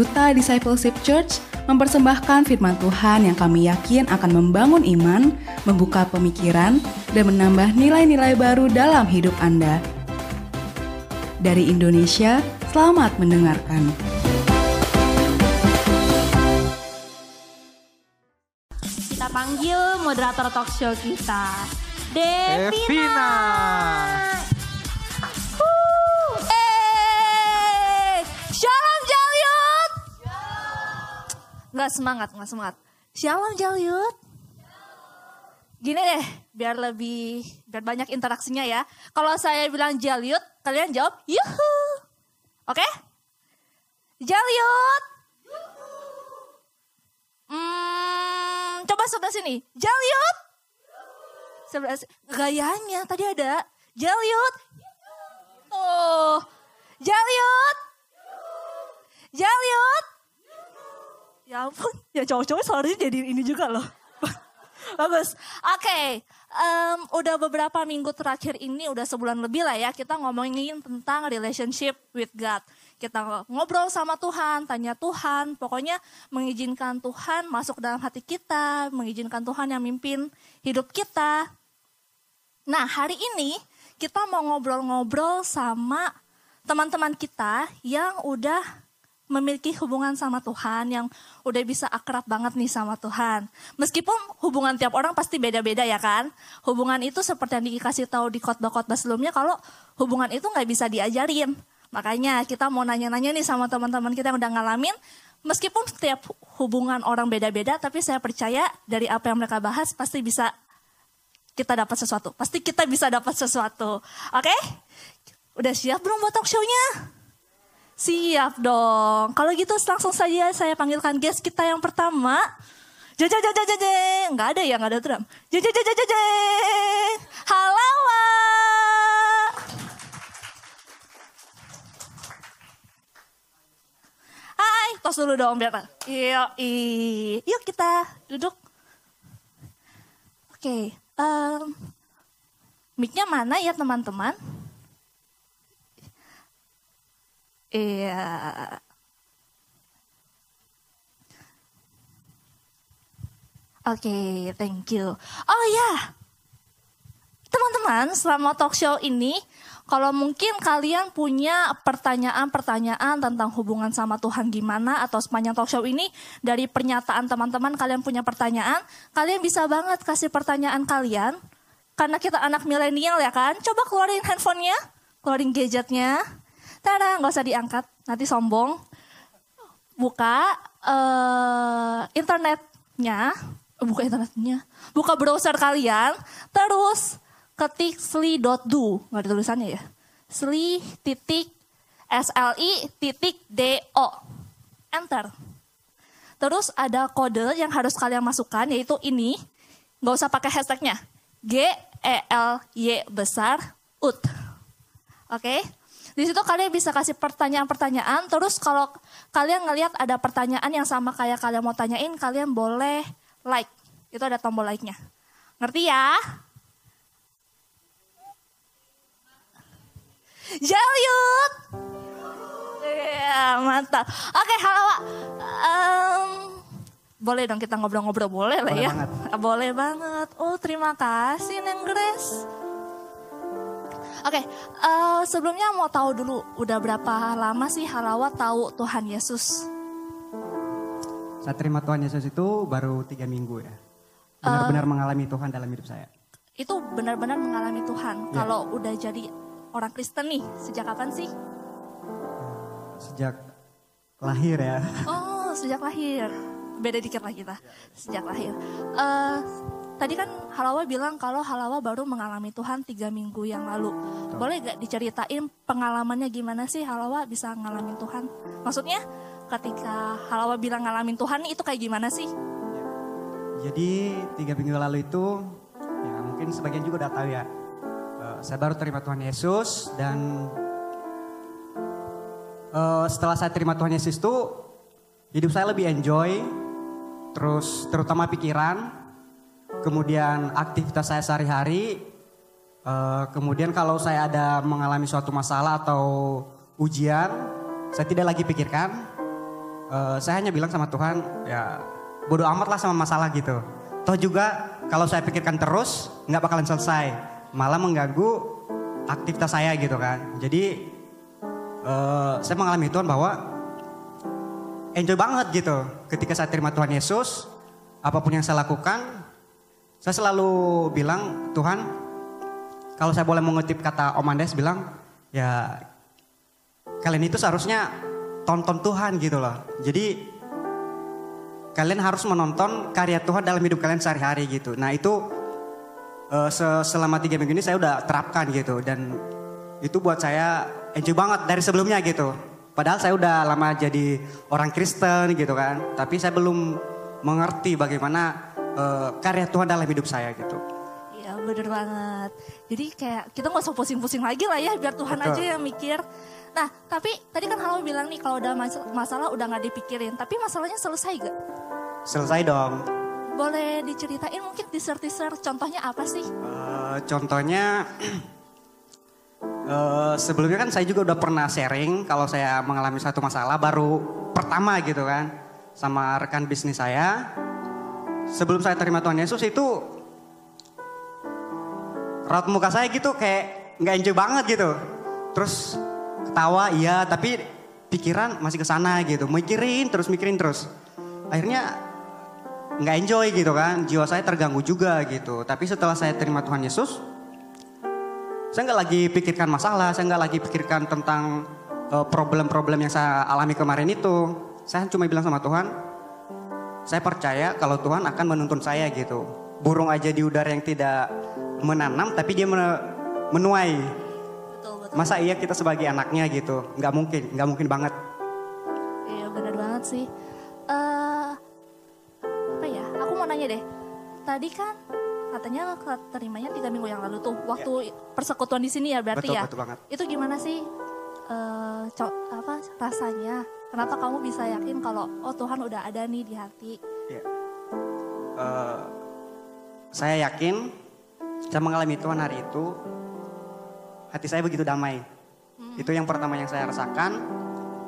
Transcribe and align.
Duta 0.00 0.32
Discipleship 0.32 0.96
Church 1.04 1.44
mempersembahkan 1.68 2.48
firman 2.48 2.72
Tuhan 2.80 3.28
yang 3.28 3.36
kami 3.36 3.68
yakin 3.68 4.08
akan 4.08 4.32
membangun 4.32 4.80
iman, 4.96 5.28
membuka 5.68 6.08
pemikiran, 6.08 6.80
dan 7.12 7.28
menambah 7.28 7.76
nilai-nilai 7.76 8.32
baru 8.32 8.72
dalam 8.72 9.04
hidup 9.04 9.36
Anda. 9.44 9.76
Dari 11.44 11.68
Indonesia, 11.68 12.40
selamat 12.72 13.12
mendengarkan. 13.20 13.92
Kita 18.80 19.28
panggil 19.28 20.00
moderator 20.00 20.48
talk 20.48 20.72
show 20.72 20.96
kita, 20.96 21.44
Devina. 22.16 22.72
Devina. 22.72 24.49
Nggak 31.80 31.96
semangat, 31.96 32.28
nggak 32.36 32.44
semangat. 32.44 32.76
Shalom 33.16 33.56
Jalyut. 33.56 34.12
Gini 35.80 35.96
deh, 35.96 36.24
biar 36.52 36.76
lebih, 36.76 37.40
biar 37.64 37.80
banyak 37.80 38.12
interaksinya 38.12 38.68
ya. 38.68 38.84
Kalau 39.16 39.32
saya 39.40 39.64
bilang 39.72 39.96
Jalyut, 39.96 40.44
kalian 40.60 40.92
jawab 40.92 41.16
yuhu. 41.24 41.72
Oke? 42.68 42.84
Jalyut. 44.20 45.04
Hmm, 47.48 48.84
coba 48.84 49.08
sebelah 49.08 49.32
sini. 49.32 49.64
Jalyut. 49.72 50.36
Sebelah 51.64 51.96
gayanya 52.28 53.08
tadi 53.08 53.24
ada. 53.24 53.64
Jalyut. 53.96 54.54
Tuh. 55.72 56.44
Jalyut. 57.00 57.76
Jalyut. 59.32 60.19
Ya 61.50 61.66
ampun, 61.66 61.90
ya 62.14 62.22
cowok-cowok 62.22 62.62
suaranya 62.62 63.10
jadi 63.10 63.26
ini 63.26 63.42
juga 63.42 63.66
loh. 63.66 63.82
Bagus. 65.00 65.34
Oke, 65.74 66.22
em, 66.46 66.98
udah 67.10 67.34
beberapa 67.42 67.82
minggu 67.82 68.14
terakhir 68.14 68.54
ini, 68.62 68.86
udah 68.86 69.02
sebulan 69.02 69.34
lebih 69.42 69.66
lah 69.66 69.74
ya, 69.74 69.90
kita 69.90 70.14
ngomongin 70.14 70.78
tentang 70.78 71.26
relationship 71.26 71.98
with 72.14 72.30
God. 72.38 72.62
Kita 73.02 73.42
ngobrol 73.50 73.90
sama 73.90 74.14
Tuhan, 74.14 74.62
tanya 74.70 74.94
Tuhan, 74.94 75.58
pokoknya 75.58 75.98
mengizinkan 76.30 77.02
Tuhan 77.02 77.50
masuk 77.50 77.82
dalam 77.82 77.98
hati 77.98 78.22
kita, 78.22 78.94
mengizinkan 78.94 79.42
Tuhan 79.42 79.74
yang 79.74 79.82
mimpin 79.82 80.30
hidup 80.62 80.94
kita. 80.94 81.50
Nah, 82.62 82.86
hari 82.86 83.18
ini 83.18 83.58
kita 83.98 84.22
mau 84.30 84.54
ngobrol-ngobrol 84.54 85.42
sama 85.42 86.14
teman-teman 86.62 87.10
kita 87.18 87.66
yang 87.82 88.22
udah 88.22 88.62
memiliki 89.30 89.70
hubungan 89.78 90.18
sama 90.18 90.42
Tuhan, 90.42 90.90
yang 90.90 91.06
udah 91.46 91.62
bisa 91.62 91.86
akrab 91.86 92.26
banget 92.26 92.58
nih 92.58 92.66
sama 92.66 92.98
Tuhan. 92.98 93.46
Meskipun 93.78 94.12
hubungan 94.42 94.74
tiap 94.74 94.90
orang 94.98 95.14
pasti 95.14 95.38
beda-beda 95.38 95.86
ya 95.86 96.02
kan. 96.02 96.34
Hubungan 96.66 96.98
itu 97.06 97.22
seperti 97.22 97.62
yang 97.62 97.66
dikasih 97.78 98.10
tahu 98.10 98.34
di 98.34 98.42
khotbah-khotbah 98.42 98.98
sebelumnya, 98.98 99.30
kalau 99.30 99.54
hubungan 100.02 100.28
itu 100.34 100.42
nggak 100.42 100.66
bisa 100.66 100.90
diajarin. 100.90 101.54
Makanya 101.94 102.42
kita 102.42 102.66
mau 102.66 102.82
nanya-nanya 102.82 103.30
nih 103.30 103.46
sama 103.46 103.70
teman-teman 103.70 104.10
kita 104.18 104.34
yang 104.34 104.38
udah 104.42 104.50
ngalamin, 104.50 104.94
meskipun 105.46 105.86
setiap 105.86 106.26
hubungan 106.58 107.00
orang 107.06 107.30
beda-beda, 107.30 107.78
tapi 107.78 108.02
saya 108.02 108.18
percaya 108.18 108.66
dari 108.90 109.06
apa 109.06 109.30
yang 109.30 109.38
mereka 109.38 109.62
bahas 109.62 109.94
pasti 109.94 110.18
bisa 110.26 110.50
kita 111.54 111.78
dapat 111.78 111.96
sesuatu. 111.98 112.34
Pasti 112.34 112.58
kita 112.62 112.82
bisa 112.86 113.06
dapat 113.06 113.34
sesuatu. 113.38 114.02
Oke? 114.34 114.54
Udah 115.54 115.74
siap 115.74 116.02
belum 116.02 116.18
buat 116.18 116.34
talk 116.34 116.46
show-nya? 116.46 117.14
Siap 118.00 118.56
dong. 118.64 119.36
Kalau 119.36 119.52
gitu 119.52 119.76
langsung 119.76 120.16
saja 120.16 120.48
saya 120.56 120.72
panggilkan 120.72 121.20
guest 121.20 121.44
kita 121.44 121.68
yang 121.68 121.84
pertama. 121.84 122.40
Jaja. 123.20 123.36
Enggak 124.32 124.56
ada 124.56 124.62
ya, 124.64 124.80
enggak 124.80 124.96
ada 124.96 125.00
drum. 125.04 125.22
Jaja. 125.52 125.68
Halawa. 127.44 128.20
Hai, 134.56 134.90
tos 135.04 135.20
dulu 135.20 135.36
dong 135.36 135.60
biar. 135.60 135.84
Yuk, 136.08 136.50
yuk 137.44 137.62
kita 137.68 138.08
duduk. 138.32 138.56
Oke, 140.56 140.96
em, 140.96 141.62
mic-nya 142.96 143.28
mana 143.28 143.60
ya 143.60 143.76
teman-teman? 143.76 144.32
Iya. 147.70 148.18
Oke, 153.86 154.52
thank 154.60 154.92
you. 154.92 155.16
Oh 155.48 155.64
ya, 155.72 156.12
teman-teman, 157.48 158.12
selama 158.12 158.52
talk 158.52 158.76
show 158.76 159.00
ini, 159.00 159.34
kalau 159.88 160.12
mungkin 160.14 160.52
kalian 160.60 161.10
punya 161.10 161.72
pertanyaan-pertanyaan 161.82 163.18
tentang 163.18 163.50
hubungan 163.56 163.90
sama 163.90 164.20
Tuhan 164.20 164.52
gimana, 164.52 165.00
atau 165.02 165.18
sepanjang 165.18 165.56
talk 165.56 165.66
show 165.66 165.82
ini, 165.82 166.06
dari 166.44 166.68
pernyataan 166.68 167.26
teman-teman 167.26 167.74
kalian 167.74 168.04
punya 168.04 168.20
pertanyaan, 168.20 168.84
kalian 169.16 169.40
bisa 169.40 169.64
banget 169.66 170.04
kasih 170.04 170.28
pertanyaan 170.28 170.84
kalian, 170.84 171.40
karena 171.96 172.20
kita 172.20 172.36
anak 172.36 172.68
milenial 172.68 173.16
ya 173.18 173.32
kan, 173.32 173.56
coba 173.58 173.82
keluarin 173.88 174.22
handphonenya, 174.22 174.76
keluarin 175.24 175.50
gadgetnya, 175.56 176.20
Tada, 176.80 177.20
nggak 177.20 177.32
usah 177.32 177.46
diangkat, 177.46 177.84
nanti 178.08 178.24
sombong. 178.24 178.80
Buka 179.96 180.56
eh, 180.80 182.00
internetnya, 182.16 183.36
eh, 183.76 183.84
buka 183.84 184.00
internetnya, 184.00 184.64
buka 184.96 185.12
browser 185.12 185.52
kalian, 185.60 186.16
terus 186.50 187.20
ketik 187.52 188.00
sli.do, 188.00 189.04
nggak 189.12 189.20
ada 189.20 189.28
tulisannya 189.28 189.68
ya. 189.76 189.82
Sli 190.30 190.80
titik 191.04 191.60
SLI 192.10 192.90
titik 192.98 193.38
DO. 193.46 194.08
Enter. 194.90 195.30
Terus 196.42 196.74
ada 196.74 197.06
kode 197.06 197.54
yang 197.54 197.70
harus 197.70 197.94
kalian 197.94 198.26
masukkan 198.26 198.66
yaitu 198.66 198.98
ini. 199.06 199.38
Nggak 200.02 200.14
usah 200.18 200.30
pakai 200.32 200.50
hashtagnya. 200.50 200.98
G 201.38 201.62
E 202.02 202.16
L 202.26 202.58
Y 202.74 203.06
besar 203.06 203.78
UT. 204.02 204.18
Oke. 205.30 205.62
Di 206.14 206.26
situ 206.26 206.40
kalian 206.42 206.70
bisa 206.74 206.90
kasih 206.90 207.14
pertanyaan-pertanyaan. 207.14 208.26
Terus 208.26 208.58
kalau 208.58 208.90
kalian 209.30 209.66
ngelihat 209.66 209.92
ada 209.96 210.18
pertanyaan 210.18 210.70
yang 210.70 210.86
sama 210.86 211.14
kayak 211.14 211.38
kalian 211.38 211.62
mau 211.62 211.74
tanyain, 211.76 212.12
kalian 212.18 212.50
boleh 212.50 213.06
like. 213.46 213.70
Itu 214.10 214.26
ada 214.26 214.42
tombol 214.42 214.66
like-nya. 214.66 214.98
Ngerti 215.62 215.86
ya? 215.86 216.18
Jalyut. 220.58 221.52
Iya, 222.82 223.62
mantap. 223.62 224.02
Oke, 224.10 224.54
halo, 224.58 224.82
Wak. 224.82 225.00
Em, 225.62 226.28
boleh 227.22 227.44
dong 227.46 227.62
kita 227.62 227.78
ngobrol-ngobrol, 227.78 228.26
boleh 228.26 228.58
lah 228.58 228.74
Boleh 228.74 228.82
ya? 228.82 228.90
banget. 228.90 229.08
Boleh 229.38 229.70
banget. 229.70 230.28
Oh, 230.42 230.58
terima 230.58 230.90
kasih, 230.98 231.62
Neng 231.62 231.86
Grace. 231.86 232.48
Oke, 234.20 234.40
eh, 234.44 235.20
sebelumnya 235.24 235.72
mau 235.72 235.88
tahu 235.88 236.12
dulu, 236.12 236.36
udah 236.60 236.76
berapa 236.76 237.32
lama 237.36 237.66
sih 237.72 237.88
Halawa 237.88 238.28
tahu 238.32 238.68
Tuhan 238.76 239.08
Yesus? 239.08 239.64
Saya 241.40 241.56
terima 241.56 241.80
Tuhan 241.80 242.04
Yesus 242.04 242.28
itu 242.28 242.68
baru 242.68 243.00
tiga 243.08 243.24
minggu 243.24 243.64
ya. 243.64 243.74
Benar-benar 244.44 244.84
mengalami 244.84 245.24
Tuhan 245.24 245.48
dalam 245.48 245.68
hidup 245.72 245.88
saya. 245.88 246.04
Itu 246.52 246.84
benar-benar 246.92 247.40
mengalami 247.40 247.80
Tuhan. 247.88 248.32
Ya. 248.32 248.44
Kalau 248.44 248.68
udah 248.76 248.92
jadi 248.92 249.24
orang 249.72 249.92
Kristen 249.96 250.28
nih, 250.28 250.44
sejak 250.60 250.84
kapan 250.84 251.08
sih? 251.08 251.28
Sejak 253.00 253.40
lahir 254.20 254.60
ya. 254.60 254.84
Oh, 255.08 255.56
sejak 255.56 255.80
lahir. 255.80 256.28
Beda 256.80 257.00
dikit 257.00 257.24
lah 257.24 257.32
kita. 257.32 257.56
Sejak 257.96 258.24
lahir. 258.24 258.52
Eh, 258.96 259.38
tadi 260.00 260.16
kan 260.16 260.32
Halawa 260.56 260.88
bilang 260.88 261.20
kalau 261.20 261.44
Halawa 261.44 261.84
baru 261.84 262.08
mengalami 262.08 262.48
Tuhan 262.56 262.80
tiga 262.88 263.12
minggu 263.12 263.44
yang 263.44 263.68
lalu. 263.68 263.92
Boleh 264.32 264.64
gak 264.64 264.80
diceritain 264.80 265.44
pengalamannya 265.68 266.32
gimana 266.32 266.64
sih 266.64 266.80
Halawa 266.80 267.28
bisa 267.28 267.52
ngalamin 267.52 268.00
Tuhan? 268.00 268.24
Maksudnya 268.64 269.04
ketika 269.52 270.16
Halawa 270.32 270.56
bilang 270.56 270.88
ngalamin 270.88 271.20
Tuhan 271.20 271.44
itu 271.44 271.60
kayak 271.60 271.84
gimana 271.84 272.08
sih? 272.08 272.24
Jadi 273.60 274.16
tiga 274.40 274.56
minggu 274.56 274.72
lalu 274.72 275.04
itu, 275.04 275.44
ya 275.84 276.16
mungkin 276.24 276.48
sebagian 276.48 276.80
juga 276.80 277.04
udah 277.04 277.12
tahu 277.12 277.28
ya. 277.28 277.44
eh, 278.24 278.38
saya 278.40 278.56
baru 278.56 278.72
terima 278.80 279.04
Tuhan 279.04 279.20
Yesus 279.20 279.92
dan 280.00 280.48
eh, 282.72 283.06
setelah 283.12 283.36
saya 283.36 283.52
terima 283.52 283.76
Tuhan 283.76 283.92
Yesus 283.92 284.16
itu 284.16 284.34
hidup 285.36 285.52
saya 285.52 285.68
lebih 285.68 285.92
enjoy, 285.92 286.40
terus 287.36 287.84
terutama 287.92 288.32
pikiran, 288.32 288.99
kemudian 289.80 290.52
aktivitas 290.52 291.08
saya 291.08 291.22
sehari-hari, 291.24 292.00
eh, 292.84 293.24
kemudian 293.32 293.72
kalau 293.72 293.96
saya 293.96 294.28
ada 294.28 294.60
mengalami 294.64 295.08
suatu 295.08 295.32
masalah 295.32 295.80
atau 295.82 296.04
ujian, 296.80 297.28
saya 297.92 298.06
tidak 298.06 298.32
lagi 298.32 298.42
pikirkan, 298.44 298.88
eh, 299.90 300.16
saya 300.22 300.40
hanya 300.40 300.52
bilang 300.54 300.70
sama 300.70 300.86
Tuhan 300.88 301.20
ya 301.48 301.80
bodoh 302.28 302.46
amat 302.46 302.68
lah 302.70 302.78
sama 302.78 302.94
masalah 302.94 303.32
gitu. 303.34 303.58
Toh 304.06 304.16
juga 304.16 304.78
kalau 304.88 305.04
saya 305.04 305.20
pikirkan 305.24 305.60
terus 305.60 306.08
nggak 306.30 306.42
bakalan 306.44 306.66
selesai, 306.68 307.12
malah 307.52 307.80
mengganggu 307.80 308.60
aktivitas 309.08 309.50
saya 309.52 309.74
gitu 309.76 309.96
kan. 309.96 310.38
Jadi 310.38 310.62
eh, 311.84 312.34
saya 312.40 312.56
mengalami 312.56 312.88
Tuhan 312.92 313.08
bahwa 313.08 313.30
enjoy 314.94 315.16
banget 315.16 315.62
gitu 315.62 315.76
ketika 316.10 316.34
saya 316.34 316.48
terima 316.50 316.74
Tuhan 316.74 316.90
Yesus, 316.90 317.46
apa 318.00 318.18
pun 318.24 318.32
yang 318.32 318.44
saya 318.44 318.64
lakukan, 318.64 319.19
saya 320.00 320.16
selalu 320.16 320.88
bilang 320.96 321.52
Tuhan, 321.52 321.78
kalau 322.96 323.12
saya 323.12 323.28
boleh 323.28 323.44
mengutip 323.44 323.84
kata 323.84 324.16
Om 324.16 324.32
Andes 324.32 324.56
bilang, 324.56 324.96
ya 325.28 325.76
kalian 327.04 327.28
itu 327.28 327.36
seharusnya 327.36 327.92
tonton 328.48 328.80
Tuhan 328.80 329.20
gitu 329.20 329.36
loh. 329.36 329.60
Jadi 329.84 330.24
kalian 331.76 332.00
harus 332.00 332.24
menonton 332.24 332.96
karya 332.96 333.20
Tuhan 333.20 333.44
dalam 333.44 333.60
hidup 333.60 333.76
kalian 333.76 334.00
sehari-hari 334.00 334.48
gitu. 334.48 334.72
Nah 334.72 334.88
itu 334.96 335.20
uh, 336.32 336.50
selama 336.80 337.20
tiga 337.20 337.36
minggu 337.36 337.60
ini 337.60 337.64
saya 337.64 337.76
udah 337.76 338.00
terapkan 338.08 338.48
gitu 338.48 338.80
dan 338.80 339.12
itu 339.84 340.00
buat 340.00 340.16
saya 340.16 340.64
enjoy 340.96 341.12
banget 341.12 341.44
dari 341.44 341.60
sebelumnya 341.60 342.00
gitu. 342.00 342.32
Padahal 342.72 342.96
saya 342.96 343.12
udah 343.12 343.44
lama 343.44 343.76
jadi 343.76 344.16
orang 344.48 344.72
Kristen 344.72 345.36
gitu 345.36 345.52
kan, 345.52 345.92
tapi 345.92 346.16
saya 346.16 346.32
belum 346.32 346.80
mengerti 347.20 347.76
bagaimana 347.76 348.49
uh, 348.76 349.16
karya 349.18 349.46
Tuhan 349.48 349.66
dalam 349.66 349.86
hidup 349.86 350.06
saya 350.06 350.30
gitu. 350.34 350.58
Iya 351.20 351.36
bener 351.36 351.66
banget. 351.68 352.30
Jadi 352.70 352.84
kayak 352.96 353.24
kita 353.34 353.46
nggak 353.50 353.62
usah 353.62 353.76
pusing-pusing 353.76 354.22
lagi 354.22 354.44
lah 354.48 354.58
ya, 354.58 354.72
biar 354.78 354.94
Tuhan 354.94 355.18
Betul. 355.18 355.32
aja 355.34 355.42
yang 355.56 355.62
mikir. 355.62 355.98
Nah, 356.50 356.66
tapi 356.90 357.10
tadi 357.30 357.46
kan 357.46 357.58
Halo 357.62 357.78
bilang 357.86 358.10
nih 358.10 358.18
kalau 358.18 358.42
udah 358.42 358.52
mas 358.58 358.74
masalah 358.90 359.30
udah 359.30 359.46
nggak 359.46 359.70
dipikirin, 359.70 360.18
tapi 360.18 360.34
masalahnya 360.42 360.78
selesai 360.80 361.14
gak? 361.22 361.36
Selesai 362.02 362.40
dong. 362.42 362.82
Boleh 363.38 363.86
diceritain 363.86 364.42
mungkin 364.42 364.66
teaser-teaser 364.68 365.38
contohnya 365.38 365.80
apa 365.86 366.02
sih? 366.04 366.26
Uh, 366.26 366.98
contohnya 367.06 367.86
uh, 369.70 370.18
sebelumnya 370.24 370.66
kan 370.66 370.70
saya 370.74 370.84
juga 370.84 371.06
udah 371.06 371.18
pernah 371.20 371.46
sharing 371.46 372.04
kalau 372.04 372.26
saya 372.26 372.58
mengalami 372.66 372.98
satu 372.98 373.22
masalah 373.22 373.56
baru 373.56 374.02
pertama 374.34 374.80
gitu 374.82 375.06
kan 375.06 375.30
sama 375.76 376.18
rekan 376.18 376.44
bisnis 376.50 376.82
saya. 376.82 377.30
Sebelum 378.28 378.60
saya 378.60 378.76
terima 378.76 379.00
Tuhan 379.00 379.16
Yesus 379.16 379.40
itu 379.46 379.66
raut 382.30 382.46
muka 382.46 382.70
saya 382.70 382.86
gitu 382.92 383.16
kayak 383.16 383.76
nggak 383.80 383.94
enjoy 384.04 384.14
banget 384.14 384.44
gitu. 384.58 384.70
Terus 385.32 385.80
ketawa 386.28 386.70
iya 386.76 387.08
tapi 387.08 387.40
pikiran 387.90 388.38
masih 388.44 388.60
ke 388.60 388.66
sana 388.66 389.00
gitu. 389.08 389.24
Mikirin 389.26 389.88
terus 389.88 390.06
mikirin 390.12 390.36
terus. 390.36 390.68
Akhirnya 391.32 391.74
nggak 392.78 392.96
enjoy 393.06 393.26
gitu 393.34 393.52
kan. 393.56 393.88
Jiwa 393.88 394.06
saya 394.06 394.22
terganggu 394.22 394.62
juga 394.62 395.00
gitu. 395.08 395.42
Tapi 395.42 395.64
setelah 395.66 395.96
saya 395.98 396.14
terima 396.14 396.44
Tuhan 396.44 396.62
Yesus 396.62 397.02
saya 398.50 398.66
nggak 398.66 398.80
lagi 398.82 399.02
pikirkan 399.14 399.46
masalah 399.46 399.94
saya 399.94 400.10
nggak 400.10 400.22
lagi 400.26 400.38
pikirkan 400.42 400.82
tentang 400.90 401.46
uh, 401.94 402.02
problem-problem 402.02 402.82
yang 402.82 402.90
saya 402.90 403.26
alami 403.26 403.54
kemarin 403.54 403.90
itu. 403.90 404.34
Saya 404.66 404.86
cuma 404.86 405.10
bilang 405.10 405.26
sama 405.26 405.42
Tuhan 405.42 405.89
saya 406.84 407.00
percaya 407.04 407.54
kalau 407.56 407.76
Tuhan 407.80 408.04
akan 408.08 408.26
menuntun 408.26 408.60
saya 408.60 408.88
gitu. 408.92 409.24
Burung 409.60 409.92
aja 409.92 410.08
di 410.08 410.24
udara 410.24 410.48
yang 410.48 410.64
tidak 410.64 411.12
menanam 411.60 412.16
tapi 412.16 412.32
dia 412.32 412.48
menuai. 413.30 413.76
Masa 414.90 415.22
iya 415.22 415.38
kita 415.38 415.54
sebagai 415.54 415.86
anaknya 415.86 416.26
gitu? 416.32 416.66
Nggak 416.74 416.92
mungkin 416.92 417.22
nggak 417.36 417.48
mungkin 417.48 417.66
banget. 417.68 417.92
Iya 419.06 419.26
benar 419.30 419.54
banget 419.54 419.82
sih. 419.86 420.04
Uh, 420.66 421.36
apa 422.58 422.66
ya? 422.66 422.84
Aku 423.04 423.12
mau 423.14 423.28
nanya 423.28 423.46
deh. 423.54 423.62
Tadi 424.26 424.48
kan 424.50 424.74
katanya 425.30 425.78
terimanya 426.10 426.50
tiga 426.50 426.68
minggu 426.68 426.90
yang 426.90 427.00
lalu 427.06 427.22
tuh 427.22 427.38
waktu 427.46 427.88
ya. 427.88 427.94
persekutuan 428.18 428.58
di 428.58 428.70
sini 428.70 428.90
ya 428.90 429.00
berarti 429.00 429.30
betul, 429.30 429.38
ya? 429.38 429.42
betul 429.46 429.60
banget. 429.62 429.78
itu 429.86 430.02
gimana 430.10 430.36
sih 430.42 430.58
uh, 431.30 431.86
apa 432.34 432.54
rasanya 432.82 433.46
kenapa 433.70 433.94
kamu 433.96 434.16
bisa 434.20 434.44
yakin 434.50 434.82
kalau 434.82 435.06
oh 435.22 435.34
Tuhan 435.34 435.58
udah 435.62 435.86
ada 435.86 436.04
nih 436.04 436.22
di 436.26 436.34
hati 436.34 436.72
ya. 437.08 437.22
uh, 438.36 438.82
saya 439.90 440.28
yakin 440.28 440.70
saya 441.48 441.62
mengalami 441.62 441.96
Tuhan 441.96 442.18
hari 442.20 442.42
itu 442.42 442.76
hati 444.10 444.26
saya 444.26 444.42
begitu 444.44 444.66
damai. 444.66 445.00
Hmm. 445.56 445.76
Itu 445.78 445.94
yang 445.94 446.04
pertama 446.04 446.36
yang 446.36 446.50
saya 446.50 446.68
rasakan. 446.68 447.40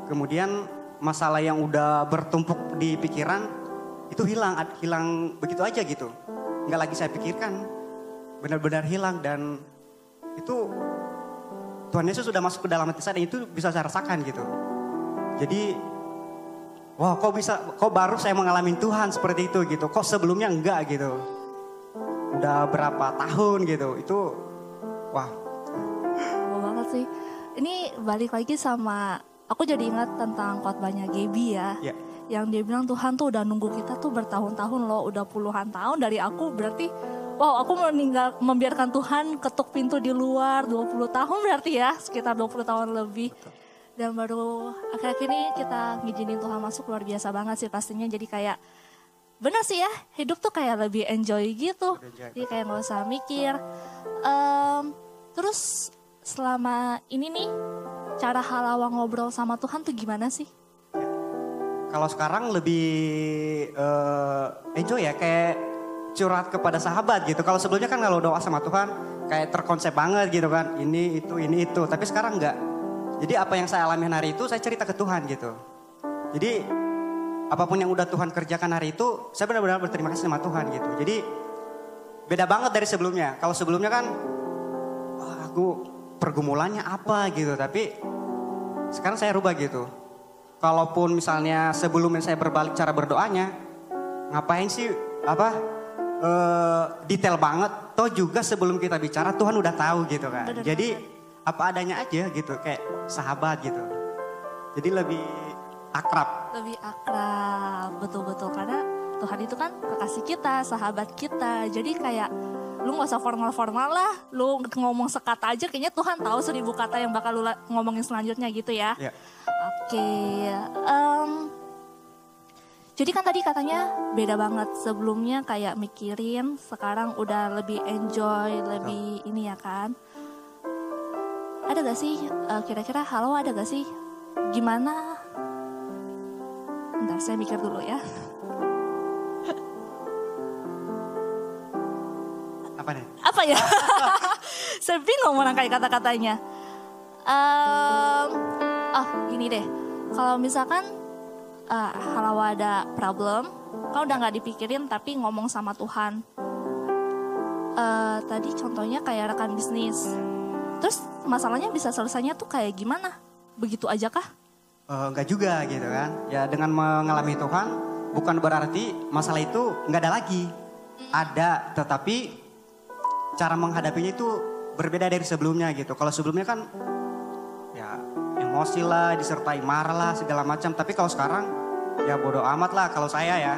Kemudian 0.08 0.67
masalah 1.02 1.43
yang 1.43 1.58
udah 1.61 2.06
bertumpuk 2.06 2.78
di 2.78 2.94
pikiran 2.96 3.44
itu 4.08 4.23
hilang, 4.25 4.55
hilang 4.81 5.37
begitu 5.38 5.62
aja 5.62 5.82
gitu. 5.82 6.08
Nggak 6.70 6.81
lagi 6.88 6.94
saya 6.94 7.11
pikirkan, 7.11 7.52
benar-benar 8.40 8.87
hilang 8.87 9.19
dan 9.20 9.58
itu 10.38 10.70
Tuhan 11.93 12.08
Yesus 12.08 12.25
sudah 12.25 12.40
masuk 12.40 12.64
ke 12.64 12.69
dalam 12.73 12.88
hati 12.88 13.05
saya 13.05 13.20
dan 13.20 13.25
itu 13.28 13.44
bisa 13.50 13.69
saya 13.69 13.85
rasakan 13.85 14.25
gitu. 14.25 14.40
Jadi, 15.40 15.76
wah 17.00 17.17
kok 17.17 17.32
bisa, 17.37 17.76
kok 17.79 17.93
baru 17.93 18.17
saya 18.20 18.37
mengalami 18.37 18.76
Tuhan 18.76 19.12
seperti 19.14 19.49
itu 19.49 19.64
gitu. 19.69 19.88
Kok 19.88 20.05
sebelumnya 20.05 20.52
enggak 20.52 20.90
gitu. 20.93 21.17
Udah 22.37 22.69
berapa 22.69 23.17
tahun 23.17 23.64
gitu. 23.69 23.88
Itu, 24.00 24.19
wah 25.12 25.43
sih. 26.93 27.05
Ini 27.56 27.96
balik 28.05 28.37
lagi 28.37 28.55
sama 28.61 29.17
aku 29.49 29.64
jadi 29.64 29.88
ingat 29.88 30.20
tentang 30.20 30.61
khotbahnya 30.61 31.08
Gaby 31.08 31.46
ya. 31.56 31.70
Yeah. 31.81 31.96
Yang 32.28 32.44
dia 32.52 32.62
bilang 32.64 32.85
Tuhan 32.85 33.17
tuh 33.17 33.32
udah 33.32 33.43
nunggu 33.44 33.73
kita 33.73 33.99
tuh 33.99 34.12
bertahun-tahun 34.12 34.82
loh, 34.85 35.08
udah 35.08 35.25
puluhan 35.26 35.73
tahun 35.73 36.00
dari 36.00 36.20
aku 36.20 36.52
berarti 36.55 36.88
wow 37.37 37.61
aku 37.64 37.73
meninggal 37.76 38.38
membiarkan 38.38 38.88
Tuhan 38.93 39.25
ketuk 39.43 39.75
pintu 39.75 39.99
di 39.99 40.14
luar 40.14 40.64
20 40.69 41.08
tahun 41.12 41.38
berarti 41.43 41.73
ya, 41.81 41.96
sekitar 41.96 42.37
20 42.37 42.62
tahun 42.62 42.88
lebih. 42.93 43.32
Betul. 43.32 43.62
Dan 43.92 44.16
baru 44.16 44.72
akhir-akhir 44.96 45.28
ini 45.28 45.42
kita 45.56 45.82
ngizinin 46.04 46.40
Tuhan 46.40 46.60
masuk 46.64 46.88
luar 46.88 47.04
biasa 47.04 47.28
banget 47.28 47.56
sih 47.66 47.70
pastinya 47.70 48.08
jadi 48.08 48.24
kayak 48.24 48.56
bener 49.42 49.62
sih 49.66 49.82
ya 49.82 49.90
hidup 50.16 50.38
tuh 50.38 50.54
kayak 50.54 50.86
lebih 50.86 51.02
enjoy 51.10 51.50
gitu 51.58 51.98
jadi 52.14 52.46
kayak 52.46 52.62
nggak 52.62 52.78
usah 52.86 53.02
mikir 53.10 53.58
um, 54.22 54.94
terus 55.34 55.90
selama 56.22 57.02
ini 57.11 57.26
nih 57.26 57.49
cara 58.16 58.38
halawa 58.38 58.87
ngobrol 58.87 59.34
sama 59.34 59.58
Tuhan 59.58 59.82
tuh 59.82 59.90
gimana 59.90 60.30
sih? 60.30 60.46
Kalau 61.92 62.08
sekarang 62.08 62.54
lebih 62.54 62.88
uh, 63.76 64.72
enjoy 64.78 65.04
ya 65.04 65.12
kayak 65.12 65.61
curhat 66.16 66.49
kepada 66.49 66.80
sahabat 66.80 67.28
gitu. 67.28 67.44
Kalau 67.44 67.61
sebelumnya 67.61 67.90
kan 67.90 68.00
kalau 68.00 68.22
doa 68.22 68.40
sama 68.40 68.64
Tuhan 68.64 68.88
kayak 69.28 69.52
terkonsep 69.52 69.92
banget 69.92 70.32
gitu 70.32 70.49
kan. 70.49 70.80
Ini 70.80 71.20
itu 71.20 71.37
ini 71.37 71.68
itu. 71.68 71.84
Tapi 71.84 72.04
sekarang 72.08 72.40
enggak. 72.40 72.56
Jadi 73.23 73.38
apa 73.38 73.55
yang 73.55 73.71
saya 73.71 73.87
alami 73.87 74.11
hari 74.11 74.35
itu 74.35 74.50
saya 74.50 74.59
cerita 74.59 74.83
ke 74.83 74.99
Tuhan 74.99 75.31
gitu. 75.31 75.55
Jadi 76.35 76.59
apa 77.55 77.64
pun 77.71 77.79
yang 77.79 77.95
udah 77.95 78.11
Tuhan 78.11 78.35
kerjakan 78.35 78.75
hari 78.75 78.99
itu 78.99 79.31
saya 79.31 79.47
benar-benar 79.47 79.79
berterima 79.79 80.11
kasih 80.11 80.26
sama 80.26 80.43
Tuhan 80.43 80.75
gitu. 80.75 80.91
Jadi 80.99 81.17
beda 82.26 82.50
banget 82.50 82.75
dari 82.75 82.87
sebelumnya. 82.91 83.38
Kalau 83.38 83.55
sebelumnya 83.55 83.95
kan 83.95 84.05
oh, 85.23 85.37
aku 85.47 85.67
pergumulannya 86.19 86.83
apa 86.83 87.31
gitu. 87.31 87.55
Tapi 87.55 87.95
sekarang 88.91 89.14
saya 89.14 89.38
rubah 89.38 89.55
gitu. 89.55 89.87
Kalaupun 90.59 91.14
misalnya 91.14 91.71
sebelumnya 91.71 92.26
saya 92.26 92.35
berbalik 92.35 92.75
cara 92.75 92.91
berdoanya, 92.91 93.55
ngapain 94.35 94.67
sih 94.67 94.91
apa 95.23 95.49
uh, 96.23 96.85
detail 97.07 97.38
banget. 97.38 97.95
Toh 97.95 98.11
juga 98.11 98.43
sebelum 98.43 98.83
kita 98.83 98.99
bicara 98.99 99.31
Tuhan 99.38 99.55
udah 99.55 99.75
tahu 99.79 100.11
gitu 100.11 100.26
kan. 100.26 100.50
Bener, 100.50 100.64
Jadi 100.67 101.12
apa 101.42 101.75
adanya 101.75 101.99
aja 102.02 102.30
gitu 102.30 102.54
kayak 102.62 102.82
sahabat 103.11 103.62
gitu. 103.66 103.82
Jadi 104.78 104.88
lebih 104.88 105.26
akrab. 105.92 106.54
Lebih 106.56 106.76
akrab, 106.80 107.99
betul-betul 108.00 108.49
karena 108.54 108.80
Tuhan 109.18 109.38
itu 109.44 109.54
kan 109.54 109.70
kekasih 109.78 110.22
kita, 110.26 110.64
sahabat 110.64 111.14
kita. 111.14 111.68
Jadi 111.68 111.99
kayak 111.99 112.30
lu 112.82 112.99
gak 112.99 113.14
usah 113.14 113.22
formal-formal 113.22 113.88
lah, 113.94 114.14
lu 114.34 114.58
ngomong 114.75 115.06
sekata 115.06 115.54
aja 115.54 115.70
kayaknya 115.70 115.94
Tuhan 115.94 116.18
tahu 116.18 116.38
seribu 116.42 116.75
kata 116.75 116.99
yang 116.99 117.14
bakal 117.14 117.30
lu 117.30 117.42
ngomongin 117.70 118.02
selanjutnya 118.02 118.50
gitu 118.50 118.75
ya. 118.75 118.99
Yeah. 118.99 119.14
Oke, 119.62 119.94
okay. 119.94 120.50
um, 120.82 121.30
jadi 122.92 123.11
kan 123.14 123.25
tadi 123.25 123.40
katanya 123.40 123.88
beda 124.18 124.34
banget 124.34 124.68
sebelumnya 124.82 125.46
kayak 125.46 125.78
mikirin, 125.78 126.58
sekarang 126.58 127.14
udah 127.14 127.62
lebih 127.62 127.78
enjoy, 127.87 128.58
lebih 128.58 129.22
oh. 129.22 129.28
ini 129.30 129.46
ya 129.46 129.56
kan. 129.56 129.94
Ada 131.62 131.78
gak 131.87 131.99
sih 131.99 132.26
uh, 132.26 132.62
kira-kira 132.66 133.07
halo 133.07 133.38
ada 133.38 133.54
gak 133.54 133.69
sih 133.69 133.87
gimana? 134.50 135.19
Bentar 136.99 137.19
saya 137.23 137.38
mikir 137.38 137.59
dulu 137.59 137.78
ya. 137.78 137.99
Apa 142.83 142.90
nih? 142.99 143.07
Apa 143.23 143.42
ya? 143.47 143.59
Saya 144.85 144.99
bingung 144.99 145.38
merangkai 145.38 145.71
kata-katanya. 145.71 146.35
Um, 147.23 148.28
oh 148.90 149.09
gini 149.31 149.47
deh, 149.47 149.62
kalau 150.11 150.35
misalkan 150.35 150.83
uh, 151.71 151.92
kalau 151.95 152.42
ada 152.42 152.83
problem, 152.99 153.47
kau 153.95 154.02
udah 154.02 154.19
nggak 154.19 154.42
dipikirin 154.42 154.90
tapi 154.90 155.14
ngomong 155.14 155.47
sama 155.47 155.71
Tuhan. 155.78 156.26
Uh, 157.78 158.19
tadi 158.26 158.50
contohnya 158.59 158.99
kayak 159.07 159.38
rekan 159.38 159.54
bisnis. 159.54 160.19
Terus 160.83 161.12
masalahnya 161.26 161.71
bisa 161.71 161.91
selesainya 161.91 162.35
tuh 162.35 162.49
kayak 162.50 162.76
gimana? 162.76 163.19
Begitu 163.57 163.87
aja 163.88 164.09
kah? 164.09 164.25
Uh, 164.91 165.09
enggak 165.14 165.26
juga 165.31 165.62
gitu 165.67 165.87
kan. 165.87 166.11
Ya 166.29 166.45
dengan 166.50 166.71
mengalami 166.75 167.38
Tuhan 167.38 167.67
bukan 168.12 168.37
berarti 168.38 168.93
masalah 169.09 169.41
itu 169.41 169.73
nggak 169.88 170.00
ada 170.02 170.12
lagi. 170.21 170.45
Ada, 171.12 171.75
tetapi 171.75 172.31
cara 173.35 173.59
menghadapinya 173.59 174.12
itu 174.12 174.29
berbeda 174.76 175.09
dari 175.11 175.25
sebelumnya 175.25 175.73
gitu. 175.75 175.97
Kalau 175.99 176.12
sebelumnya 176.14 176.47
kan 176.47 176.69
ya 177.73 177.99
emosi 178.38 178.81
lah, 178.85 179.17
disertai 179.17 179.64
marah 179.64 179.97
lah 179.97 180.12
segala 180.14 180.47
macam. 180.47 180.71
Tapi 180.76 180.93
kalau 180.95 181.11
sekarang 181.11 181.45
ya 182.07 182.17
bodoh 182.21 182.45
amat 182.45 182.71
lah 182.73 182.87
kalau 182.93 183.09
saya 183.11 183.35
ya. 183.41 183.57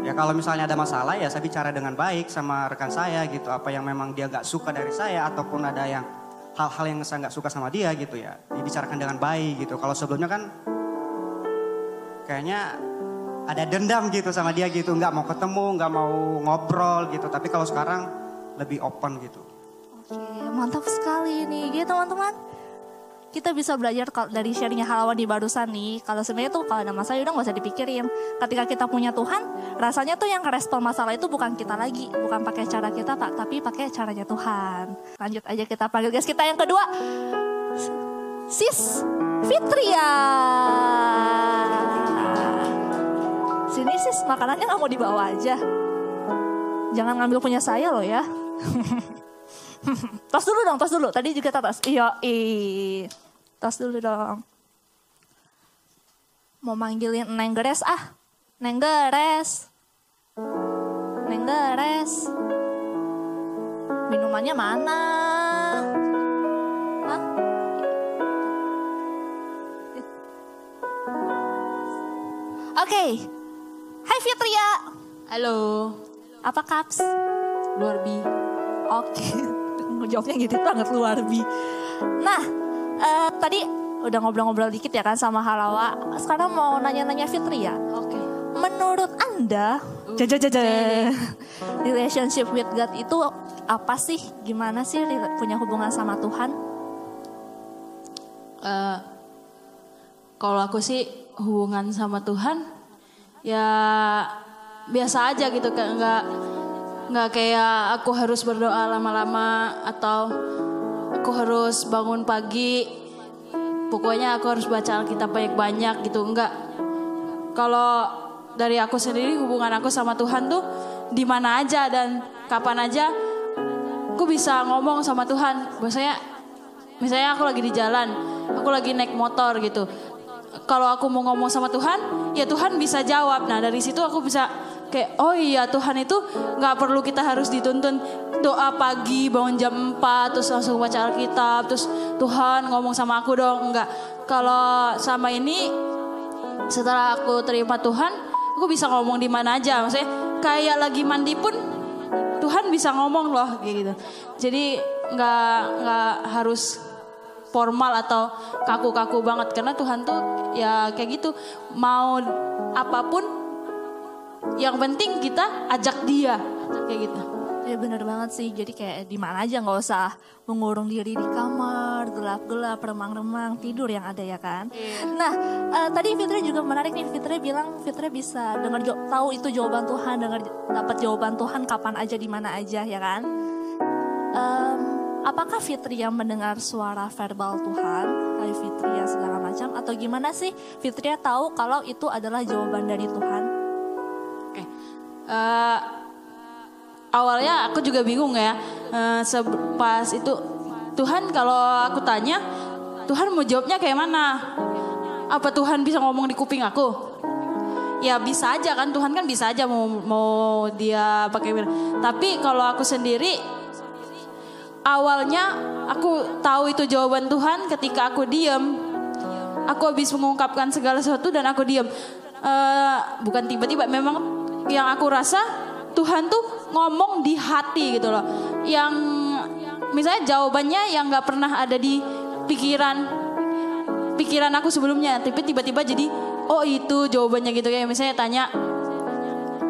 Ya 0.00 0.16
kalau 0.16 0.32
misalnya 0.32 0.64
ada 0.64 0.80
masalah 0.80 1.12
ya 1.20 1.28
saya 1.28 1.44
bicara 1.44 1.68
dengan 1.76 1.92
baik 1.92 2.32
sama 2.32 2.72
rekan 2.72 2.88
saya 2.88 3.28
gitu. 3.28 3.52
Apa 3.52 3.68
yang 3.68 3.84
memang 3.84 4.16
dia 4.16 4.32
nggak 4.32 4.48
suka 4.48 4.72
dari 4.72 4.90
saya 4.90 5.28
ataupun 5.28 5.60
ada 5.60 5.84
yang 5.84 6.04
hal-hal 6.56 6.84
yang 6.86 6.98
saya 7.06 7.26
nggak 7.26 7.34
suka 7.34 7.48
sama 7.52 7.70
dia 7.70 7.92
gitu 7.94 8.18
ya. 8.18 8.34
Dibicarakan 8.50 8.98
dengan 8.98 9.16
baik 9.20 9.66
gitu. 9.66 9.78
Kalau 9.78 9.94
sebelumnya 9.94 10.28
kan 10.30 10.42
kayaknya 12.26 12.78
ada 13.46 13.62
dendam 13.66 14.10
gitu 14.10 14.30
sama 14.34 14.50
dia 14.50 14.66
gitu. 14.70 14.94
Nggak 14.94 15.12
mau 15.14 15.24
ketemu, 15.26 15.66
nggak 15.78 15.90
mau 15.90 16.12
ngobrol 16.42 17.10
gitu. 17.14 17.26
Tapi 17.30 17.46
kalau 17.50 17.66
sekarang 17.66 18.10
lebih 18.58 18.82
open 18.82 19.22
gitu. 19.22 19.42
Oke, 20.00 20.18
mantap 20.50 20.82
sekali 20.86 21.46
nih. 21.46 21.70
Gitu 21.70 21.86
teman-teman 21.86 22.49
kita 23.30 23.54
bisa 23.54 23.78
belajar 23.78 24.10
dari 24.30 24.50
sharingnya 24.50 24.86
halawan 24.86 25.14
di 25.14 25.22
barusan 25.22 25.70
nih. 25.70 26.02
Kalau 26.02 26.26
sebenarnya 26.26 26.50
tuh 26.50 26.66
kalau 26.66 26.82
ada 26.82 26.90
masalah 26.90 27.22
udah 27.22 27.32
gak 27.38 27.46
usah 27.46 27.56
dipikirin. 27.56 28.06
Ketika 28.42 28.66
kita 28.66 28.84
punya 28.90 29.14
Tuhan, 29.14 29.42
rasanya 29.78 30.18
tuh 30.18 30.26
yang 30.26 30.42
respon 30.42 30.82
masalah 30.82 31.14
itu 31.14 31.30
bukan 31.30 31.54
kita 31.54 31.78
lagi, 31.78 32.10
bukan 32.10 32.42
pakai 32.42 32.66
cara 32.66 32.90
kita 32.90 33.14
pak, 33.14 33.38
tapi 33.38 33.62
pakai 33.62 33.86
caranya 33.94 34.26
Tuhan. 34.26 34.98
Lanjut 35.18 35.42
aja 35.46 35.64
kita 35.64 35.86
panggil 35.86 36.10
guys 36.10 36.26
kita 36.26 36.42
yang 36.42 36.58
kedua, 36.58 36.82
Sis 38.50 39.06
Fitria. 39.46 40.10
Sini 43.70 43.94
sis, 44.02 44.26
makanannya 44.26 44.66
nggak 44.66 44.80
mau 44.82 44.90
dibawa 44.90 45.30
aja. 45.30 45.54
Jangan 46.90 47.14
ngambil 47.22 47.38
punya 47.38 47.62
saya 47.62 47.94
loh 47.94 48.02
ya. 48.02 48.26
tos 50.32 50.44
dulu 50.44 50.60
dong, 50.64 50.76
tos 50.76 50.92
dulu. 50.92 51.08
Tadi 51.08 51.32
juga 51.32 51.48
tos. 51.52 51.80
Iya, 51.88 52.20
i. 52.20 53.06
Tos 53.60 53.80
dulu 53.80 54.00
dong. 54.00 54.44
Mau 56.60 56.76
manggilin 56.76 57.24
Neng 57.24 57.56
Geres 57.56 57.80
ah. 57.84 58.12
Neng 58.60 58.76
Geres. 58.76 59.72
Neng 61.28 61.48
Geres. 61.48 62.28
Minumannya 64.12 64.52
mana? 64.52 65.00
Hah? 67.08 67.22
Oke. 72.80 72.84
Okay. 72.84 73.10
Hai 74.04 74.18
Fitria. 74.20 74.68
Halo. 75.32 75.58
Apa 76.44 76.60
kaps? 76.64 77.00
Luar 77.80 78.04
bi. 78.04 78.20
Oke. 78.90 79.16
Okay 79.16 79.60
jawabnya 80.06 80.34
gitu 80.38 80.56
banget 80.60 80.88
luar 80.94 81.18
bi. 81.26 81.40
Nah, 82.24 82.42
uh, 83.00 83.30
tadi 83.38 83.60
udah 84.00 84.18
ngobrol-ngobrol 84.22 84.72
dikit 84.72 84.92
ya 84.92 85.04
kan 85.04 85.16
sama 85.16 85.44
Halawa. 85.44 86.16
Sekarang 86.16 86.52
mau 86.56 86.80
nanya-nanya 86.80 87.28
Fitri 87.28 87.68
ya. 87.68 87.76
Oke. 87.92 88.16
Okay. 88.16 88.24
Menurut 88.50 89.12
Anda, 89.20 89.78
uh, 89.78 90.16
jajajaja, 90.16 90.62
relationship 91.86 92.48
with 92.50 92.66
God 92.74 92.90
itu 92.96 93.16
apa 93.70 93.94
sih? 94.00 94.18
Gimana 94.42 94.82
sih 94.82 95.00
punya 95.38 95.60
hubungan 95.60 95.92
sama 95.92 96.18
Tuhan? 96.18 96.50
Uh, 98.60 98.98
kalau 100.40 100.60
aku 100.64 100.80
sih 100.80 101.08
hubungan 101.40 101.92
sama 101.92 102.20
Tuhan 102.20 102.64
ya 103.40 103.64
biasa 104.88 105.32
aja 105.32 105.48
gitu 105.48 105.72
kayak 105.72 105.96
nggak 105.96 106.22
nggak 107.10 107.28
kayak 107.34 108.00
aku 108.00 108.14
harus 108.14 108.46
berdoa 108.46 108.86
lama-lama 108.86 109.82
atau 109.82 110.30
aku 111.10 111.30
harus 111.34 111.84
bangun 111.90 112.22
pagi. 112.22 112.86
Pokoknya 113.90 114.38
aku 114.38 114.46
harus 114.54 114.70
baca 114.70 115.02
Alkitab 115.02 115.34
banyak-banyak 115.34 116.06
gitu 116.06 116.22
enggak 116.22 116.70
kalau 117.60 118.06
dari 118.54 118.78
aku 118.78 118.96
sendiri 118.98 119.36
hubungan 119.38 119.70
aku 119.78 119.90
sama 119.90 120.14
Tuhan 120.14 120.48
tuh 120.50 120.62
di 121.10 121.26
mana 121.26 121.62
aja 121.62 121.90
dan 121.90 122.22
kapan 122.46 122.86
aja 122.86 123.10
aku 124.14 124.24
bisa 124.24 124.62
ngomong 124.64 125.02
sama 125.02 125.26
Tuhan. 125.26 125.80
Misalnya 125.82 126.16
misalnya 127.00 127.34
aku 127.34 127.42
lagi 127.44 127.60
di 127.64 127.72
jalan 127.72 128.08
aku 128.54 128.68
lagi 128.70 128.94
naik 128.94 129.12
motor 129.12 129.58
gitu. 129.60 129.86
Kalau 130.66 130.90
aku 130.90 131.06
mau 131.06 131.22
ngomong 131.30 131.50
sama 131.50 131.70
Tuhan 131.70 132.32
ya 132.34 132.46
Tuhan 132.46 132.78
bisa 132.78 133.02
jawab. 133.02 133.44
Nah 133.44 133.58
dari 133.62 133.78
situ 133.82 133.98
aku 134.02 134.22
bisa 134.22 134.50
kayak 134.90 135.16
oh 135.22 135.32
iya 135.32 135.70
Tuhan 135.70 136.02
itu 136.02 136.18
nggak 136.58 136.74
perlu 136.76 137.00
kita 137.00 137.22
harus 137.22 137.48
dituntun. 137.48 138.02
Doa 138.40 138.72
pagi 138.74 139.28
bangun 139.28 139.56
jam 139.56 139.74
4 139.96 140.34
terus 140.34 140.48
langsung 140.50 140.80
baca 140.80 141.12
Alkitab 141.12 141.70
terus 141.70 141.86
Tuhan 142.18 142.68
ngomong 142.68 142.92
sama 142.92 143.22
aku 143.22 143.38
dong. 143.38 143.70
Enggak 143.70 143.88
kalau 144.26 144.98
sama 144.98 145.30
ini 145.30 145.70
setelah 146.68 147.16
aku 147.16 147.42
terima 147.46 147.80
Tuhan 147.80 148.12
aku 148.60 148.68
bisa 148.68 148.90
ngomong 148.90 149.16
di 149.16 149.30
mana 149.30 149.56
aja. 149.56 149.80
Maksudnya 149.80 150.40
kayak 150.44 150.76
lagi 150.76 151.00
mandi 151.06 151.32
pun 151.32 151.54
Tuhan 152.40 152.68
bisa 152.68 152.92
ngomong 152.92 153.32
loh 153.32 153.50
gitu. 153.64 153.96
Jadi 154.36 154.76
nggak 155.16 155.56
nggak 155.80 156.12
harus 156.34 156.80
formal 157.50 157.96
atau 158.04 158.28
kaku-kaku 158.68 159.24
banget. 159.24 159.52
Karena 159.56 159.72
Tuhan 159.72 160.04
tuh 160.04 160.20
ya 160.56 160.92
kayak 160.92 161.20
gitu. 161.20 161.30
Mau 161.76 162.20
apa 162.76 163.00
pun 163.08 163.39
yang 164.56 164.76
penting 164.76 165.20
kita 165.20 165.68
ajak 165.72 166.04
dia. 166.08 166.36
Kayak 166.88 167.00
gitu. 167.10 167.22
Ya 167.68 167.76
bener 167.76 168.02
banget 168.02 168.30
sih. 168.34 168.48
Jadi 168.50 168.72
kayak 168.72 169.06
di 169.06 169.20
mana 169.20 169.44
aja 169.44 169.60
nggak 169.60 169.78
usah 169.78 170.16
mengurung 170.48 170.88
diri 170.88 171.14
di 171.14 171.26
kamar 171.30 172.08
gelap-gelap 172.10 172.80
remang-remang 172.82 173.60
tidur 173.60 173.86
yang 173.86 174.02
ada 174.02 174.24
ya 174.24 174.40
kan? 174.40 174.72
Yeah. 174.74 175.06
nah 175.14 175.32
uh, 175.70 175.88
tadi 175.92 176.16
Fitri 176.16 176.40
juga 176.42 176.64
menarik 176.64 176.90
nih. 176.96 177.06
Fitri 177.12 177.36
bilang 177.38 177.78
Fitri 177.84 178.08
bisa 178.08 178.58
dengar 178.58 178.82
tahu 178.82 179.36
itu 179.36 179.52
jawaban 179.52 179.86
Tuhan 179.86 180.16
dengar 180.18 180.40
dapat 180.72 180.96
jawaban 180.98 181.38
Tuhan 181.38 181.62
kapan 181.68 181.94
aja 182.00 182.16
di 182.16 182.28
mana 182.28 182.56
aja 182.56 182.80
ya 182.82 182.98
kan? 182.98 183.22
Um, 184.30 184.80
apakah 185.28 185.60
Fitri 185.60 186.00
yang 186.00 186.16
mendengar 186.16 186.56
suara 186.58 187.12
verbal 187.12 187.60
Tuhan? 187.60 188.06
Hai 188.40 188.52
Fitri 188.56 188.90
ya 188.98 189.04
segala 189.04 189.36
macam. 189.36 189.76
Atau 189.76 189.92
gimana 189.94 190.32
sih? 190.32 190.50
Fitri 190.80 191.12
tahu 191.20 191.52
kalau 191.52 191.84
itu 191.84 192.08
adalah 192.08 192.40
jawaban 192.40 192.88
dari 192.88 193.04
Tuhan 193.04 193.59
uh, 195.30 195.78
awalnya 197.14 197.70
aku 197.70 197.78
juga 197.80 198.02
bingung 198.02 198.34
ya. 198.34 198.58
Uh, 198.90 199.22
pas 199.78 200.06
itu 200.10 200.32
Tuhan 200.98 201.30
kalau 201.30 201.86
aku 201.86 202.02
tanya 202.02 202.42
Tuhan 203.06 203.30
mau 203.30 203.46
jawabnya 203.46 203.78
kayak 203.78 203.96
mana? 203.96 204.26
Apa 205.30 205.54
Tuhan 205.54 205.86
bisa 205.86 206.02
ngomong 206.02 206.26
di 206.26 206.34
kuping 206.34 206.60
aku? 206.66 207.10
Ya 208.02 208.18
bisa 208.18 208.56
aja 208.56 208.74
kan 208.74 208.90
Tuhan 208.90 209.12
kan 209.14 209.28
bisa 209.28 209.52
aja 209.52 209.68
mau 209.68 209.84
mau 209.86 210.66
dia 210.72 211.28
pakai 211.28 211.52
tapi 212.00 212.40
kalau 212.40 212.64
aku 212.64 212.80
sendiri 212.80 213.36
awalnya 214.80 215.52
aku 215.84 216.40
tahu 216.40 216.72
itu 216.72 216.88
jawaban 216.88 217.28
Tuhan 217.28 217.68
ketika 217.68 218.14
aku 218.14 218.24
diem. 218.24 218.88
Aku 219.68 219.86
habis 219.86 220.10
mengungkapkan 220.10 220.72
segala 220.72 220.98
sesuatu 220.98 221.30
dan 221.30 221.46
aku 221.46 221.62
diem. 221.62 221.86
Uh, 222.40 223.20
bukan 223.20 223.44
tiba-tiba 223.44 223.84
memang 223.84 224.39
yang 224.68 224.90
aku 224.92 225.06
rasa 225.08 225.40
Tuhan 225.94 226.30
tuh 226.30 226.70
ngomong 226.70 227.24
di 227.26 227.34
hati 227.34 227.98
gitu 227.98 228.08
loh. 228.10 228.24
Yang 228.62 228.92
misalnya 229.96 230.22
jawabannya 230.26 230.94
yang 230.94 231.10
nggak 231.10 231.26
pernah 231.26 231.50
ada 231.60 231.76
di 231.78 231.98
pikiran 232.46 232.96
pikiran 234.20 234.52
aku 234.60 234.68
sebelumnya, 234.68 235.16
tapi 235.22 235.40
tiba-tiba 235.40 235.80
jadi 235.80 236.06
oh 236.46 236.62
itu 236.66 237.08
jawabannya 237.08 237.50
gitu. 237.56 237.68
Kayak 237.72 237.88
misalnya 237.88 238.14
tanya 238.14 238.44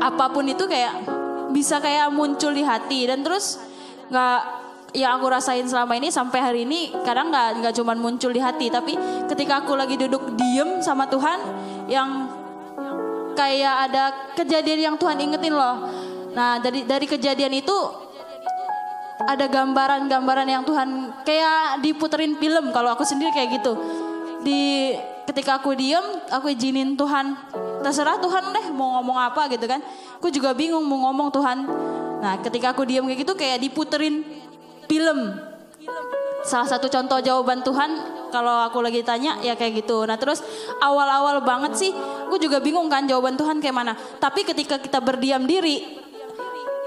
apa 0.00 0.32
pun 0.32 0.48
itu 0.48 0.64
kayak 0.66 1.06
bisa 1.54 1.78
kayak 1.78 2.10
muncul 2.12 2.50
di 2.50 2.64
hati. 2.66 3.06
Dan 3.06 3.22
terus 3.22 3.56
nggak 4.10 4.40
yang 4.90 5.22
aku 5.22 5.26
rasain 5.30 5.62
selama 5.70 5.94
ini 5.94 6.10
sampai 6.10 6.42
hari 6.42 6.60
ini 6.66 6.90
kadang 7.06 7.30
nggak 7.30 7.62
nggak 7.62 7.74
cuman 7.78 7.96
muncul 7.98 8.30
di 8.34 8.42
hati. 8.42 8.68
Tapi 8.68 8.98
ketika 9.30 9.62
aku 9.62 9.78
lagi 9.78 9.94
duduk 9.94 10.34
diem 10.34 10.82
sama 10.82 11.06
Tuhan 11.06 11.38
yang 11.86 12.29
kayak 13.34 13.74
ada 13.90 14.02
kejadian 14.36 14.80
yang 14.92 14.96
Tuhan 14.96 15.16
ingetin 15.18 15.54
loh. 15.54 15.88
Nah 16.34 16.62
dari 16.62 16.86
dari 16.86 17.06
kejadian 17.06 17.52
itu 17.58 17.76
ada 19.20 19.46
gambaran-gambaran 19.46 20.48
yang 20.48 20.64
Tuhan 20.64 21.12
kayak 21.28 21.84
diputerin 21.84 22.40
film 22.40 22.72
kalau 22.72 22.92
aku 22.94 23.04
sendiri 23.04 23.30
kayak 23.34 23.60
gitu. 23.60 23.74
di 24.40 24.96
ketika 25.28 25.60
aku 25.60 25.76
diem 25.76 26.02
aku 26.32 26.48
izinin 26.48 26.96
Tuhan 26.96 27.36
terserah 27.84 28.16
Tuhan 28.18 28.56
deh 28.56 28.66
mau 28.72 28.96
ngomong 28.96 29.20
apa 29.20 29.52
gitu 29.52 29.68
kan 29.68 29.84
aku 30.16 30.32
juga 30.32 30.56
bingung 30.56 30.80
mau 30.80 31.12
ngomong 31.12 31.28
Tuhan 31.28 31.68
nah 32.24 32.40
ketika 32.40 32.72
aku 32.72 32.88
diem 32.88 33.04
kayak 33.04 33.20
gitu 33.20 33.32
kayak 33.36 33.60
diputerin 33.60 34.24
film 34.88 35.36
salah 36.46 36.68
satu 36.68 36.88
contoh 36.88 37.20
jawaban 37.20 37.60
Tuhan 37.60 37.90
kalau 38.30 38.64
aku 38.66 38.80
lagi 38.80 39.02
tanya 39.02 39.36
ya 39.44 39.58
kayak 39.58 39.84
gitu 39.84 40.06
nah 40.08 40.16
terus 40.16 40.40
awal-awal 40.80 41.42
banget 41.44 41.76
sih 41.76 41.90
aku 42.26 42.40
juga 42.40 42.62
bingung 42.62 42.88
kan 42.88 43.04
jawaban 43.04 43.36
Tuhan 43.36 43.58
kayak 43.58 43.76
mana 43.76 43.92
tapi 44.22 44.46
ketika 44.46 44.80
kita 44.80 45.02
berdiam 45.02 45.44
diri 45.44 46.00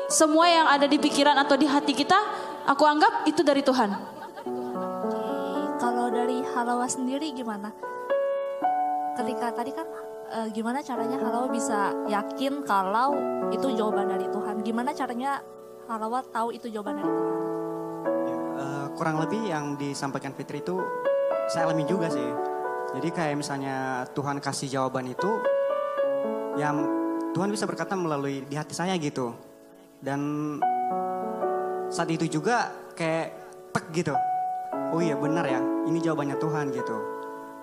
semua 0.10 0.46
yang 0.50 0.68
ada 0.70 0.90
di 0.90 0.98
pikiran 0.98 1.38
atau 1.38 1.58
di 1.58 1.70
hati 1.70 1.94
kita 1.94 2.18
aku 2.66 2.84
anggap 2.86 3.28
itu 3.30 3.42
dari 3.46 3.62
Tuhan 3.62 4.14
kalau 5.84 6.08
dari 6.08 6.40
Halawa 6.56 6.88
sendiri 6.88 7.36
gimana? 7.36 7.68
Ketika 9.20 9.52
tadi 9.52 9.72
kan 9.76 9.84
eh, 10.32 10.48
gimana 10.56 10.80
caranya 10.80 11.20
Halawa 11.20 11.52
bisa 11.52 11.92
yakin 12.08 12.64
kalau 12.64 13.20
itu 13.52 13.68
jawaban 13.76 14.08
dari 14.08 14.32
Tuhan? 14.32 14.64
Gimana 14.64 14.96
caranya 14.96 15.44
Halawa 15.92 16.24
tahu 16.24 16.56
itu 16.56 16.72
jawaban 16.72 17.04
dari 17.04 17.12
Tuhan? 17.12 17.53
Eh, 18.54 18.88
kurang 18.94 19.18
lebih 19.18 19.50
yang 19.50 19.74
disampaikan 19.74 20.38
Fitri 20.38 20.62
itu 20.62 20.78
saya 21.50 21.66
alami 21.66 21.90
juga 21.90 22.06
sih. 22.14 22.30
Jadi 22.94 23.10
kayak 23.10 23.42
misalnya 23.42 24.06
Tuhan 24.14 24.38
kasih 24.38 24.70
jawaban 24.70 25.10
itu 25.10 25.32
yang 26.54 26.86
Tuhan 27.34 27.50
bisa 27.50 27.66
berkata 27.66 27.98
melalui 27.98 28.46
di 28.46 28.54
hati 28.54 28.78
saya 28.78 28.94
gitu. 29.02 29.34
Dan 29.98 30.22
saat 31.90 32.14
itu 32.14 32.30
juga 32.30 32.70
kayak 32.94 33.28
tek 33.74 33.86
gitu. 33.90 34.14
Oh 34.94 35.02
iya 35.02 35.18
benar 35.18 35.50
ya, 35.50 35.58
ini 35.90 35.98
jawabannya 35.98 36.38
Tuhan 36.38 36.70
gitu. 36.70 36.98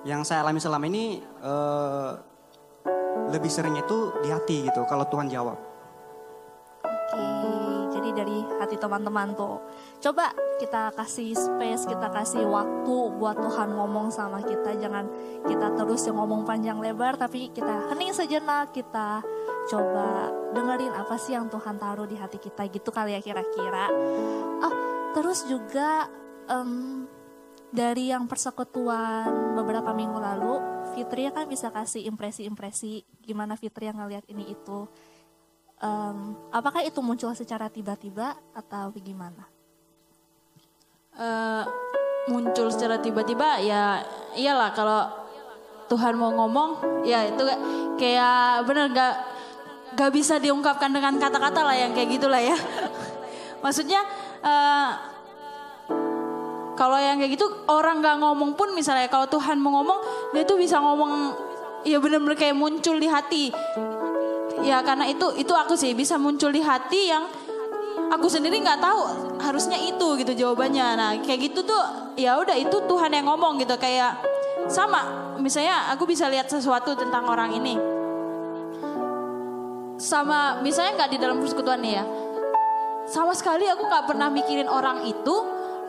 Yang 0.02 0.26
saya 0.26 0.42
alami 0.42 0.58
selama 0.58 0.90
ini 0.90 1.22
eh, 1.22 2.10
lebih 3.30 3.46
seringnya 3.46 3.86
itu 3.86 4.10
di 4.26 4.28
hati 4.34 4.66
gitu 4.66 4.82
kalau 4.90 5.06
Tuhan 5.06 5.30
jawab. 5.30 5.69
Jadi 8.10 8.26
dari 8.26 8.42
hati 8.58 8.74
teman-teman 8.74 9.38
tuh. 9.38 9.62
Coba 10.02 10.34
kita 10.58 10.90
kasih 10.98 11.30
space, 11.30 11.86
kita 11.86 12.10
kasih 12.10 12.42
waktu 12.42 12.96
buat 13.14 13.38
Tuhan 13.38 13.70
ngomong 13.70 14.10
sama 14.10 14.42
kita. 14.42 14.74
Jangan 14.82 15.06
kita 15.46 15.78
terus 15.78 16.02
yang 16.10 16.18
ngomong 16.18 16.42
panjang 16.42 16.82
lebar, 16.82 17.14
tapi 17.14 17.54
kita 17.54 17.86
hening 17.94 18.10
sejenak, 18.10 18.74
kita 18.74 19.22
coba 19.70 20.34
dengerin 20.50 20.90
apa 20.90 21.14
sih 21.22 21.38
yang 21.38 21.46
Tuhan 21.46 21.78
taruh 21.78 22.10
di 22.10 22.18
hati 22.18 22.42
kita 22.42 22.66
gitu 22.66 22.90
kali 22.90 23.14
ya 23.14 23.22
kira-kira. 23.22 23.86
Oh, 24.58 24.74
terus 25.14 25.46
juga 25.46 26.10
em, 26.50 27.06
dari 27.70 28.10
yang 28.10 28.26
persekutuan 28.26 29.54
beberapa 29.54 29.94
minggu 29.94 30.18
lalu, 30.18 30.58
Fitri 30.98 31.30
kan 31.30 31.46
bisa 31.46 31.70
kasih 31.70 32.10
impresi-impresi 32.10 33.06
gimana 33.22 33.54
Fitri 33.54 33.86
yang 33.86 34.02
ngeliat 34.02 34.26
ini 34.26 34.50
itu. 34.50 34.90
Em, 35.80 36.36
apakah 36.52 36.84
itu 36.84 37.00
muncul 37.00 37.32
secara 37.32 37.72
tiba-tiba 37.72 38.36
atau 38.52 38.92
gimana? 39.00 39.48
Eh, 41.16 41.64
muncul 42.28 42.68
secara 42.68 43.00
tiba-tiba 43.00 43.64
ya 43.64 44.04
iyalah 44.36 44.76
kalau 44.76 45.08
Tuhan 45.88 46.20
mau 46.20 46.30
ngomong 46.36 47.02
ya 47.02 47.26
itu 47.26 47.42
kayak- 47.96 48.62
bener 48.68 48.92
gak 48.92 49.14
gak 49.96 50.10
bisa 50.14 50.38
diungkapkan 50.38 50.92
dengan 50.92 51.16
kata-kata 51.18 51.66
lah 51.66 51.74
yang 51.74 51.96
kayak 51.96 52.20
gitulah 52.20 52.38
ya 52.38 52.54
maksudnya 53.64 54.04
eh, 54.44 54.90
kalau 56.76 56.96
yang 57.00 57.18
kayak 57.18 57.40
gitu 57.40 57.48
orang 57.66 58.04
gak 58.04 58.20
ngomong 58.20 58.52
pun 58.54 58.70
misalnya 58.76 59.08
kalau 59.08 59.26
Tuhan 59.26 59.58
mau 59.58 59.80
ngomong 59.80 60.32
dia 60.36 60.44
tuh 60.44 60.60
bisa 60.60 60.78
ngomong 60.78 61.34
ya 61.88 61.96
bener-bener 61.98 62.36
kayak 62.36 62.54
muncul 62.54 63.00
di 63.00 63.08
hati 63.08 63.44
ya 64.60 64.82
karena 64.82 65.08
itu 65.08 65.32
itu 65.38 65.52
aku 65.54 65.78
sih 65.78 65.94
bisa 65.94 66.18
muncul 66.20 66.50
di 66.52 66.60
hati 66.60 67.08
yang 67.08 67.24
aku 68.10 68.26
sendiri 68.26 68.58
nggak 68.58 68.82
tahu 68.82 69.00
harusnya 69.40 69.78
itu 69.78 70.18
gitu 70.20 70.32
jawabannya. 70.46 70.86
Nah 70.98 71.10
kayak 71.22 71.50
gitu 71.50 71.64
tuh 71.64 71.82
ya 72.18 72.36
udah 72.36 72.56
itu 72.58 72.76
Tuhan 72.84 73.10
yang 73.14 73.26
ngomong 73.30 73.62
gitu. 73.62 73.74
Kayak 73.78 74.18
sama 74.66 75.34
misalnya 75.38 75.88
aku 75.94 76.04
bisa 76.04 76.26
lihat 76.28 76.50
sesuatu 76.50 76.98
tentang 76.98 77.24
orang 77.30 77.54
ini. 77.56 77.74
Sama 80.00 80.58
misalnya 80.64 81.04
nggak 81.04 81.10
di 81.12 81.18
dalam 81.20 81.36
persekutuan 81.38 81.80
nih 81.80 81.92
ya. 82.00 82.04
Sama 83.10 83.34
sekali 83.34 83.66
aku 83.66 83.86
nggak 83.86 84.06
pernah 84.06 84.28
mikirin 84.30 84.70
orang 84.70 85.06
itu 85.06 85.36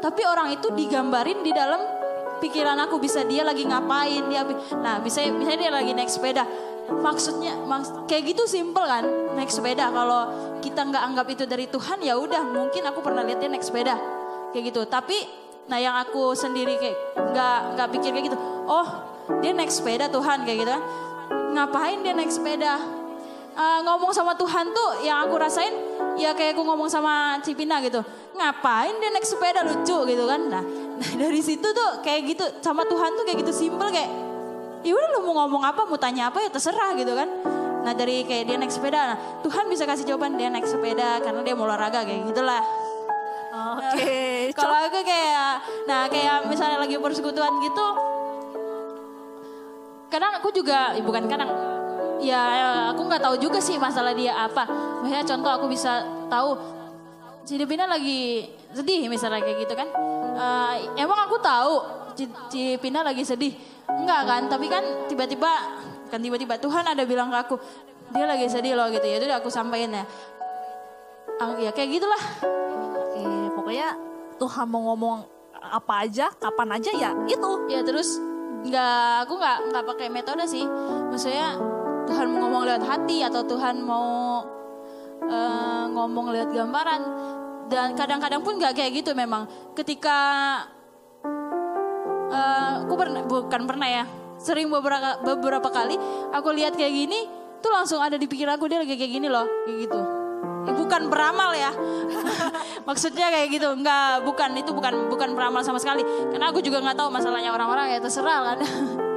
tapi 0.02 0.26
orang 0.26 0.58
itu 0.58 0.74
digambarin 0.74 1.46
di 1.46 1.54
dalam 1.54 2.01
pikiran 2.42 2.76
aku 2.82 2.98
bisa 2.98 3.22
dia 3.24 3.46
lagi 3.46 3.64
ngapain 3.64 4.26
dia 4.28 4.42
nah 4.82 4.98
misalnya 4.98 5.38
misalnya 5.38 5.60
dia 5.70 5.72
lagi 5.72 5.92
naik 5.94 6.10
sepeda. 6.10 6.44
Maksudnya 6.92 7.56
maks- 7.64 7.94
kayak 8.10 8.36
gitu 8.36 8.44
simple 8.50 8.84
kan 8.84 9.06
naik 9.38 9.54
sepeda. 9.54 9.94
Kalau 9.94 10.22
kita 10.60 10.82
nggak 10.90 11.04
anggap 11.14 11.28
itu 11.30 11.44
dari 11.48 11.70
Tuhan 11.70 12.04
ya 12.04 12.18
udah 12.20 12.44
mungkin 12.50 12.84
aku 12.90 13.00
pernah 13.00 13.24
lihat 13.24 13.40
dia 13.40 13.48
naik 13.48 13.64
sepeda. 13.64 13.96
Kayak 14.52 14.74
gitu. 14.74 14.82
Tapi 14.90 15.18
nah 15.70 15.80
yang 15.80 15.96
aku 15.96 16.36
sendiri 16.36 16.76
kayak 16.82 16.98
nggak 17.32 17.60
nggak 17.78 17.88
pikir 17.96 18.10
kayak 18.12 18.26
gitu. 18.34 18.38
Oh 18.68 18.88
dia 19.40 19.56
naik 19.56 19.72
sepeda 19.72 20.12
Tuhan 20.12 20.44
kayak 20.44 20.58
gitu 20.66 20.72
kan. 20.74 20.84
Ngapain 21.56 22.04
dia 22.04 22.12
naik 22.12 22.34
sepeda 22.34 23.01
Eh, 23.52 23.80
ngomong 23.84 24.16
sama 24.16 24.32
Tuhan 24.40 24.72
tuh 24.72 25.04
yang 25.04 25.28
aku 25.28 25.36
rasain 25.36 25.76
ya 26.16 26.32
kayak 26.32 26.56
aku 26.56 26.64
ngomong 26.64 26.88
sama 26.88 27.36
Cipina 27.44 27.84
gitu 27.84 28.00
ngapain 28.32 28.96
dia 28.96 29.12
naik 29.12 29.28
sepeda 29.28 29.68
lucu? 29.68 30.08
gitu 30.08 30.24
kan. 30.24 30.40
Nah, 30.48 30.64
nah 30.96 31.12
dari 31.28 31.44
situ 31.44 31.68
tuh 31.68 32.00
kayak 32.00 32.32
gitu 32.32 32.46
sama 32.64 32.88
Tuhan 32.88 33.12
tuh 33.20 33.28
kayak 33.28 33.44
gitu 33.44 33.52
simple 33.52 33.92
kayak 33.92 34.08
ya 34.88 34.96
udah 34.96 35.10
lu 35.20 35.20
mau 35.28 35.44
ngomong 35.44 35.68
apa 35.68 35.84
mau 35.84 36.00
tanya 36.00 36.32
apa 36.32 36.40
ya 36.40 36.48
terserah 36.48 36.96
gitu 36.96 37.12
kan. 37.12 37.28
Nah 37.84 37.92
dari 37.92 38.24
kayak 38.24 38.44
dia 38.48 38.56
naik 38.56 38.72
sepeda 38.72 39.00
nah, 39.14 39.18
Tuhan 39.44 39.68
bisa 39.68 39.84
kasih 39.84 40.08
jawaban 40.08 40.40
dia 40.40 40.48
naik 40.48 40.64
sepeda 40.64 41.20
karena 41.20 41.44
dia 41.44 41.52
mau 41.52 41.68
olahraga 41.68 42.08
kayak 42.08 42.32
gitulah. 42.32 42.64
Oke, 43.52 44.48
kalau 44.58 44.80
aku 44.80 45.04
kayak 45.04 45.60
nah 45.92 46.08
kayak 46.08 46.48
misalnya 46.48 46.80
lagi 46.80 46.96
persekutuan 46.96 47.52
gitu 47.60 47.88
kadang 50.12 50.40
aku 50.40 50.52
juga 50.52 50.92
eh, 50.96 51.04
bukan 51.04 51.24
kadang 51.28 51.52
ya 52.22 52.42
aku 52.94 53.02
nggak 53.10 53.22
tahu 53.22 53.36
juga 53.42 53.58
sih 53.58 53.76
masalah 53.82 54.14
dia 54.14 54.38
apa. 54.38 54.66
Misalnya 55.02 55.26
contoh 55.26 55.52
aku 55.52 55.66
bisa 55.68 56.06
tahu 56.30 56.58
si 57.44 57.58
Devina 57.58 57.90
lagi 57.90 58.48
sedih 58.72 59.10
misalnya 59.10 59.42
kayak 59.42 59.58
gitu 59.66 59.74
kan. 59.74 59.90
Eh, 60.38 60.76
emang 61.02 61.20
aku 61.28 61.42
tahu 61.42 61.74
Ci- 62.16 62.38
Cipina 62.52 63.02
lagi 63.02 63.26
sedih? 63.26 63.56
Enggak 63.90 64.22
kan 64.28 64.42
tapi 64.48 64.72
kan 64.72 64.84
tiba-tiba 65.08 65.52
kan 66.12 66.20
tiba-tiba 66.20 66.60
Tuhan 66.60 66.84
ada 66.84 67.04
bilang 67.08 67.32
ke 67.32 67.38
aku 67.40 67.56
dia 68.12 68.28
lagi 68.28 68.48
sedih 68.48 68.78
loh 68.78 68.88
gitu. 68.92 69.04
Ya 69.04 69.18
itu 69.20 69.28
aku 69.32 69.50
sampaikan 69.50 69.92
ya. 69.96 70.06
Ah, 71.42 71.58
ya 71.58 71.72
kayak 71.74 71.98
gitulah. 71.98 72.24
Oke, 73.02 73.24
pokoknya 73.58 73.98
Tuhan 74.38 74.66
mau 74.70 74.94
ngomong 74.94 75.26
apa 75.62 76.06
aja, 76.06 76.30
kapan 76.38 76.78
aja 76.78 76.92
ya 76.94 77.10
itu. 77.26 77.52
ya 77.72 77.82
terus 77.82 78.20
nggak 78.62 79.26
aku 79.26 79.34
nggak 79.42 79.58
nggak 79.74 79.84
pakai 79.90 80.08
metode 80.12 80.46
sih. 80.46 80.68
Maksudnya 81.10 81.58
Tuhan 82.08 82.26
mau 82.32 82.40
ngomong 82.48 82.64
lewat 82.66 82.84
hati 82.86 83.22
atau 83.22 83.42
Tuhan 83.46 83.82
mau 83.84 84.42
eh, 85.26 85.84
ngomong 85.92 86.34
lewat 86.34 86.50
gambaran. 86.54 87.02
Dan 87.72 87.96
kadang-kadang 87.96 88.44
pun 88.44 88.60
nggak 88.60 88.76
kayak 88.76 88.92
gitu 89.04 89.12
memang. 89.16 89.48
Ketika 89.78 90.18
eh, 92.32 92.72
aku 92.84 92.94
pernah 92.98 93.22
bukan 93.26 93.62
pernah 93.68 93.88
ya 93.88 94.06
sering 94.42 94.74
beberapa 94.74 95.22
beberapa 95.22 95.70
kali 95.70 95.94
aku 96.34 96.50
lihat 96.50 96.74
kayak 96.74 96.90
gini 96.90 97.30
tuh 97.62 97.70
langsung 97.70 98.02
ada 98.02 98.18
di 98.18 98.26
pikiran 98.26 98.58
aku 98.58 98.66
dia 98.66 98.82
lagi 98.82 98.98
kayak 98.98 99.14
gini 99.22 99.28
loh 99.30 99.46
kayak 99.70 99.78
gitu. 99.86 100.02
Bukan 100.62 101.10
beramal 101.10 101.58
ya. 101.58 101.74
Maksudnya 102.90 103.30
kayak 103.34 103.48
gitu 103.54 103.70
nggak 103.70 104.26
bukan 104.26 104.50
itu 104.58 104.74
bukan 104.74 105.10
bukan 105.10 105.30
beramal 105.38 105.62
sama 105.62 105.78
sekali. 105.78 106.02
Karena 106.34 106.50
aku 106.50 106.62
juga 106.62 106.82
nggak 106.82 106.98
tahu 106.98 107.10
masalahnya 107.14 107.54
orang-orang 107.54 107.94
ya 107.94 108.00
terserah 108.02 108.54
kan 108.54 108.58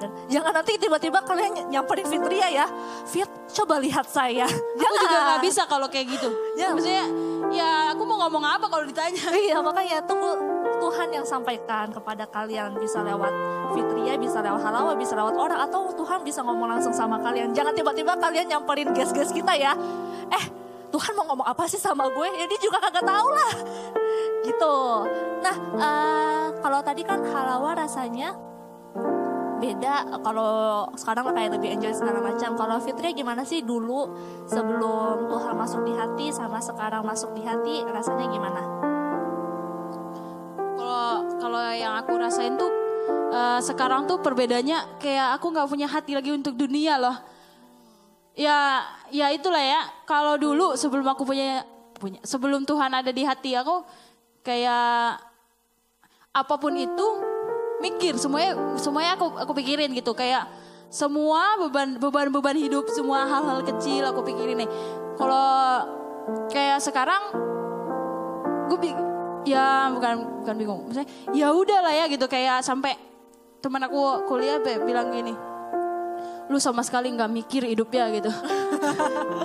Benar-benar. 0.00 0.30
Jangan 0.30 0.52
nanti 0.54 0.72
tiba-tiba 0.76 1.18
kalian 1.20 1.50
ny- 1.52 1.68
nyamperin 1.68 2.06
Fitria 2.06 2.48
ya. 2.48 2.66
Fit, 3.04 3.26
coba 3.52 3.76
lihat 3.76 4.06
saya. 4.06 4.46
aku 4.46 4.94
juga 5.04 5.18
nggak 5.26 5.40
bisa 5.42 5.62
kalau 5.64 5.86
kayak 5.86 6.06
gitu 6.10 6.28
Ya. 6.54 6.70
maksudnya 6.70 7.04
ya 7.48 7.70
aku 7.90 8.02
mau 8.02 8.18
ngomong 8.20 8.44
apa 8.44 8.66
kalau 8.66 8.84
ditanya 8.84 9.24
Iya, 9.44 9.58
makanya 9.58 10.02
tunggu 10.02 10.36
Tuhan 10.78 11.08
yang 11.10 11.24
sampaikan 11.24 11.90
kepada 11.90 12.24
kalian 12.24 12.76
bisa 12.76 13.00
lewat 13.00 13.32
Fitria, 13.68 14.14
bisa 14.14 14.38
lewat 14.38 14.60
Halawa, 14.60 14.94
bisa 14.94 15.12
lewat 15.12 15.34
orang 15.34 15.60
atau 15.60 15.90
Tuhan 15.92 16.22
bisa 16.22 16.40
ngomong 16.40 16.70
langsung 16.70 16.92
sama 16.92 17.18
kalian. 17.18 17.50
Jangan 17.50 17.72
tiba-tiba 17.72 18.14
kalian 18.14 18.46
nyamperin 18.48 18.92
guest-guest 18.92 19.30
kita 19.30 19.52
ya. 19.52 19.74
Eh, 20.28 20.44
Tuhan 20.88 21.12
mau 21.12 21.26
ngomong 21.26 21.44
apa 21.44 21.66
sih 21.66 21.76
sama 21.76 22.08
gue? 22.08 22.28
Ya 22.32 22.46
dia 22.46 22.58
juga 22.58 22.80
kagak 22.80 23.04
tahu 23.04 23.28
lah. 23.28 23.52
Gitu. 24.40 24.76
Nah, 25.38 25.56
eh, 25.76 26.44
kalau 26.58 26.80
tadi 26.80 27.02
kan 27.02 27.20
Halawa 27.22 27.76
rasanya 27.76 28.32
beda 29.58 30.22
kalau 30.22 30.86
sekarang 30.94 31.34
kayak 31.34 31.58
lebih 31.58 31.74
enjoy 31.74 31.92
segala 31.92 32.22
macam 32.22 32.54
kalau 32.54 32.78
Fitria 32.78 33.10
gimana 33.10 33.42
sih 33.42 33.66
dulu 33.66 34.14
sebelum 34.46 35.26
Tuhan 35.26 35.54
masuk 35.58 35.82
di 35.82 35.92
hati 35.98 36.26
sama 36.30 36.62
sekarang 36.62 37.02
masuk 37.02 37.34
di 37.34 37.42
hati 37.42 37.82
rasanya 37.84 38.26
gimana 38.30 38.62
kalau 40.78 41.10
kalau 41.42 41.62
yang 41.74 41.98
aku 41.98 42.14
rasain 42.16 42.54
tuh 42.54 42.88
Eh, 43.28 43.60
sekarang 43.60 44.08
tuh 44.08 44.24
perbedaannya 44.24 44.96
kayak 44.96 45.36
aku 45.36 45.52
nggak 45.52 45.68
punya 45.68 45.84
hati 45.84 46.16
lagi 46.16 46.32
untuk 46.32 46.56
dunia 46.56 46.96
loh. 46.96 47.16
Ya, 48.32 48.80
ya 49.12 49.28
itulah 49.28 49.60
ya. 49.60 49.84
Kalau 50.08 50.40
dulu 50.40 50.72
sebelum 50.80 51.04
aku 51.12 51.28
punya 51.28 51.60
punya 52.00 52.24
sebelum 52.24 52.64
Tuhan 52.64 52.88
ada 52.88 53.10
di 53.12 53.26
hati 53.28 53.52
aku 53.52 53.84
kayak 54.40 55.20
apa 56.32 56.54
pun 56.56 56.72
itu 56.78 57.06
mikir 57.78 58.14
semuanya 58.18 58.54
semuanya 58.78 59.14
aku 59.14 59.26
aku 59.38 59.52
pikirin 59.58 59.92
gitu. 59.94 60.12
Kayak 60.14 60.48
semua 60.88 61.60
beban 61.60 62.00
beban 62.00 62.32
beban 62.32 62.56
hidup 62.56 62.88
semua 62.92 63.28
hal-hal 63.28 63.60
kecil 63.64 64.04
aku 64.08 64.24
pikirin 64.24 64.64
nih. 64.64 64.70
Kalau 65.18 65.50
kayak 66.52 66.78
sekarang 66.80 67.22
gue 68.68 68.78
ya 69.48 69.88
bukan 69.92 70.44
bukan 70.44 70.54
bingung. 70.56 70.80
Maksudnya 70.88 71.08
ya 71.32 71.52
udah 71.52 71.78
lah 71.84 71.94
ya 71.94 72.04
gitu. 72.08 72.26
Kayak 72.28 72.64
sampai 72.64 72.96
teman 73.58 73.82
aku 73.82 74.26
kuliah 74.30 74.62
be, 74.62 74.78
bilang 74.86 75.10
gini 75.10 75.34
lu 76.48 76.56
sama 76.56 76.80
sekali 76.80 77.12
nggak 77.12 77.28
mikir 77.28 77.62
hidupnya 77.68 78.08
gitu. 78.08 78.32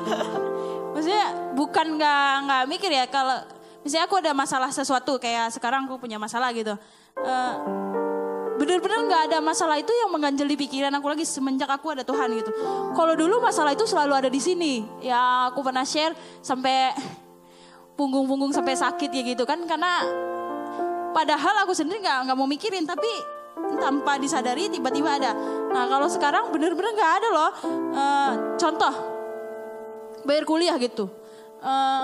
Maksudnya 0.96 1.52
bukan 1.52 2.00
nggak 2.00 2.32
nggak 2.48 2.64
mikir 2.72 2.92
ya. 2.96 3.06
Kalau 3.12 3.44
misalnya 3.84 4.08
aku 4.08 4.16
ada 4.24 4.32
masalah 4.32 4.72
sesuatu 4.72 5.20
kayak 5.20 5.52
sekarang 5.52 5.84
aku 5.86 6.00
punya 6.00 6.16
masalah 6.16 6.56
gitu. 6.56 6.72
Eh, 7.20 7.54
bener-bener 8.54 9.00
nggak 9.10 9.22
ada 9.32 9.38
masalah 9.42 9.82
itu 9.82 9.90
yang 9.90 10.14
mengganjeli 10.14 10.54
pikiran 10.54 10.94
aku 10.94 11.08
lagi 11.10 11.26
semenjak 11.26 11.70
aku 11.70 11.94
ada 11.94 12.04
Tuhan 12.06 12.30
gitu. 12.38 12.52
Kalau 12.94 13.14
dulu 13.18 13.42
masalah 13.42 13.74
itu 13.74 13.86
selalu 13.90 14.14
ada 14.14 14.30
di 14.30 14.42
sini. 14.42 14.86
Ya 15.02 15.50
aku 15.50 15.66
pernah 15.66 15.84
share 15.86 16.14
sampai 16.44 16.94
punggung-punggung 17.94 18.54
sampai 18.54 18.74
sakit 18.74 19.10
ya 19.14 19.22
gitu 19.22 19.46
kan 19.46 19.62
karena 19.70 20.02
padahal 21.14 21.66
aku 21.66 21.78
sendiri 21.78 22.02
nggak 22.02 22.30
nggak 22.30 22.38
mau 22.38 22.50
mikirin 22.50 22.90
tapi 22.90 23.10
tanpa 23.78 24.18
disadari 24.18 24.70
tiba-tiba 24.70 25.18
ada. 25.18 25.32
Nah 25.70 25.86
kalau 25.90 26.10
sekarang 26.10 26.50
bener-bener 26.50 26.94
nggak 26.94 27.12
ada 27.22 27.28
loh. 27.30 27.52
Eh, 27.94 28.32
contoh 28.58 28.94
bayar 30.26 30.44
kuliah 30.46 30.76
gitu. 30.82 31.10
Eh, 31.64 32.04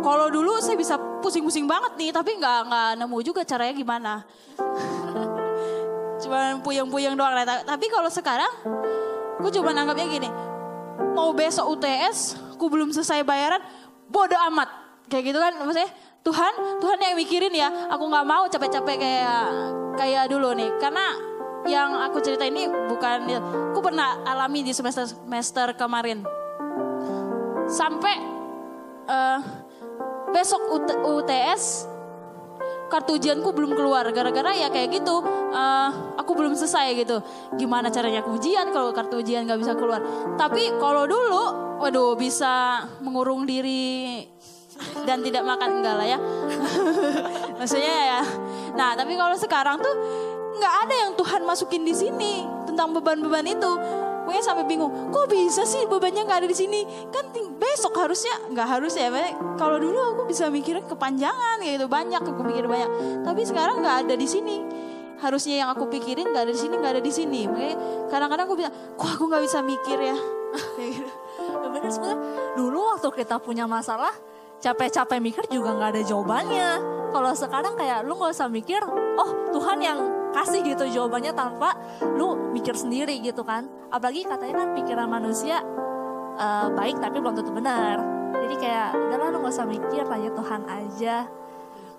kalau 0.00 0.26
dulu 0.32 0.58
saya 0.58 0.74
bisa 0.74 0.96
pusing-pusing 1.20 1.68
banget 1.68 1.92
nih, 2.00 2.10
tapi 2.10 2.36
nggak 2.40 2.58
nggak 2.68 2.90
nemu 3.04 3.18
juga 3.20 3.44
caranya 3.44 3.74
gimana. 3.76 4.12
Cuman 6.20 6.60
puyeng-puyeng 6.60 7.16
doang. 7.16 7.32
Ta- 7.42 7.64
Tapi 7.64 7.86
kalau 7.88 8.08
sekarang, 8.12 8.52
gue 9.40 9.50
cuma 9.52 9.72
anggapnya 9.72 10.06
gini, 10.06 10.28
mau 11.16 11.32
besok 11.32 11.76
UTS, 11.76 12.36
aku 12.56 12.68
belum 12.68 12.92
selesai 12.92 13.24
bayaran, 13.24 13.60
bodo 14.06 14.36
amat. 14.52 14.68
Kayak 15.10 15.34
gitu 15.34 15.38
kan, 15.40 15.52
maksudnya 15.58 15.90
Tuhan, 16.20 16.52
Tuhan 16.78 16.98
yang 17.00 17.14
mikirin 17.16 17.54
ya. 17.56 17.68
Aku 17.90 18.06
nggak 18.06 18.26
mau 18.28 18.44
capek-capek 18.46 18.96
kayak 19.00 19.44
kayak 19.96 20.24
dulu 20.30 20.54
nih, 20.54 20.70
karena 20.78 21.16
yang 21.66 21.92
aku 21.92 22.22
cerita 22.24 22.44
ini 22.46 22.68
bukan, 22.88 23.28
aku 23.72 23.80
pernah 23.84 24.22
alami 24.24 24.64
di 24.64 24.72
semester 24.72 25.04
semester 25.04 25.76
kemarin 25.76 26.24
sampai 27.68 28.16
eh, 29.06 29.38
besok 30.30 30.62
UT- 30.70 31.00
UTS 31.04 31.89
kartu 32.90 33.16
ujianku 33.16 33.54
belum 33.54 33.78
keluar. 33.78 34.04
Gara-gara 34.10 34.50
ya 34.52 34.68
kayak 34.68 35.00
gitu 35.00 35.22
eh, 35.54 35.90
aku 36.18 36.34
belum 36.34 36.58
selesai 36.58 36.98
gitu. 36.98 37.22
Gimana 37.54 37.88
caranya 37.88 38.20
aku 38.26 38.36
ujian 38.36 38.74
kalau 38.74 38.90
kartu 38.90 39.22
ujian 39.22 39.46
nggak 39.46 39.62
bisa 39.62 39.78
keluar? 39.78 40.02
Tapi 40.34 40.74
kalau 40.82 41.06
dulu 41.06 41.44
waduh 41.80 42.18
bisa 42.18 42.84
mengurung 43.00 43.48
diri 43.48 44.26
dan 45.06 45.22
tidak 45.22 45.46
makan 45.46 45.80
enggak 45.80 45.94
lah 45.94 46.06
ya. 46.10 46.18
Maksudnya 47.60 47.96
ya. 48.18 48.20
Nah 48.74 48.98
tapi 48.98 49.14
kalau 49.14 49.38
sekarang 49.38 49.78
tuh 49.78 49.94
nggak 50.60 50.74
ada 50.84 50.94
yang 51.06 51.10
Tuhan 51.16 51.40
masukin 51.46 51.82
di 51.86 51.94
sini 51.96 52.44
tentang 52.68 52.92
beban-beban 52.92 53.46
itu 53.48 53.72
Pokoknya 54.24 54.44
sampai 54.44 54.64
bingung, 54.68 54.92
kok 55.10 55.26
bisa 55.32 55.64
sih 55.64 55.88
bebannya 55.88 56.22
nggak 56.28 56.44
ada 56.44 56.48
di 56.48 56.56
sini? 56.56 56.84
Kan 57.08 57.32
besok 57.56 57.96
harusnya 57.96 58.36
nggak 58.52 58.68
harus 58.68 58.94
ya. 58.94 59.08
Kalau 59.56 59.80
dulu 59.80 59.98
aku 60.16 60.22
bisa 60.28 60.52
mikirin 60.52 60.84
kepanjangan 60.84 61.60
gitu 61.64 61.88
banyak 61.88 62.20
aku 62.20 62.42
mikir 62.44 62.68
banyak. 62.68 62.90
Tapi 63.24 63.40
sekarang 63.48 63.80
nggak 63.80 64.06
ada 64.06 64.14
di 64.14 64.28
sini. 64.28 64.62
Harusnya 65.20 65.64
yang 65.64 65.68
aku 65.72 65.88
pikirin 65.92 66.32
nggak 66.32 66.48
ada 66.48 66.52
di 66.52 66.60
sini, 66.60 66.74
nggak 66.80 66.92
ada 66.96 67.02
di 67.04 67.12
sini. 67.12 67.40
Makanya 67.44 67.76
kadang-kadang 68.08 68.44
aku 68.48 68.56
bilang, 68.56 68.74
kok 68.96 69.08
aku 69.16 69.24
nggak 69.28 69.42
bisa 69.44 69.58
mikir 69.60 69.98
ya? 70.00 70.16
Kayak 70.76 70.90
gitu. 71.00 71.10
Ya 71.80 71.90
sebenarnya 71.90 72.18
dulu 72.54 72.78
waktu 72.92 73.08
kita 73.24 73.36
punya 73.40 73.64
masalah 73.64 74.12
capek-capek 74.60 75.18
mikir 75.18 75.44
juga 75.48 75.72
nggak 75.74 75.90
ada 75.96 76.02
jawabannya. 76.04 76.70
Kalau 77.10 77.32
sekarang 77.34 77.74
kayak 77.74 78.06
lu 78.06 78.14
nggak 78.14 78.32
usah 78.36 78.46
mikir, 78.46 78.78
oh 79.16 79.30
Tuhan 79.50 79.78
yang 79.82 79.98
kasih 80.30 80.60
gitu 80.62 80.84
jawabannya 80.86 81.32
tanpa 81.34 81.74
lu 82.16 82.50
mikir 82.54 82.74
sendiri 82.74 83.18
gitu 83.20 83.42
kan. 83.42 83.66
Apalagi 83.90 84.26
katanya 84.26 84.54
kan 84.64 84.68
pikiran 84.78 85.08
manusia 85.10 85.62
eh, 86.38 86.68
baik 86.74 86.98
tapi 86.98 87.16
belum 87.18 87.34
tentu 87.36 87.52
benar. 87.54 88.00
Jadi 88.40 88.54
kayak 88.56 88.88
udahlah 88.96 89.28
lu 89.30 89.38
nggak 89.42 89.54
usah 89.54 89.66
mikir 89.68 90.02
tanya 90.06 90.30
Tuhan 90.32 90.62
aja. 90.66 91.16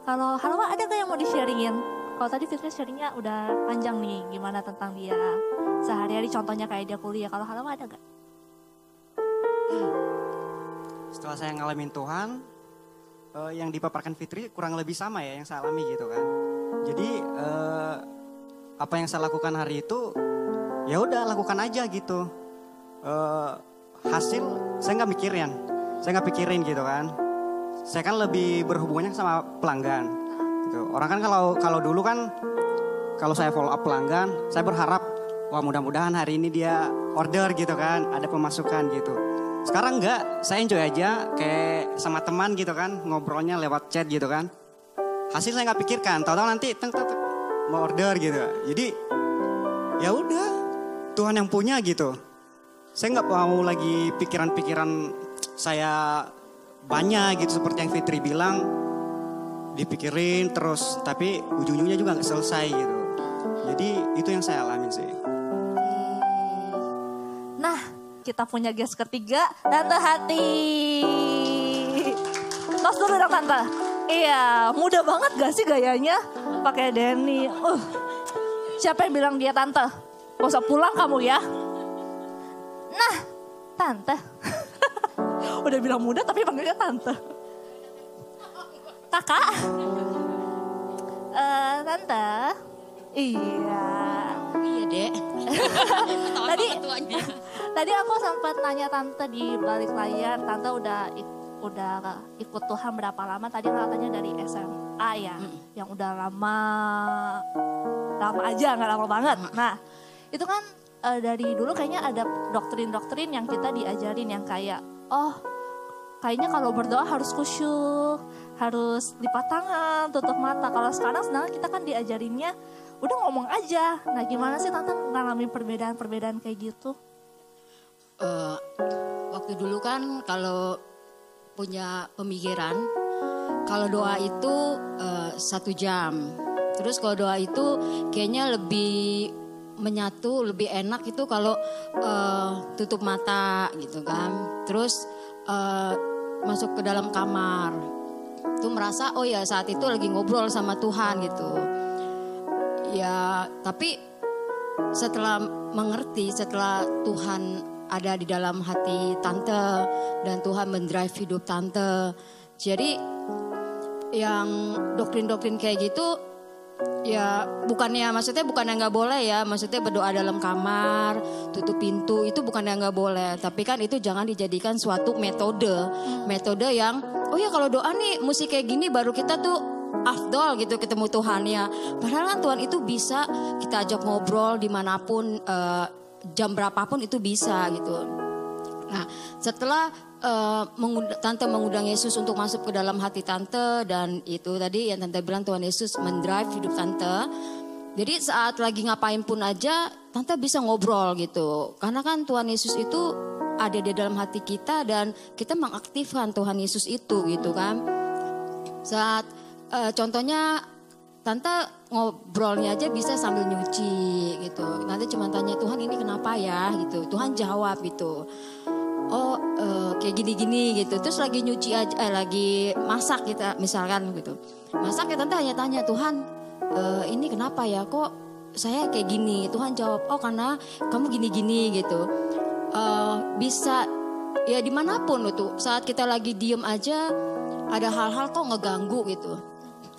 Kalau 0.02 0.34
Halwa 0.42 0.66
ada 0.74 0.82
gak 0.90 0.98
yang 0.98 1.10
mau 1.14 1.20
di-sharingin? 1.20 1.76
Kalau 2.18 2.30
tadi 2.30 2.50
Fitri 2.50 2.74
sharingnya 2.74 3.14
udah 3.14 3.70
panjang 3.70 4.02
nih 4.02 4.26
gimana 4.34 4.62
tentang 4.66 4.98
dia 4.98 5.14
sehari-hari 5.86 6.26
contohnya 6.30 6.66
kayak 6.66 6.86
dia 6.90 6.98
kuliah. 6.98 7.30
Kalau 7.30 7.46
Halwa 7.46 7.70
ada 7.74 7.86
gak? 7.86 8.02
Setelah 11.12 11.38
saya 11.38 11.52
ngalamin 11.54 11.92
Tuhan, 11.94 12.30
eh, 13.36 13.52
yang 13.56 13.70
dipaparkan 13.72 14.14
Fitri 14.16 14.52
kurang 14.52 14.76
lebih 14.76 14.96
sama 14.96 15.24
ya 15.24 15.38
yang 15.40 15.46
saya 15.48 15.64
alami 15.64 15.84
gitu 15.92 16.06
kan. 16.08 16.26
Jadi 16.88 17.10
eh, 17.22 17.98
apa 18.82 18.98
yang 18.98 19.06
saya 19.06 19.30
lakukan 19.30 19.54
hari 19.54 19.86
itu, 19.86 20.10
ya 20.90 20.98
udah 20.98 21.30
lakukan 21.30 21.54
aja 21.62 21.86
gitu. 21.86 22.26
Eh, 23.06 23.52
hasil 24.10 24.44
saya 24.82 24.94
nggak 24.98 25.12
mikirin, 25.14 25.52
saya 26.02 26.18
nggak 26.18 26.28
pikirin 26.34 26.66
gitu 26.66 26.82
kan. 26.82 27.14
Saya 27.86 28.02
kan 28.02 28.18
lebih 28.18 28.66
berhubungannya 28.66 29.14
sama 29.14 29.46
pelanggan. 29.62 30.10
Gitu. 30.66 30.82
Orang 30.94 31.10
kan 31.14 31.20
kalau 31.22 31.54
kalau 31.62 31.80
dulu 31.82 32.02
kan 32.02 32.34
kalau 33.22 33.38
saya 33.38 33.54
follow 33.54 33.70
up 33.70 33.86
pelanggan, 33.86 34.34
saya 34.50 34.66
berharap 34.66 35.02
wah 35.54 35.62
mudah-mudahan 35.62 36.18
hari 36.18 36.42
ini 36.42 36.50
dia 36.50 36.90
order 37.14 37.54
gitu 37.54 37.78
kan, 37.78 38.10
ada 38.10 38.26
pemasukan 38.26 38.90
gitu. 38.98 39.14
Sekarang 39.62 40.02
enggak, 40.02 40.42
saya 40.42 40.66
enjoy 40.66 40.82
aja 40.82 41.30
kayak 41.38 42.02
sama 42.02 42.18
teman 42.26 42.58
gitu 42.58 42.74
kan, 42.74 42.98
ngobrolnya 43.06 43.62
lewat 43.62 43.94
chat 43.94 44.10
gitu 44.10 44.26
kan. 44.26 44.50
Hasil 45.30 45.54
saya 45.54 45.70
nggak 45.70 45.86
pikirkan, 45.86 46.26
tahu-tahu 46.26 46.50
nanti 46.50 46.74
teng 46.74 46.90
teng 46.90 47.06
teng, 47.06 47.21
mau 47.72 47.88
order 47.88 48.20
gitu. 48.20 48.44
Jadi 48.68 48.86
ya 50.04 50.12
udah, 50.12 50.48
Tuhan 51.16 51.40
yang 51.40 51.48
punya 51.48 51.80
gitu. 51.80 52.12
Saya 52.92 53.18
nggak 53.18 53.28
mau 53.32 53.64
lagi 53.64 54.12
pikiran-pikiran 54.20 54.90
saya 55.56 56.28
banyak 56.84 57.48
gitu 57.48 57.64
seperti 57.64 57.88
yang 57.88 57.92
Fitri 57.96 58.20
bilang 58.20 58.56
dipikirin 59.72 60.52
terus 60.52 61.00
tapi 61.08 61.40
ujung-ujungnya 61.40 61.96
juga 61.96 62.20
nggak 62.20 62.28
selesai 62.28 62.66
gitu. 62.68 62.96
Jadi 63.72 63.90
itu 64.20 64.30
yang 64.30 64.44
saya 64.44 64.68
alami 64.68 64.92
sih. 64.92 65.08
Nah, 67.62 67.80
kita 68.26 68.44
punya 68.50 68.76
guest 68.76 69.00
ketiga, 69.00 69.48
Tante 69.64 69.96
Hati. 69.96 70.50
Tos 72.82 72.98
dulu 72.98 73.16
dong 73.16 73.32
Tante. 73.32 73.62
Iya, 74.12 74.76
mudah 74.76 75.08
banget 75.08 75.32
gak 75.40 75.54
sih 75.56 75.64
gayanya? 75.64 76.20
Pakai 76.62 76.94
Denny. 76.94 77.50
Uh, 77.50 77.82
siapa 78.78 79.10
yang 79.10 79.14
bilang 79.14 79.36
dia 79.42 79.50
Tante? 79.50 79.82
Gak 80.38 80.48
usah 80.48 80.62
pulang 80.62 80.94
kamu 80.94 81.18
ya. 81.26 81.42
Nah, 82.94 83.16
Tante. 83.78 84.16
Udah 85.66 85.80
bilang 85.82 86.02
muda 86.02 86.22
tapi 86.22 86.46
panggilnya 86.46 86.78
Tante. 86.78 87.14
Kakak. 89.10 89.50
Eh, 91.34 91.78
Tante. 91.82 92.30
Iya. 93.12 93.88
Iya 94.62 94.84
dek. 94.88 95.14
Tadi. 96.48 96.68
Tadi 97.72 97.92
aku 97.96 98.14
sempat 98.20 98.56
nanya 98.60 98.92
tante 98.92 99.26
di 99.32 99.56
balik 99.56 99.96
layar, 99.96 100.44
tante 100.44 100.70
udah 100.70 101.08
udah 101.64 101.92
ikut 102.36 102.64
Tuhan 102.68 102.92
berapa 103.00 103.22
lama? 103.24 103.48
Tadi 103.48 103.72
katanya 103.72 104.20
dari 104.20 104.32
SMA 105.02 105.26
ya, 105.26 105.38
yang 105.74 105.88
udah 105.90 106.12
lama, 106.14 106.58
lama 108.22 108.42
aja 108.46 108.78
nggak 108.78 108.92
lama 108.94 109.06
banget. 109.10 109.38
Nah, 109.58 109.74
itu 110.30 110.46
kan 110.46 110.62
eh, 111.10 111.20
dari 111.26 111.58
dulu 111.58 111.74
kayaknya 111.74 112.06
ada 112.06 112.22
doktrin-doktrin 112.54 113.34
yang 113.34 113.50
kita 113.50 113.74
diajarin 113.74 114.30
yang 114.30 114.46
kayak, 114.46 114.78
oh 115.10 115.42
kayaknya 116.22 116.54
kalau 116.54 116.70
berdoa 116.70 117.02
harus 117.02 117.34
khusyuk, 117.34 118.22
harus 118.62 119.18
lipat 119.18 119.46
tangan, 119.50 120.14
tutup 120.14 120.38
mata. 120.38 120.70
Kalau 120.70 120.94
sekarang 120.94 121.26
sebenarnya 121.26 121.52
kita 121.58 121.68
kan 121.74 121.82
diajarinnya 121.82 122.54
udah 123.02 123.18
ngomong 123.26 123.50
aja. 123.50 124.06
Nah 124.06 124.22
gimana 124.30 124.62
sih 124.62 124.70
tante 124.70 124.94
ngalamin 124.94 125.50
perbedaan-perbedaan 125.50 126.38
kayak 126.46 126.62
gitu? 126.62 126.94
Eh, 128.22 128.58
waktu 129.34 129.58
dulu 129.58 129.82
kan 129.82 130.22
kalau 130.30 130.78
punya 131.58 132.06
pemikiran, 132.14 133.01
kalau 133.66 133.88
doa 133.90 134.16
itu 134.22 134.56
eh, 135.00 135.32
satu 135.38 135.72
jam. 135.74 136.36
Terus 136.78 136.98
kalau 136.98 137.16
doa 137.28 137.36
itu 137.38 137.78
kayaknya 138.10 138.58
lebih 138.58 139.30
menyatu, 139.82 140.46
lebih 140.46 140.70
enak 140.70 141.02
itu 141.10 141.26
kalau 141.26 141.58
uh, 141.98 142.78
tutup 142.78 143.02
mata 143.02 143.68
gitu 143.82 144.06
kan. 144.06 144.64
Terus 144.70 145.10
uh, 145.50 145.98
masuk 146.46 146.78
ke 146.78 146.82
dalam 146.86 147.10
kamar. 147.10 147.74
Itu 148.62 148.70
merasa 148.70 149.18
oh 149.18 149.26
ya 149.26 149.42
saat 149.42 149.68
itu 149.70 149.82
lagi 149.82 150.06
ngobrol 150.06 150.48
sama 150.54 150.78
Tuhan 150.78 151.26
gitu. 151.26 151.52
Ya, 152.94 153.48
tapi 153.66 153.98
setelah 154.94 155.42
mengerti, 155.74 156.30
setelah 156.30 156.84
Tuhan 157.08 157.42
ada 157.92 158.16
di 158.16 158.26
dalam 158.28 158.64
hati 158.64 159.20
tante 159.20 159.88
dan 160.24 160.40
Tuhan 160.46 160.68
mendrive 160.72 161.16
hidup 161.16 161.44
tante. 161.44 162.16
Jadi 162.62 162.96
yang 164.12 164.76
doktrin-doktrin 165.00 165.56
kayak 165.56 165.92
gitu 165.92 166.20
ya 167.06 167.46
bukannya 167.70 168.10
maksudnya 168.10 168.42
bukan 168.42 168.66
yang 168.66 168.78
nggak 168.82 168.96
boleh 168.96 169.22
ya. 169.26 169.40
Maksudnya 169.48 169.80
berdoa 169.82 170.10
dalam 170.12 170.38
kamar 170.38 171.22
tutup 171.56 171.78
pintu 171.82 172.28
itu 172.28 172.44
bukan 172.44 172.68
yang 172.68 172.80
nggak 172.82 172.96
boleh. 172.96 173.32
Tapi 173.40 173.62
kan 173.64 173.80
itu 173.82 173.98
jangan 173.98 174.28
dijadikan 174.28 174.78
suatu 174.78 175.16
metode. 175.18 175.72
Metode 176.26 176.70
yang 176.74 177.02
oh 177.32 177.38
ya 177.40 177.50
kalau 177.50 177.72
doa 177.72 177.92
nih 177.96 178.22
mesti 178.22 178.46
kayak 178.50 178.66
gini 178.68 178.88
baru 178.92 179.16
kita 179.16 179.40
tuh 179.40 179.58
afdol 180.02 180.58
gitu 180.62 180.76
ketemu 180.78 181.06
Tuhan 181.10 181.42
ya. 181.48 181.64
Padahal 182.02 182.38
kan 182.38 182.40
Tuhan 182.44 182.60
itu 182.66 182.78
bisa 182.84 183.26
kita 183.62 183.86
ajak 183.88 184.02
ngobrol 184.04 184.58
di 184.58 184.70
mana 184.70 184.98
pun 184.98 185.38
uh, 185.46 185.86
jam 186.38 186.54
berapapun 186.54 187.02
itu 187.02 187.18
bisa 187.18 187.66
gitu 187.74 188.21
nah 188.92 189.08
setelah 189.40 189.90
uh, 190.22 190.64
tante 191.20 191.46
mengundang 191.50 191.90
Yesus 191.90 192.14
untuk 192.16 192.38
masuk 192.38 192.70
ke 192.70 192.72
dalam 192.72 193.02
hati 193.02 193.26
tante 193.26 193.84
dan 193.90 194.22
itu 194.30 194.56
tadi 194.56 194.94
yang 194.94 195.02
tante 195.02 195.20
bilang 195.26 195.44
Tuhan 195.44 195.66
Yesus 195.66 195.98
mendrive 196.00 196.50
hidup 196.56 196.74
tante. 196.78 197.16
Jadi 197.92 198.24
saat 198.24 198.56
lagi 198.64 198.88
ngapain 198.88 199.20
pun 199.28 199.44
aja 199.44 199.92
tante 200.16 200.34
bisa 200.40 200.64
ngobrol 200.64 201.12
gitu. 201.20 201.76
Karena 201.76 202.00
kan 202.00 202.24
Tuhan 202.24 202.48
Yesus 202.48 202.80
itu 202.80 203.02
ada 203.60 203.78
di 203.78 203.92
dalam 203.92 204.16
hati 204.16 204.40
kita 204.42 204.88
dan 204.88 205.12
kita 205.36 205.60
mengaktifkan 205.60 206.32
Tuhan 206.32 206.56
Yesus 206.56 206.88
itu 206.88 207.28
gitu 207.28 207.52
kan. 207.52 207.84
Saat 208.88 209.28
uh, 209.76 209.92
contohnya 209.92 210.64
tante 211.22 211.52
ngobrolnya 211.92 212.80
aja 212.80 212.88
bisa 212.88 213.20
sambil 213.20 213.44
nyuci 213.52 214.40
gitu. 214.40 214.88
Nanti 214.88 215.12
cuma 215.12 215.28
tanya 215.28 215.60
Tuhan 215.60 215.84
ini 215.84 216.00
kenapa 216.00 216.40
ya 216.40 216.72
gitu. 216.88 217.12
Tuhan 217.12 217.36
jawab 217.36 217.84
gitu 217.84 218.24
oh 219.12 219.36
uh, 219.38 219.92
kayak 220.00 220.16
gini-gini 220.18 220.82
gitu. 220.82 220.98
Terus 220.98 221.20
lagi 221.20 221.44
nyuci 221.44 221.76
aja 221.76 221.96
eh, 222.00 222.12
lagi 222.12 222.72
masak 222.76 223.28
kita 223.28 223.60
misalkan 223.60 224.16
gitu. 224.16 224.40
Masak 224.74 225.12
ya 225.12 225.20
tante 225.20 225.36
hanya 225.36 225.54
tanya 225.54 225.84
Tuhan 225.84 226.24
uh, 226.72 227.04
ini 227.06 227.28
kenapa 227.28 227.68
ya? 227.68 227.84
Kok 227.84 228.10
saya 228.56 228.88
kayak 228.88 229.08
gini? 229.12 229.52
Tuhan 229.52 229.76
jawab 229.76 230.08
oh 230.08 230.20
karena 230.20 230.56
kamu 230.90 231.12
gini-gini 231.12 231.84
gitu. 231.84 232.08
Uh, 232.72 233.36
bisa 233.36 233.84
ya 234.48 234.64
di 234.64 234.72
mana 234.72 235.04
pun 235.04 235.28
itu 235.28 235.60
saat 235.60 235.84
kita 235.84 236.08
lagi 236.08 236.32
diem 236.32 236.64
aja 236.64 237.12
ada 237.68 237.88
hal-hal 237.92 238.32
kok 238.32 238.48
ngeganggu 238.48 239.04
gitu. 239.12 239.36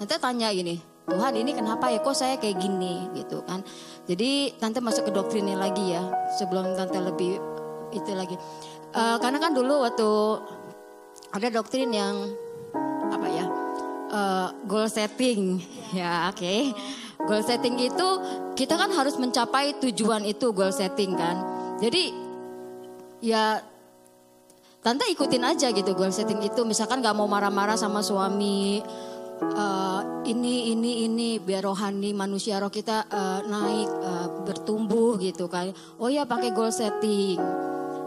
Nanti 0.00 0.16
tanya 0.18 0.50
gini 0.50 0.92
Tuhan 1.02 1.34
ini 1.34 1.50
kenapa 1.52 1.90
ya? 1.90 1.98
Kok 2.00 2.14
saya 2.14 2.34
kayak 2.38 2.62
gini? 2.62 3.10
Gitu 3.12 3.42
kan. 3.42 3.60
Jadi 4.06 4.54
tante 4.56 4.78
masuk 4.78 5.10
ke 5.10 5.12
doktrinnya 5.12 5.58
lagi 5.58 5.92
ya 5.92 6.02
sebelum 6.38 6.78
tante 6.78 6.96
lebih 7.02 7.42
itu 7.92 8.10
lagi 8.16 8.40
Uh, 8.92 9.16
karena 9.16 9.40
kan 9.40 9.56
dulu 9.56 9.88
waktu 9.88 10.10
ada 11.32 11.48
doktrin 11.48 11.88
yang 11.96 12.28
apa 13.08 13.26
ya 13.28 13.46
uh, 14.12 14.48
goal 14.68 14.86
setting. 14.88 15.58
Ya 15.92 16.32
oke. 16.32 16.40
Okay. 16.40 16.72
goal 17.28 17.44
setting 17.44 17.76
itu 17.76 18.08
kita 18.56 18.80
kan 18.80 18.88
harus 18.96 19.20
mencapai 19.20 19.76
tujuan 19.76 20.24
itu 20.24 20.56
goal 20.56 20.72
setting 20.72 21.12
kan. 21.12 21.36
Jadi 21.76 22.08
ya 23.20 23.60
tante 24.80 25.04
ikutin 25.12 25.44
aja 25.44 25.68
gitu 25.68 25.92
goal 25.92 26.08
setting 26.08 26.40
itu. 26.40 26.64
Misalkan 26.64 27.04
nggak 27.04 27.12
mau 27.12 27.28
marah-marah 27.28 27.76
sama 27.76 28.00
suami 28.00 28.80
uh, 29.52 30.24
ini 30.24 30.72
ini 30.72 31.04
ini 31.04 31.28
biar 31.36 31.68
rohani 31.68 32.16
manusia 32.16 32.56
roh 32.56 32.72
kita 32.72 33.04
uh, 33.04 33.44
naik 33.44 33.90
uh, 33.92 34.28
bertumbuh 34.48 35.20
gitu 35.20 35.52
kan. 35.52 35.76
Oh 36.00 36.08
ya 36.08 36.24
pakai 36.24 36.56
goal 36.56 36.72
setting 36.72 37.36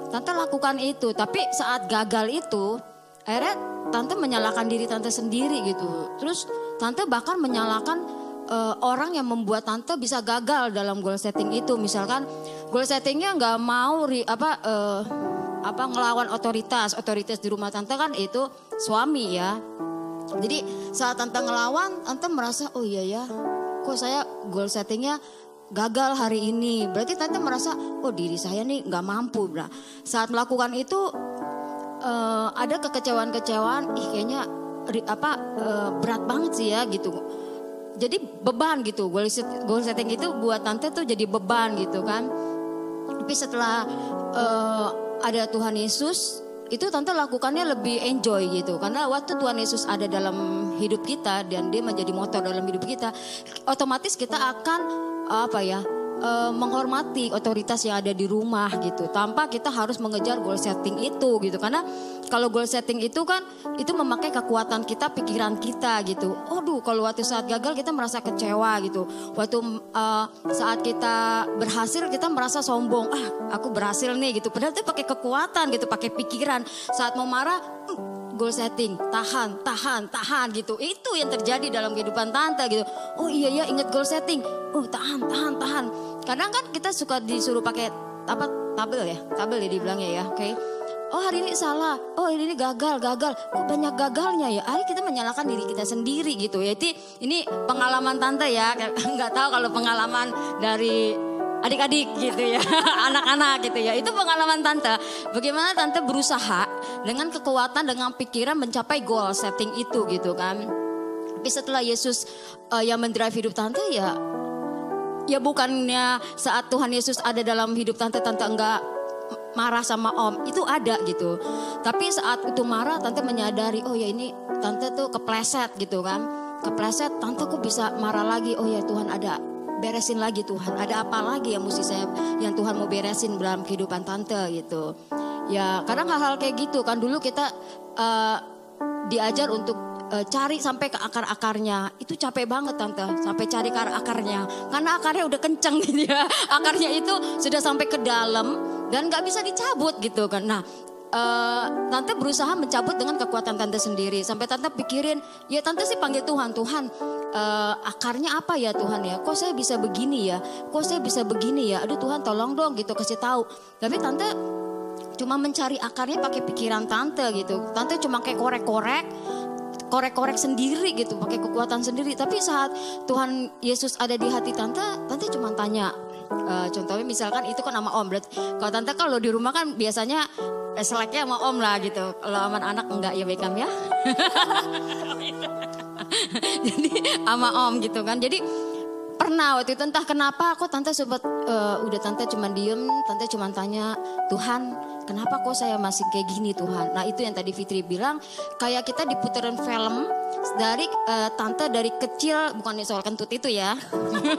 Tante 0.10 0.32
lakukan 0.32 0.78
itu, 0.80 1.12
tapi 1.12 1.42
saat 1.52 1.90
gagal 1.92 2.30
itu, 2.32 2.80
akhirnya 3.26 3.56
tante 3.90 4.14
menyalahkan 4.16 4.66
diri 4.70 4.86
tante 4.86 5.10
sendiri 5.12 5.66
gitu. 5.66 6.16
Terus 6.22 6.48
tante 6.78 7.04
bahkan 7.10 7.38
menyalahkan 7.42 7.98
uh, 8.50 8.76
orang 8.86 9.18
yang 9.18 9.28
membuat 9.28 9.66
tante 9.66 9.98
bisa 9.98 10.22
gagal 10.22 10.72
dalam 10.74 11.02
goal 11.02 11.18
setting 11.18 11.54
itu. 11.54 11.76
Misalkan 11.78 12.26
goal 12.70 12.86
settingnya 12.86 13.34
nggak 13.38 13.58
mau 13.62 14.06
ri, 14.06 14.22
apa 14.26 14.50
uh, 14.62 15.02
apa 15.66 15.84
ngelawan 15.90 16.30
otoritas, 16.30 16.94
otoritas 16.94 17.42
di 17.42 17.50
rumah 17.50 17.74
tante 17.74 17.98
kan 17.98 18.14
itu 18.14 18.46
suami 18.78 19.34
ya. 19.34 19.58
Jadi 20.26 20.90
saat 20.90 21.22
tante 21.22 21.38
ngelawan, 21.38 22.02
tante 22.06 22.26
merasa 22.30 22.70
oh 22.74 22.82
iya 22.82 23.06
ya, 23.06 23.24
kok 23.86 23.98
saya 23.98 24.26
goal 24.50 24.66
settingnya 24.66 25.22
gagal 25.72 26.12
hari 26.18 26.54
ini. 26.54 26.86
Berarti 26.90 27.18
tante 27.18 27.42
merasa, 27.42 27.74
oh 27.76 28.14
diri 28.14 28.38
saya 28.38 28.62
nih 28.62 28.86
nggak 28.86 29.06
mampu. 29.06 29.50
Nah, 29.50 29.70
saat 30.06 30.30
melakukan 30.30 30.74
itu 30.78 31.00
uh, 32.02 32.50
ada 32.54 32.78
kekecewaan-kecewaan, 32.82 33.98
ih 33.98 34.08
kayaknya 34.14 34.42
apa 35.10 35.32
uh, 35.58 35.90
berat 35.98 36.22
banget 36.30 36.52
sih 36.54 36.68
ya 36.70 36.86
gitu. 36.86 37.10
Jadi 37.96 38.20
beban 38.44 38.84
gitu, 38.84 39.08
goal, 39.08 39.26
goal 39.64 39.82
setting 39.82 40.12
itu 40.12 40.28
buat 40.44 40.62
tante 40.68 40.92
tuh 40.92 41.08
jadi 41.08 41.24
beban 41.26 41.80
gitu 41.80 42.04
kan. 42.04 42.28
Tapi 43.08 43.34
setelah 43.34 43.88
uh, 44.36 44.90
ada 45.24 45.48
Tuhan 45.48 45.80
Yesus, 45.80 46.44
itu 46.70 46.90
tante 46.90 47.14
lakukannya 47.14 47.78
lebih 47.78 48.02
enjoy 48.02 48.50
gitu 48.50 48.82
karena 48.82 49.06
waktu 49.06 49.38
Tuhan 49.38 49.54
Yesus 49.62 49.86
ada 49.86 50.10
dalam 50.10 50.34
hidup 50.82 51.06
kita 51.06 51.46
dan 51.46 51.70
dia 51.70 51.86
menjadi 51.86 52.10
motor 52.10 52.42
dalam 52.42 52.66
hidup 52.66 52.82
kita 52.90 53.14
otomatis 53.70 54.18
kita 54.18 54.34
akan 54.34 55.14
apa 55.26 55.60
ya 55.66 55.82
uh, 56.22 56.52
menghormati 56.54 57.32
otoritas 57.34 57.84
yang 57.84 58.00
ada 58.00 58.12
di 58.12 58.26
rumah 58.30 58.70
gitu 58.80 59.10
tanpa 59.12 59.50
kita 59.50 59.72
harus 59.74 60.00
mengejar 60.00 60.40
goal 60.40 60.60
setting 60.60 61.02
itu 61.02 61.42
gitu. 61.42 61.58
Karena 61.60 61.84
kalau 62.30 62.50
goal 62.50 62.68
setting 62.68 63.02
itu 63.04 63.22
kan 63.28 63.42
itu 63.78 63.92
memakai 63.92 64.32
kekuatan 64.32 64.86
kita 64.88 65.12
pikiran 65.12 65.60
kita 65.60 66.02
gitu. 66.08 66.36
Aduh 66.52 66.80
kalau 66.86 67.04
waktu 67.08 67.26
saat 67.26 67.50
gagal 67.50 67.76
kita 67.76 67.92
merasa 67.92 68.22
kecewa 68.22 68.72
gitu. 68.86 69.08
Waktu 69.36 69.58
uh, 69.92 70.26
saat 70.52 70.80
kita 70.86 71.48
berhasil 71.58 72.08
kita 72.08 72.28
merasa 72.32 72.60
sombong. 72.62 73.08
Ah 73.12 73.58
aku 73.60 73.72
berhasil 73.72 74.12
nih 74.16 74.40
gitu. 74.40 74.52
Padahal 74.52 74.74
itu 74.76 74.86
pakai 74.86 75.06
kekuatan 75.06 75.66
gitu 75.74 75.86
pakai 75.90 76.10
pikiran. 76.14 76.62
Saat 76.94 77.18
mau 77.20 77.28
marah 77.28 77.60
goal 78.36 78.52
setting, 78.52 79.00
tahan, 79.10 79.64
tahan, 79.64 80.12
tahan 80.12 80.48
gitu. 80.52 80.76
Itu 80.78 81.16
yang 81.16 81.32
terjadi 81.32 81.72
dalam 81.72 81.96
kehidupan 81.96 82.30
tante 82.36 82.68
gitu. 82.68 82.84
Oh 83.20 83.32
iya 83.32 83.50
ya 83.52 83.64
ingat 83.66 83.90
goal 83.90 84.06
setting. 84.06 84.44
Oh 84.76 84.86
tahan, 84.86 85.24
tahan, 85.24 85.54
tahan. 85.58 85.86
Kadang 86.24 86.52
kan 86.52 86.64
kita 86.76 86.92
suka 86.92 87.24
disuruh 87.24 87.64
pakai 87.64 87.90
apa 88.26 88.46
tabel 88.76 89.08
ya, 89.08 89.18
tabel 89.34 89.64
ya 89.64 89.70
dibilangnya 89.72 90.10
ya, 90.12 90.24
oke. 90.28 90.38
Okay? 90.38 90.52
Oh 91.14 91.22
hari 91.22 91.46
ini 91.46 91.56
salah, 91.56 91.96
oh 92.18 92.28
ini 92.28 92.58
gagal, 92.58 93.00
gagal. 93.00 93.38
Kok 93.54 93.66
banyak 93.70 93.94
gagalnya 93.96 94.50
ya? 94.52 94.64
Hari 94.68 94.84
kita 94.90 95.00
menyalahkan 95.06 95.48
diri 95.48 95.64
kita 95.64 95.86
sendiri 95.88 96.34
gitu 96.36 96.60
ya. 96.60 96.76
Jadi 96.76 97.22
ini 97.24 97.46
pengalaman 97.46 98.20
tante 98.20 98.50
ya, 98.52 98.76
nggak 99.16 99.32
tahu 99.32 99.48
kalau 99.54 99.70
pengalaman 99.72 100.34
dari 100.60 101.16
adik-adik 101.66 102.08
gitu 102.22 102.44
ya, 102.46 102.62
anak-anak 103.10 103.66
gitu 103.66 103.80
ya. 103.82 103.98
Itu 103.98 104.14
pengalaman 104.14 104.62
tante. 104.62 104.94
Bagaimana 105.34 105.74
tante 105.74 106.00
berusaha 106.06 106.70
dengan 107.02 107.34
kekuatan, 107.34 107.90
dengan 107.90 108.14
pikiran 108.14 108.54
mencapai 108.54 109.02
goal 109.02 109.34
setting 109.34 109.74
itu 109.82 110.06
gitu 110.06 110.38
kan. 110.38 110.62
Tapi 111.42 111.50
setelah 111.50 111.82
Yesus 111.82 112.30
uh, 112.70 112.86
yang 112.86 113.02
mendrive 113.02 113.34
hidup 113.34 113.58
tante 113.58 113.82
ya, 113.90 114.14
ya 115.26 115.42
bukannya 115.42 116.22
saat 116.38 116.70
Tuhan 116.70 116.94
Yesus 116.94 117.18
ada 117.22 117.42
dalam 117.42 117.74
hidup 117.74 117.98
tante, 117.98 118.22
tante 118.22 118.46
enggak 118.46 118.82
marah 119.56 119.82
sama 119.82 120.14
om 120.14 120.46
itu 120.46 120.62
ada 120.68 121.02
gitu. 121.08 121.42
Tapi 121.82 122.14
saat 122.14 122.46
itu 122.46 122.62
marah 122.62 123.02
tante 123.02 123.26
menyadari 123.26 123.82
oh 123.86 123.98
ya 123.98 124.06
ini 124.06 124.30
tante 124.62 124.94
tuh 124.94 125.10
kepleset 125.10 125.74
gitu 125.82 126.06
kan. 126.06 126.46
Kepleset 126.62 127.18
tante 127.22 127.46
kok 127.46 127.62
bisa 127.62 127.94
marah 127.98 128.26
lagi 128.26 128.54
oh 128.58 128.66
ya 128.66 128.82
Tuhan 128.86 129.10
ada 129.10 129.55
beresin 129.80 130.20
lagi 130.20 130.44
Tuhan. 130.46 130.76
Ada 130.76 131.08
apa 131.08 131.20
lagi 131.22 131.56
yang 131.56 131.64
mesti 131.64 131.84
saya 131.84 132.06
yang 132.40 132.54
Tuhan 132.56 132.76
mau 132.78 132.88
beresin 132.88 133.36
dalam 133.40 133.64
kehidupan 133.64 134.04
tante 134.08 134.40
gitu. 134.52 134.96
Ya 135.52 135.86
kadang 135.86 136.10
hal-hal 136.10 136.42
kayak 136.42 136.58
gitu 136.58 136.82
kan 136.82 136.98
dulu 136.98 137.22
kita 137.22 137.54
uh, 137.98 138.38
diajar 139.06 139.54
untuk 139.54 139.78
uh, 140.10 140.26
cari 140.26 140.58
sampai 140.58 140.88
ke 140.90 141.00
akar-akarnya. 141.00 142.02
Itu 142.02 142.18
capek 142.18 142.46
banget 142.50 142.76
tante, 142.78 143.06
sampai 143.22 143.46
cari 143.46 143.70
ke 143.70 143.80
akarnya. 143.80 144.72
Karena 144.74 144.98
akarnya 144.98 145.24
udah 145.30 145.40
kenceng 145.42 145.78
gitu 145.86 146.10
ya. 146.10 146.26
Akarnya 146.50 146.90
itu 146.94 147.14
sudah 147.42 147.62
sampai 147.62 147.86
ke 147.86 148.02
dalam 148.02 148.58
dan 148.90 149.10
nggak 149.10 149.24
bisa 149.26 149.42
dicabut 149.42 149.98
gitu 150.02 150.26
kan. 150.30 150.46
Nah 150.46 150.62
eh, 151.16 151.66
tante 151.88 152.12
berusaha 152.20 152.52
mencabut 152.60 153.00
dengan 153.00 153.16
kekuatan 153.16 153.56
tante 153.56 153.80
sendiri. 153.80 154.20
Sampai 154.22 154.52
tante 154.52 154.68
pikirin 154.76 155.24
ya 155.48 155.64
tante 155.64 155.88
sih 155.88 155.96
panggil 155.96 156.28
Tuhan 156.28 156.52
Tuhan 156.52 156.84
eh, 157.32 157.74
akarnya 157.88 158.36
apa 158.36 158.60
ya 158.60 158.76
Tuhan 158.76 159.02
ya? 159.08 159.16
Kok 159.24 159.36
saya 159.36 159.52
bisa 159.56 159.80
begini 159.80 160.28
ya? 160.28 160.44
Kok 160.44 160.84
saya 160.84 161.00
bisa 161.00 161.24
begini 161.24 161.72
ya? 161.72 161.88
Aduh 161.88 161.96
Tuhan 161.96 162.20
tolong 162.22 162.54
dong 162.54 162.76
gitu 162.76 162.92
kasih 162.92 163.18
tahu. 163.18 163.48
Tapi 163.80 163.96
tante 163.98 164.28
cuma 165.16 165.40
mencari 165.40 165.80
akarnya 165.80 166.20
pakai 166.20 166.44
pikiran 166.44 166.84
tante 166.92 167.24
gitu. 167.32 167.72
Tante 167.72 167.96
cuma 168.04 168.20
kayak 168.20 168.38
korek-korek 168.38 169.08
korek-korek 169.86 170.36
sendiri 170.36 170.92
gitu 170.98 171.16
pakai 171.16 171.40
kekuatan 171.40 171.80
sendiri. 171.80 172.18
Tapi 172.18 172.42
saat 172.42 172.74
Tuhan 173.08 173.62
Yesus 173.64 173.96
ada 174.02 174.20
di 174.20 174.28
hati 174.28 174.52
tante 174.52 174.84
tante 175.08 175.26
cuma 175.32 175.54
tanya 175.56 175.94
Eh, 176.30 176.68
contohnya 176.74 177.06
misalkan 177.06 177.44
itu 177.50 177.62
kan 177.62 177.74
sama 177.74 177.92
om 177.98 178.06
berarti 178.10 178.30
kalau 178.36 178.72
tante 178.74 178.92
kalau 178.98 179.18
di 179.18 179.30
rumah 179.30 179.54
kan 179.54 179.74
biasanya 179.78 180.26
eh, 180.78 180.86
seleknya 180.86 181.26
sama 181.26 181.38
om 181.46 181.58
lah 181.62 181.78
gitu. 181.82 182.14
Kalau 182.22 182.40
sama 182.50 182.58
anak 182.62 182.86
enggak 182.90 183.14
ya 183.18 183.26
Beckham 183.26 183.54
ya. 183.58 183.70
Jadi 186.66 186.90
sama 187.26 187.50
om 187.70 187.82
gitu 187.82 188.02
kan. 188.06 188.18
Jadi 188.22 188.42
pernah 189.16 189.58
waktu 189.58 189.80
itu 189.80 189.84
entah 189.88 190.04
kenapa 190.04 190.54
kok 190.60 190.70
tante 190.70 190.92
sempat 190.92 191.24
eh, 191.26 191.78
udah 191.82 192.00
tante 192.04 192.28
cuman 192.28 192.52
diem 192.52 192.86
tante 193.08 193.26
cuman 193.32 193.52
tanya 193.56 193.96
Tuhan 194.28 194.76
kenapa 195.06 195.40
kok 195.46 195.56
saya 195.56 195.78
masih 195.80 196.04
kayak 196.12 196.28
gini 196.34 196.52
Tuhan? 196.52 196.92
Nah 196.92 197.06
itu 197.08 197.22
yang 197.22 197.32
tadi 197.32 197.54
Fitri 197.54 197.86
bilang 197.86 198.18
kayak 198.58 198.84
kita 198.84 199.06
diputerin 199.06 199.56
film 199.56 200.06
dari 200.58 200.86
eh, 200.86 201.30
tante 201.38 201.70
dari 201.70 201.94
kecil 201.96 202.58
bukan 202.60 202.82
soal 202.84 203.06
kentut 203.06 203.30
itu 203.32 203.50
ya. 203.50 203.78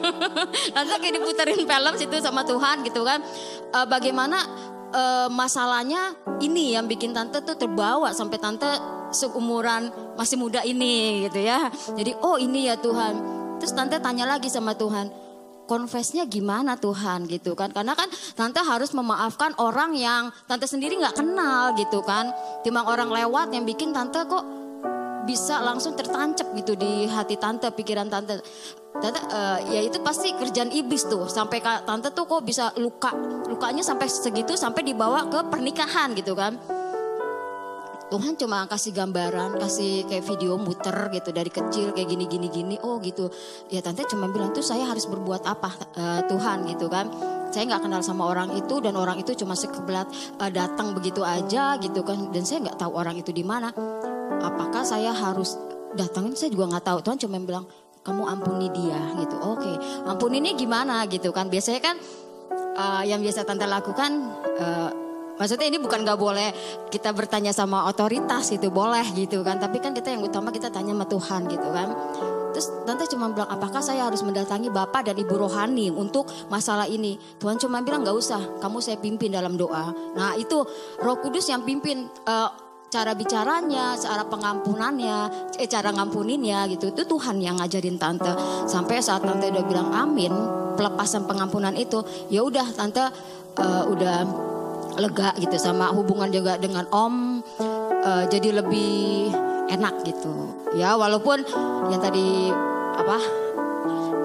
Tante 0.77 0.95
kayak 1.01 1.15
diputerin 1.19 1.63
film 1.67 1.95
situ 1.99 2.15
sama 2.21 2.43
Tuhan 2.47 2.85
gitu 2.85 3.03
kan. 3.07 3.23
Eh, 3.73 3.87
bagaimana 3.87 4.39
eh, 4.93 5.29
masalahnya 5.31 6.15
ini 6.43 6.77
yang 6.77 6.85
bikin 6.87 7.17
tante 7.17 7.41
tuh 7.43 7.57
terbawa 7.57 8.13
sampai 8.13 8.37
tante 8.37 8.69
seumuran 9.15 9.91
masih 10.19 10.37
muda 10.37 10.61
ini 10.67 11.27
gitu 11.31 11.41
ya. 11.43 11.71
Jadi 11.95 12.13
oh 12.21 12.37
ini 12.37 12.69
ya 12.69 12.77
Tuhan. 12.79 13.37
Terus 13.57 13.73
tante 13.73 13.97
tanya 14.05 14.29
lagi 14.29 14.53
sama 14.53 14.77
Tuhan, 14.77 15.09
confessnya 15.67 16.25
gimana 16.25 16.79
Tuhan 16.79 17.27
gitu 17.27 17.53
kan? 17.59 17.75
Karena 17.75 17.93
kan 17.93 18.09
tante 18.39 18.63
harus 18.63 18.95
memaafkan 18.95 19.53
orang 19.59 19.93
yang 19.99 20.31
tante 20.47 20.65
sendiri 20.65 20.97
nggak 20.97 21.19
kenal 21.19 21.75
gitu 21.77 22.01
kan. 22.07 22.31
Timbang 22.63 22.87
orang 22.87 23.11
lewat 23.11 23.53
yang 23.53 23.67
bikin 23.67 23.91
tante 23.91 24.23
kok 24.25 24.47
bisa 25.27 25.59
langsung 25.59 25.99
tertancap 25.99 26.55
gitu 26.55 26.79
di 26.79 27.11
hati 27.11 27.35
tante, 27.37 27.67
pikiran 27.75 28.07
tante. 28.07 28.39
Tante, 28.97 29.21
eh, 29.29 29.59
ya 29.77 29.81
itu 29.83 29.99
pasti 30.01 30.33
kerjaan 30.33 30.71
iblis 30.71 31.05
tuh. 31.11 31.27
Sampai 31.27 31.61
tante 31.61 32.15
tuh 32.15 32.25
kok 32.25 32.47
bisa 32.47 32.71
luka, 32.79 33.13
lukanya 33.51 33.83
sampai 33.83 34.07
segitu 34.07 34.55
sampai 34.55 34.87
dibawa 34.87 35.27
ke 35.27 35.51
pernikahan 35.51 36.15
gitu 36.15 36.33
kan. 36.39 36.57
Tuhan 38.07 38.39
cuma 38.39 38.71
kasih 38.71 38.95
gambaran, 38.95 39.59
kasih 39.59 40.07
kayak 40.07 40.23
video 40.31 40.55
muter 40.55 41.11
gitu 41.11 41.35
dari 41.35 41.51
kecil 41.51 41.91
kayak 41.91 42.07
gini 42.07 42.25
gini 42.31 42.47
gini. 42.47 42.77
Oh 42.87 43.03
gitu. 43.03 43.27
Ya 43.67 43.83
tante 43.83 44.07
cuma 44.07 44.31
bilang 44.31 44.55
tuh 44.55 44.63
saya 44.63 44.87
harus 44.87 45.11
berbuat 45.11 45.43
apa 45.43 45.71
eh, 45.99 46.21
Tuhan 46.31 46.71
gitu 46.71 46.87
kan. 46.87 47.11
Saya 47.51 47.67
nggak 47.67 47.83
kenal 47.83 48.03
sama 48.07 48.31
orang 48.31 48.55
itu 48.55 48.79
dan 48.79 48.95
orang 48.95 49.19
itu 49.19 49.35
cuma 49.35 49.59
sekebelat 49.59 50.07
eh, 50.39 50.51
datang 50.55 50.95
begitu 50.95 51.27
aja 51.27 51.75
gitu 51.83 52.07
kan. 52.07 52.31
Dan 52.31 52.47
saya 52.47 52.71
nggak 52.71 52.79
tahu 52.79 52.95
orang 52.95 53.19
itu 53.19 53.35
di 53.35 53.43
mana. 53.43 53.75
Apakah 54.39 54.87
saya 54.87 55.11
harus 55.11 55.59
datangin? 55.99 56.39
Saya 56.39 56.55
juga 56.55 56.79
nggak 56.79 56.87
tahu. 56.87 56.99
Tuhan 57.03 57.19
cuma 57.27 57.43
bilang 57.43 57.67
kamu 58.07 58.23
ampuni 58.23 58.71
dia 58.71 59.03
gitu. 59.19 59.35
Oke, 59.43 59.73
ampuninya 60.07 60.55
gimana 60.55 61.03
gitu 61.11 61.35
kan. 61.35 61.51
Biasanya 61.51 61.83
kan 61.83 61.99
eh, 62.55 63.03
yang 63.11 63.19
biasa 63.19 63.43
tante 63.43 63.67
lakukan 63.67 64.11
eh, 64.63 64.91
Maksudnya 65.37 65.69
ini 65.69 65.79
bukan 65.81 66.03
nggak 66.03 66.19
boleh 66.19 66.49
kita 66.89 67.13
bertanya 67.13 67.53
sama 67.53 67.85
otoritas 67.89 68.51
itu 68.53 68.73
boleh 68.73 69.05
gitu 69.13 69.45
kan. 69.45 69.61
Tapi 69.61 69.79
kan 69.81 69.93
kita 69.93 70.13
yang 70.17 70.25
utama 70.25 70.49
kita 70.53 70.73
tanya 70.73 70.97
sama 70.97 71.07
Tuhan 71.09 71.41
gitu 71.49 71.69
kan. 71.73 71.89
Terus 72.57 72.73
tante 72.89 73.05
cuma 73.13 73.29
bilang 73.29 73.53
apakah 73.53 73.85
saya 73.85 74.09
harus 74.09 74.25
mendatangi 74.25 74.73
bapak 74.73 75.13
dan 75.13 75.17
ibu 75.21 75.37
rohani 75.37 75.93
untuk 75.93 76.25
masalah 76.49 76.89
ini. 76.89 77.21
Tuhan 77.37 77.61
cuma 77.61 77.85
bilang 77.85 78.01
nggak 78.01 78.17
usah, 78.17 78.41
kamu 78.65 78.81
saya 78.81 78.97
pimpin 78.97 79.29
dalam 79.29 79.61
doa. 79.61 79.93
Nah 80.17 80.33
itu 80.41 80.65
Roh 81.05 81.21
Kudus 81.21 81.53
yang 81.53 81.69
pimpin 81.69 82.09
eh, 82.09 82.51
cara 82.89 83.13
bicaranya, 83.13 84.01
cara 84.01 84.25
pengampunannya, 84.25 85.53
eh, 85.61 85.69
cara 85.69 85.93
ngampuninnya 85.93 86.65
gitu. 86.73 86.97
Itu 86.97 87.05
Tuhan 87.05 87.45
yang 87.45 87.61
ngajarin 87.61 88.01
tante. 88.01 88.33
Sampai 88.65 89.05
saat 89.05 89.21
tante 89.21 89.53
udah 89.53 89.65
bilang 89.69 89.93
amin, 89.93 90.33
pelepasan 90.81 91.29
pengampunan 91.29 91.77
itu, 91.77 92.01
ya 92.33 92.41
udah 92.41 92.73
tante 92.73 93.05
eh, 93.61 93.85
udah 93.85 94.17
lega 94.97 95.33
gitu 95.39 95.57
sama 95.61 95.93
hubungan 95.93 96.29
juga 96.33 96.57
dengan 96.57 96.85
om 96.93 97.41
eh, 98.05 98.25
jadi 98.29 98.61
lebih 98.61 99.31
enak 99.67 100.07
gitu 100.07 100.33
ya 100.79 100.95
walaupun 100.95 101.43
yang 101.91 102.01
tadi 102.01 102.51
apa 102.97 103.47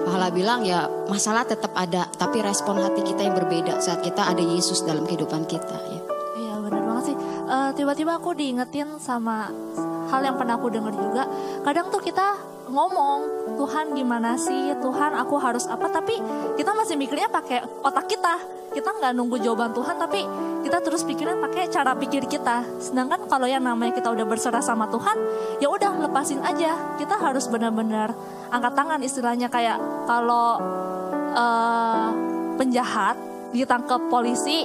Pahala 0.02 0.34
bilang 0.34 0.66
ya 0.66 0.90
masalah 1.06 1.46
tetap 1.46 1.70
ada 1.78 2.10
tapi 2.18 2.42
respon 2.42 2.82
hati 2.82 3.06
kita 3.06 3.22
yang 3.22 3.38
berbeda 3.38 3.78
saat 3.78 4.02
kita 4.02 4.26
ada 4.26 4.42
Yesus 4.42 4.82
dalam 4.82 5.06
kehidupan 5.06 5.46
kita 5.46 5.78
ya. 5.78 6.00
Iya 6.42 6.54
benar 6.58 6.82
banget 6.82 7.04
sih. 7.14 7.16
Eh, 7.46 7.70
tiba-tiba 7.78 8.18
aku 8.18 8.34
diingetin 8.34 8.98
sama 8.98 9.48
hal 10.10 10.20
yang 10.26 10.34
pernah 10.34 10.58
aku 10.58 10.74
dengar 10.74 10.92
juga. 10.92 11.24
Kadang 11.62 11.94
tuh 11.94 12.02
kita 12.02 12.34
ngomong 12.72 13.20
Tuhan 13.60 13.92
gimana 13.92 14.34
sih? 14.40 14.72
Tuhan 14.80 15.12
aku 15.12 15.36
harus 15.36 15.68
apa? 15.68 15.92
Tapi 15.92 16.16
kita 16.56 16.72
masih 16.72 16.96
mikirnya 16.96 17.28
pakai 17.28 17.60
otak 17.84 18.08
kita. 18.08 18.40
Kita 18.72 18.88
nggak 18.96 19.12
nunggu 19.12 19.36
jawaban 19.44 19.76
Tuhan 19.76 20.00
tapi 20.00 20.24
kita 20.64 20.80
terus 20.80 21.04
pikirin 21.04 21.36
pakai 21.36 21.68
cara 21.68 21.92
pikir 21.92 22.24
kita. 22.24 22.64
Sedangkan 22.80 23.28
kalau 23.28 23.44
yang 23.44 23.60
namanya 23.60 23.92
kita 23.92 24.08
udah 24.08 24.24
berserah 24.24 24.64
sama 24.64 24.88
Tuhan 24.88 25.20
ya 25.60 25.68
udah 25.68 26.08
lepasin 26.08 26.40
aja. 26.40 26.96
Kita 26.96 27.20
harus 27.20 27.44
benar-benar 27.52 28.16
angkat 28.48 28.72
tangan 28.72 29.00
istilahnya 29.04 29.52
kayak 29.52 29.76
kalau 30.08 30.56
eh, 31.36 32.06
penjahat 32.56 33.20
ditangkap 33.52 34.00
polisi 34.08 34.64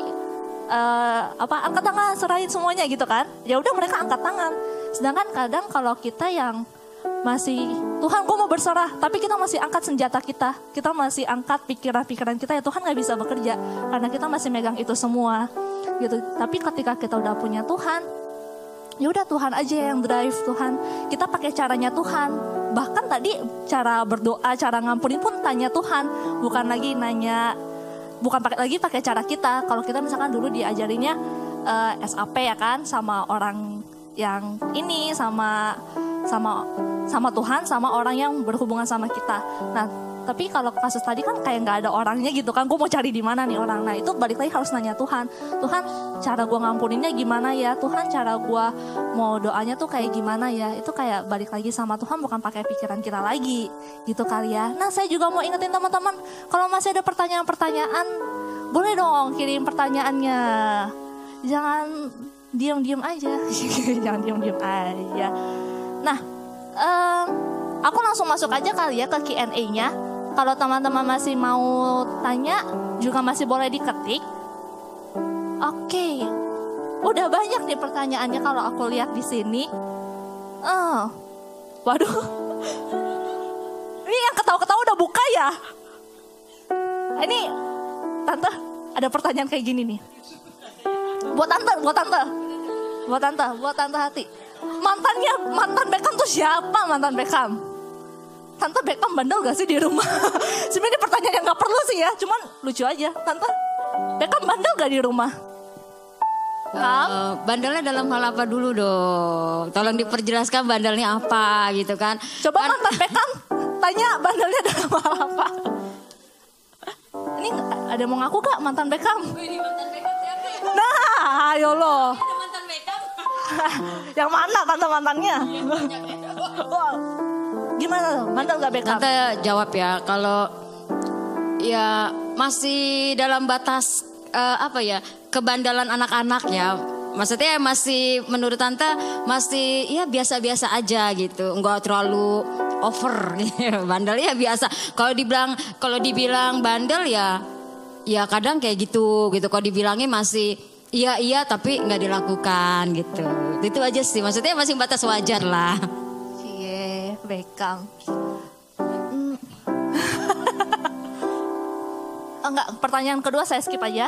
eh, 0.72 1.22
apa 1.36 1.68
angkat 1.68 1.84
tangan 1.84 2.16
serahin 2.16 2.48
semuanya 2.48 2.88
gitu 2.88 3.04
kan? 3.04 3.28
Ya 3.44 3.60
udah 3.60 3.76
mereka 3.76 4.00
angkat 4.00 4.24
tangan. 4.24 4.56
Sedangkan 4.96 5.28
kadang 5.36 5.66
kalau 5.68 5.92
kita 6.00 6.32
yang 6.32 6.64
masih 7.26 7.76
Tuhan 8.00 8.24
gue 8.24 8.36
mau 8.40 8.48
berserah 8.48 8.94
tapi 9.02 9.20
kita 9.20 9.36
masih 9.36 9.60
angkat 9.60 9.84
senjata 9.84 10.20
kita. 10.24 10.56
Kita 10.72 10.96
masih 10.96 11.28
angkat 11.28 11.66
pikiran-pikiran 11.68 12.40
kita. 12.40 12.56
Ya 12.58 12.64
Tuhan 12.64 12.80
nggak 12.84 12.98
bisa 12.98 13.14
bekerja 13.20 13.54
karena 13.92 14.08
kita 14.08 14.26
masih 14.32 14.50
megang 14.54 14.78
itu 14.80 14.94
semua 14.96 15.52
gitu. 16.00 16.22
Tapi 16.40 16.58
ketika 16.62 16.94
kita 16.96 17.20
udah 17.20 17.36
punya 17.36 17.66
Tuhan 17.68 18.28
ya 18.98 19.14
udah 19.14 19.26
Tuhan 19.30 19.52
aja 19.54 19.76
yang 19.94 20.00
drive 20.02 20.38
Tuhan. 20.46 20.72
Kita 21.10 21.26
pakai 21.30 21.52
caranya 21.54 21.90
Tuhan. 21.94 22.30
Bahkan 22.74 23.06
tadi 23.10 23.32
cara 23.70 24.02
berdoa 24.06 24.54
cara 24.58 24.78
ngampunin 24.82 25.22
pun 25.22 25.42
tanya 25.42 25.70
Tuhan. 25.70 26.06
Bukan 26.42 26.66
lagi 26.70 26.94
nanya 26.98 27.58
bukan 28.18 28.42
pakai 28.42 28.58
lagi 28.58 28.78
pakai 28.82 29.02
cara 29.02 29.22
kita. 29.22 29.66
Kalau 29.66 29.82
kita 29.86 30.02
misalkan 30.02 30.34
dulu 30.34 30.50
diajarinya 30.50 31.14
eh, 31.66 31.94
SAP 32.06 32.36
ya 32.42 32.56
kan 32.58 32.86
sama 32.86 33.26
orang 33.30 33.82
yang 34.18 34.58
ini 34.74 35.14
sama 35.14 35.78
sama 36.26 36.66
sama 37.08 37.30
Tuhan 37.32 37.64
sama 37.64 37.94
orang 37.96 38.16
yang 38.18 38.34
berhubungan 38.44 38.84
sama 38.84 39.08
kita. 39.08 39.38
Nah 39.72 39.88
tapi 40.28 40.52
kalau 40.52 40.76
kasus 40.76 41.00
tadi 41.00 41.24
kan 41.24 41.40
kayak 41.40 41.64
nggak 41.64 41.78
ada 41.88 41.90
orangnya 41.96 42.28
gitu 42.36 42.52
kan 42.52 42.68
gue 42.68 42.76
mau 42.76 42.92
cari 42.92 43.16
di 43.16 43.24
mana 43.24 43.48
nih 43.48 43.56
orang. 43.56 43.88
Nah 43.88 43.96
itu 43.96 44.12
balik 44.12 44.36
lagi 44.44 44.52
harus 44.52 44.76
nanya 44.76 44.92
Tuhan. 45.00 45.32
Tuhan 45.64 45.84
cara 46.20 46.44
gue 46.44 46.60
ngampuninnya 46.60 47.16
gimana 47.16 47.56
ya? 47.56 47.80
Tuhan 47.80 48.12
cara 48.12 48.36
gue 48.36 48.66
mau 49.16 49.40
doanya 49.40 49.80
tuh 49.80 49.88
kayak 49.88 50.12
gimana 50.12 50.52
ya? 50.52 50.76
Itu 50.76 50.92
kayak 50.92 51.32
balik 51.32 51.56
lagi 51.56 51.72
sama 51.72 51.96
Tuhan 51.96 52.20
bukan 52.20 52.44
pakai 52.44 52.68
pikiran 52.68 53.00
kita 53.00 53.24
lagi. 53.24 53.72
Gitu 54.04 54.20
kali 54.28 54.52
ya. 54.52 54.76
Nah 54.76 54.92
saya 54.92 55.08
juga 55.08 55.32
mau 55.32 55.40
ingetin 55.40 55.72
teman-teman 55.72 56.20
kalau 56.52 56.68
masih 56.68 56.92
ada 56.92 57.00
pertanyaan-pertanyaan 57.08 58.08
boleh 58.76 59.00
dong 59.00 59.40
kirim 59.40 59.64
pertanyaannya. 59.64 60.42
Jangan 61.48 61.88
diam-diam 62.56 63.02
aja. 63.04 63.32
Jangan 64.04 64.22
diam-diam 64.24 64.60
aja. 64.62 65.28
Nah 66.04 66.18
em, 66.78 67.28
aku 67.84 68.00
langsung 68.00 68.28
masuk 68.30 68.52
aja 68.54 68.72
kali 68.72 69.02
ya 69.04 69.08
ke 69.10 69.20
Q&A-nya 69.34 69.92
kalau 70.38 70.54
teman-teman 70.54 71.04
masih 71.04 71.34
mau 71.34 72.06
tanya 72.22 72.62
juga 73.02 73.20
masih 73.26 73.50
boleh 73.50 73.68
diketik. 73.74 74.22
Oke. 75.58 76.22
Udah 77.02 77.30
banyak 77.30 77.62
nih 77.66 77.78
pertanyaannya 77.78 78.40
kalau 78.42 78.62
aku 78.62 78.90
lihat 78.94 79.12
di 79.18 79.24
sini. 79.26 79.66
Eh 80.62 81.02
waduh. 81.82 82.16
Ini 84.08 84.18
yang 84.32 84.36
ketawa-ketawa 84.38 84.80
udah 84.88 84.98
buka 84.98 85.24
ya? 85.36 85.50
Ini 87.18 87.40
tante 88.24 88.52
ada 88.98 89.08
pertanyaan 89.10 89.50
kayak 89.50 89.66
gini 89.66 89.82
nih 89.86 90.17
buat 91.24 91.48
tante 91.50 91.74
buat 91.82 91.96
tante 91.96 92.22
buat 93.08 93.22
tante 93.22 93.46
buat 93.58 93.76
tante 93.76 93.98
hati 93.98 94.24
mantannya 94.82 95.34
mantan 95.54 95.88
Beckham 95.90 96.14
tuh 96.18 96.30
siapa 96.30 96.80
mantan 96.86 97.14
Beckham 97.16 97.52
tante 98.58 98.80
Beckham 98.84 99.12
bandel 99.14 99.40
gak 99.46 99.56
sih 99.58 99.66
di 99.70 99.78
rumah 99.78 100.06
sebenarnya 100.74 101.00
pertanyaan 101.00 101.36
yang 101.42 101.46
nggak 101.46 101.60
perlu 101.62 101.80
sih 101.90 101.98
ya 102.02 102.10
cuman 102.18 102.40
lucu 102.66 102.84
aja 102.84 103.10
tante 103.26 103.50
Beckham 104.18 104.44
bandel 104.46 104.74
gak 104.78 104.92
di 104.92 105.00
rumah 105.02 105.32
Kam? 106.68 107.08
Eh, 107.08 107.34
bandelnya 107.48 107.80
dalam 107.80 108.12
hal 108.12 108.24
apa 108.28 108.44
dulu 108.44 108.76
dong? 108.76 109.72
Tolong 109.72 109.96
diperjelaskan 109.96 110.68
bandelnya 110.68 111.16
apa 111.16 111.72
gitu 111.72 111.96
kan? 111.96 112.20
Coba 112.20 112.68
mantan 112.68 112.94
Beckham 113.00 113.30
tanya 113.80 114.10
bandelnya 114.20 114.62
dalam 114.68 114.90
hal 115.00 115.14
apa? 115.32 115.48
Ini 117.40 117.50
ada 117.88 118.04
mau 118.04 118.20
ngaku 118.20 118.38
gak 118.44 118.60
mantan 118.60 118.92
Beckham? 118.92 119.20
Nah, 120.76 121.54
ayo 121.56 121.72
lo. 121.76 122.00
yang 124.20 124.28
mana 124.28 124.60
mantan 124.68 124.90
mantannya? 124.92 125.38
Gimana 127.78 128.08
lo? 128.18 128.24
Mantan 128.34 128.56
gak 128.60 128.74
Beckham? 128.74 129.00
Tante 129.00 129.16
jawab 129.46 129.70
ya 129.72 130.02
kalau 130.04 130.50
ya 131.64 132.12
masih 132.36 133.14
dalam 133.16 133.48
batas 133.48 134.04
eh, 134.32 134.58
apa 134.60 134.80
ya 134.84 135.00
kebandalan 135.32 135.88
anak-anak 135.88 136.44
ya. 136.52 136.76
Maksudnya 137.18 137.58
masih 137.58 138.22
menurut 138.30 138.62
tante 138.62 138.86
masih 139.26 139.90
ya 139.90 140.06
biasa-biasa 140.06 140.70
aja 140.70 141.10
gitu, 141.18 141.50
nggak 141.58 141.90
terlalu 141.90 142.46
over 142.86 143.34
gitu. 143.42 143.82
Bandel 143.90 144.22
ya 144.22 144.38
biasa. 144.38 144.70
Kalau 144.94 145.18
dibilang 145.18 145.58
kalau 145.82 145.98
dibilang 145.98 146.62
bandel 146.62 147.10
ya 147.10 147.42
ya 148.08 148.24
kadang 148.26 148.64
kayak 148.64 148.88
gitu 148.88 149.28
gitu. 149.36 149.52
Kalau 149.52 149.64
dibilangnya 149.68 150.08
masih 150.08 150.56
iya 150.96 151.20
iya 151.20 151.44
tapi 151.44 151.84
nggak 151.84 152.00
dilakukan 152.00 152.96
gitu. 152.96 153.24
Itu 153.60 153.84
aja 153.84 154.00
sih. 154.00 154.24
Maksudnya 154.24 154.56
masih 154.56 154.80
batas 154.80 155.04
wajar 155.04 155.44
lah. 155.44 155.76
Cie, 156.40 157.20
Beckham. 157.28 157.84
Hmm. 158.80 159.36
Enggak, 162.48 162.68
pertanyaan 162.80 163.20
kedua 163.20 163.44
saya 163.44 163.60
skip 163.60 163.84
aja. 163.84 164.08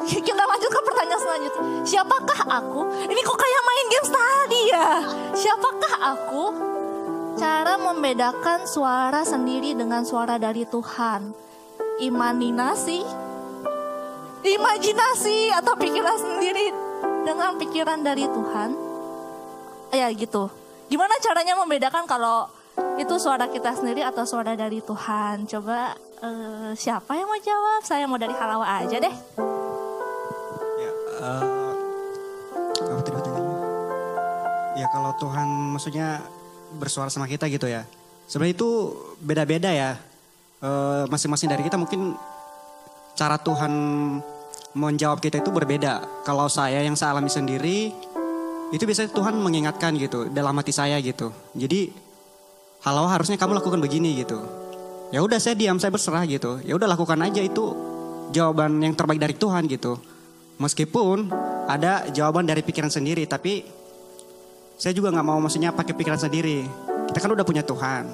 Kita 0.00 0.42
lanjut 0.46 0.70
ke 0.70 0.80
pertanyaan 0.86 1.20
selanjutnya. 1.20 1.62
Siapakah 1.84 2.40
aku? 2.48 2.80
Ini 3.04 3.20
kok 3.20 3.36
kayak 3.36 3.62
main 3.66 3.86
games 3.90 4.10
tadi 4.14 4.60
ya? 4.70 4.88
Siapakah 5.36 5.94
aku? 6.16 6.44
Cara 7.36 7.76
membedakan 7.76 8.64
suara 8.64 9.26
sendiri 9.26 9.76
dengan 9.76 10.06
suara 10.06 10.40
dari 10.40 10.64
Tuhan. 10.64 11.34
Imajinasi 14.40 15.52
atau 15.52 15.76
pikiran 15.76 16.16
sendiri 16.16 16.72
dengan 17.28 17.60
pikiran 17.60 18.00
dari 18.00 18.24
Tuhan. 18.24 18.70
Ya 19.92 20.08
gitu. 20.16 20.48
Gimana 20.88 21.14
caranya 21.20 21.54
membedakan 21.60 22.08
kalau 22.08 22.48
itu 22.96 23.14
suara 23.20 23.46
kita 23.52 23.76
sendiri 23.76 24.00
atau 24.00 24.24
suara 24.24 24.56
dari 24.56 24.80
Tuhan? 24.80 25.44
Coba 25.44 25.92
eh, 26.24 26.72
siapa 26.72 27.12
yang 27.20 27.28
mau 27.28 27.36
jawab? 27.36 27.80
Saya 27.84 28.08
mau 28.08 28.16
dari 28.16 28.32
Halawa 28.32 28.80
aja 28.80 28.96
deh. 28.96 29.14
Ya, 30.80 30.92
eh, 31.20 31.44
apa? 32.80 33.20
Ya 34.80 34.86
kalau 34.88 35.12
Tuhan 35.20 35.76
maksudnya 35.76 36.24
bersuara 36.80 37.12
sama 37.12 37.28
kita 37.28 37.44
gitu 37.52 37.68
ya. 37.68 37.84
Sebenarnya 38.24 38.56
itu 38.56 38.70
beda-beda 39.20 39.68
ya. 39.68 40.00
Eh, 40.64 41.04
Masing-masing 41.12 41.52
dari 41.52 41.60
kita 41.60 41.76
mungkin 41.76 42.16
cara 43.20 43.36
Tuhan 43.36 43.72
menjawab 44.74 45.18
kita 45.18 45.42
itu 45.42 45.50
berbeda. 45.50 46.22
Kalau 46.22 46.46
saya 46.46 46.82
yang 46.82 46.94
saya 46.94 47.16
alami 47.16 47.30
sendiri, 47.30 47.90
itu 48.70 48.82
biasanya 48.86 49.10
Tuhan 49.10 49.34
mengingatkan 49.38 49.98
gitu 49.98 50.30
dalam 50.30 50.54
hati 50.54 50.70
saya 50.70 50.98
gitu. 51.02 51.34
Jadi, 51.58 51.90
halau 52.86 53.10
harusnya 53.10 53.34
kamu 53.34 53.58
lakukan 53.58 53.82
begini 53.82 54.22
gitu. 54.22 54.38
Ya 55.10 55.26
udah 55.26 55.42
saya 55.42 55.58
diam, 55.58 55.82
saya 55.82 55.90
berserah 55.90 56.22
gitu. 56.30 56.62
Ya 56.62 56.78
udah 56.78 56.86
lakukan 56.86 57.18
aja 57.18 57.42
itu 57.42 57.74
jawaban 58.30 58.78
yang 58.78 58.94
terbaik 58.94 59.18
dari 59.18 59.34
Tuhan 59.34 59.66
gitu. 59.66 59.98
Meskipun 60.62 61.32
ada 61.66 62.06
jawaban 62.14 62.46
dari 62.46 62.62
pikiran 62.62 62.92
sendiri, 62.92 63.26
tapi 63.26 63.66
saya 64.78 64.94
juga 64.94 65.10
nggak 65.10 65.26
mau 65.26 65.42
maksudnya 65.42 65.74
pakai 65.74 65.98
pikiran 65.98 66.20
sendiri. 66.20 66.62
Kita 67.10 67.18
kan 67.18 67.30
udah 67.34 67.42
punya 67.42 67.66
Tuhan. 67.66 68.06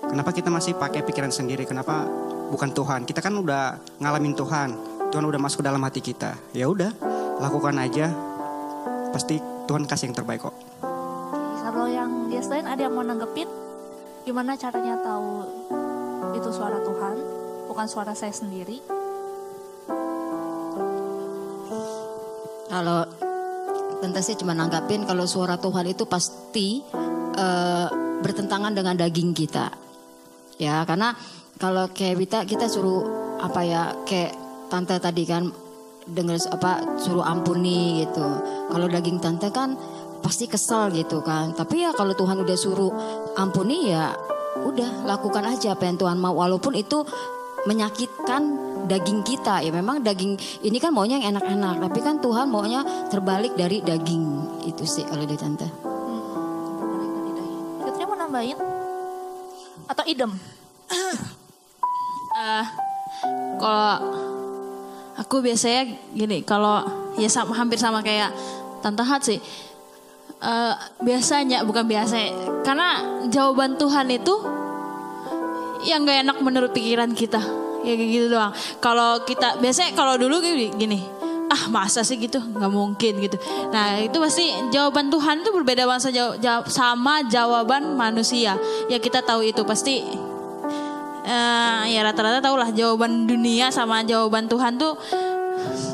Kenapa 0.00 0.32
kita 0.32 0.48
masih 0.48 0.80
pakai 0.80 1.04
pikiran 1.04 1.28
sendiri? 1.28 1.68
Kenapa 1.68 2.08
bukan 2.48 2.72
Tuhan? 2.72 3.04
Kita 3.04 3.20
kan 3.20 3.36
udah 3.36 3.76
ngalamin 4.00 4.32
Tuhan. 4.32 4.89
Tuhan 5.10 5.26
udah 5.26 5.42
masuk 5.42 5.60
ke 5.60 5.66
dalam 5.66 5.82
hati 5.82 5.98
kita. 5.98 6.38
Ya 6.54 6.70
udah, 6.70 6.94
lakukan 7.42 7.74
aja. 7.82 8.14
Pasti 9.10 9.42
Tuhan 9.66 9.84
kasih 9.90 10.10
yang 10.10 10.16
terbaik 10.16 10.46
kok. 10.46 10.54
Kalau 11.60 11.86
yang 11.90 12.30
dia 12.30 12.38
selain 12.42 12.70
ada 12.70 12.86
yang 12.86 12.94
mau 12.94 13.02
nanggepin, 13.02 13.50
gimana 14.22 14.54
caranya 14.54 14.94
tahu 15.02 15.46
itu 16.38 16.48
suara 16.54 16.78
Tuhan, 16.78 17.16
bukan 17.66 17.86
suara 17.90 18.14
saya 18.14 18.30
sendiri? 18.30 18.78
Kalau 22.70 23.02
tante 23.98 24.20
sih 24.22 24.38
cuma 24.38 24.54
nanggapin 24.54 25.04
kalau 25.04 25.26
suara 25.26 25.58
Tuhan 25.58 25.90
itu 25.90 26.06
pasti 26.06 26.86
eh, 27.34 27.88
bertentangan 28.22 28.78
dengan 28.78 28.94
daging 28.94 29.34
kita. 29.34 29.74
Ya, 30.62 30.86
karena 30.86 31.18
kalau 31.58 31.90
kayak 31.90 32.22
kita 32.22 32.38
kita 32.46 32.66
suruh 32.70 33.02
apa 33.42 33.60
ya 33.66 33.82
kayak 34.06 34.49
tante 34.70 34.94
tadi 35.02 35.26
kan 35.26 35.50
dengar 36.06 36.38
apa 36.54 36.96
suruh 36.96 37.26
ampuni 37.26 38.06
gitu. 38.06 38.24
Kalau 38.70 38.86
daging 38.86 39.18
tante 39.18 39.50
kan 39.50 39.74
pasti 40.22 40.46
kesel 40.46 40.94
gitu 40.94 41.20
kan. 41.20 41.52
Tapi 41.52 41.84
ya 41.84 41.90
kalau 41.92 42.14
Tuhan 42.14 42.40
udah 42.40 42.56
suruh 42.56 42.92
ampuni 43.34 43.90
ya 43.90 44.14
udah 44.60 45.06
lakukan 45.06 45.46
aja 45.46 45.74
apa 45.74 45.86
yang 45.86 45.98
Tuhan 45.98 46.18
mau 46.18 46.34
walaupun 46.34 46.74
itu 46.78 47.02
menyakitkan 47.68 48.70
daging 48.88 49.20
kita 49.22 49.60
ya 49.60 49.70
memang 49.70 50.00
daging 50.00 50.34
ini 50.64 50.78
kan 50.80 50.90
maunya 50.90 51.20
yang 51.20 51.36
enak-enak 51.36 51.76
tapi 51.86 51.98
kan 52.00 52.16
Tuhan 52.18 52.48
maunya 52.48 52.82
terbalik 53.12 53.54
dari 53.54 53.84
daging 53.84 54.24
itu 54.66 54.82
sih 54.88 55.04
kalau 55.04 55.22
dari 55.28 55.38
tante 55.38 55.68
Fitri 58.00 58.04
mau 58.08 58.16
nambahin? 58.16 58.58
Atau 59.90 60.04
idem? 60.08 60.32
Eh, 62.40 62.66
kalau 63.58 63.98
aku 65.20 65.44
biasanya 65.44 65.92
gini, 66.16 66.40
kalau 66.40 66.80
ya 67.20 67.28
sama 67.28 67.52
hampir 67.52 67.76
sama 67.76 68.00
kayak 68.00 68.32
Tante 68.80 69.04
Hat 69.04 69.20
sih. 69.20 69.36
Eh, 70.40 70.74
biasanya 71.04 71.68
bukan 71.68 71.84
biasa, 71.84 72.16
karena 72.64 73.20
jawaban 73.28 73.76
Tuhan 73.76 74.08
itu 74.08 74.32
yang 75.84 76.08
gak 76.08 76.24
enak 76.24 76.38
menurut 76.40 76.72
pikiran 76.72 77.12
kita. 77.12 77.40
Ya 77.84 77.92
kayak 77.96 78.10
gitu 78.12 78.26
doang. 78.32 78.52
Kalau 78.80 79.24
kita 79.28 79.60
biasanya 79.60 79.92
kalau 79.92 80.16
dulu 80.16 80.40
gini, 80.40 80.72
gini 80.76 81.00
ah 81.50 81.66
masa 81.66 82.06
sih 82.06 82.14
gitu 82.14 82.38
nggak 82.38 82.70
mungkin 82.70 83.26
gitu 83.26 83.34
nah 83.74 83.98
itu 83.98 84.14
pasti 84.22 84.54
jawaban 84.70 85.10
Tuhan 85.10 85.42
itu 85.42 85.50
berbeda 85.50 85.82
banget 85.82 86.14
sama 86.70 87.26
jawaban 87.26 87.98
manusia 87.98 88.54
ya 88.86 88.98
kita 89.02 89.18
tahu 89.26 89.42
itu 89.42 89.66
pasti 89.66 90.06
eh, 91.30 91.94
ya 91.94 92.00
rata-rata 92.02 92.42
tau 92.42 92.58
lah 92.58 92.74
jawaban 92.74 93.30
dunia 93.30 93.70
sama 93.70 94.02
jawaban 94.02 94.50
Tuhan 94.50 94.74
tuh 94.76 94.98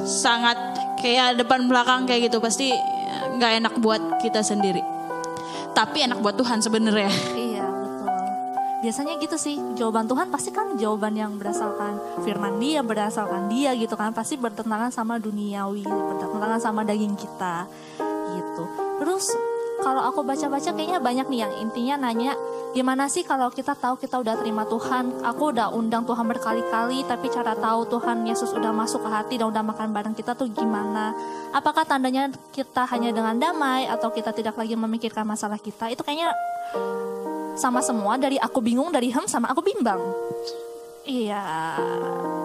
sangat 0.08 0.56
kayak 0.96 1.36
depan 1.36 1.68
belakang 1.68 2.08
kayak 2.08 2.32
gitu 2.32 2.40
pasti 2.40 2.72
nggak 3.36 3.52
enak 3.60 3.74
buat 3.84 4.00
kita 4.24 4.40
sendiri 4.40 4.80
tapi 5.76 6.08
enak 6.08 6.24
buat 6.24 6.40
Tuhan 6.40 6.64
sebenarnya 6.64 7.12
Iya 7.36 7.68
betul. 7.68 8.08
Biasanya 8.80 9.14
gitu 9.20 9.36
sih 9.36 9.60
jawaban 9.76 10.08
Tuhan 10.08 10.32
pasti 10.32 10.48
kan 10.48 10.80
jawaban 10.80 11.12
yang 11.12 11.36
berdasarkan 11.36 12.24
firman 12.24 12.56
Dia, 12.56 12.80
berdasarkan 12.80 13.52
Dia 13.52 13.76
gitu 13.76 13.92
kan 13.92 14.16
pasti 14.16 14.40
bertentangan 14.40 14.88
sama 14.88 15.20
duniawi, 15.20 15.84
bertentangan 15.84 16.60
sama 16.64 16.80
daging 16.80 17.12
kita 17.12 17.68
gitu. 18.40 18.64
Terus 19.04 19.36
kalau 19.86 20.02
aku 20.02 20.26
baca-baca 20.26 20.74
kayaknya 20.74 20.98
banyak 20.98 21.30
nih 21.30 21.40
yang 21.46 21.52
intinya 21.62 22.10
nanya 22.10 22.34
gimana 22.74 23.06
sih 23.06 23.22
kalau 23.22 23.54
kita 23.54 23.78
tahu 23.78 23.94
kita 23.94 24.18
udah 24.18 24.34
terima 24.34 24.66
Tuhan, 24.66 25.22
aku 25.22 25.54
udah 25.54 25.70
undang 25.70 26.02
Tuhan 26.02 26.26
berkali-kali 26.26 27.06
tapi 27.06 27.30
cara 27.30 27.54
tahu 27.54 27.86
Tuhan 27.86 28.26
Yesus 28.26 28.50
udah 28.50 28.74
masuk 28.74 29.06
ke 29.06 29.08
hati 29.14 29.34
dan 29.38 29.46
udah 29.54 29.62
makan 29.62 29.94
bareng 29.94 30.12
kita 30.18 30.34
tuh 30.34 30.50
gimana? 30.50 31.14
Apakah 31.54 31.86
tandanya 31.86 32.34
kita 32.50 32.82
hanya 32.90 33.14
dengan 33.14 33.38
damai 33.38 33.86
atau 33.86 34.10
kita 34.10 34.34
tidak 34.34 34.58
lagi 34.58 34.74
memikirkan 34.74 35.22
masalah 35.22 35.56
kita? 35.62 35.86
Itu 35.86 36.02
kayaknya 36.02 36.34
sama 37.54 37.78
semua 37.78 38.18
dari 38.18 38.42
aku 38.42 38.58
bingung 38.58 38.90
dari 38.90 39.14
hem 39.14 39.24
sama 39.30 39.54
aku 39.54 39.62
bimbang. 39.62 40.02
Iya, 41.06 41.78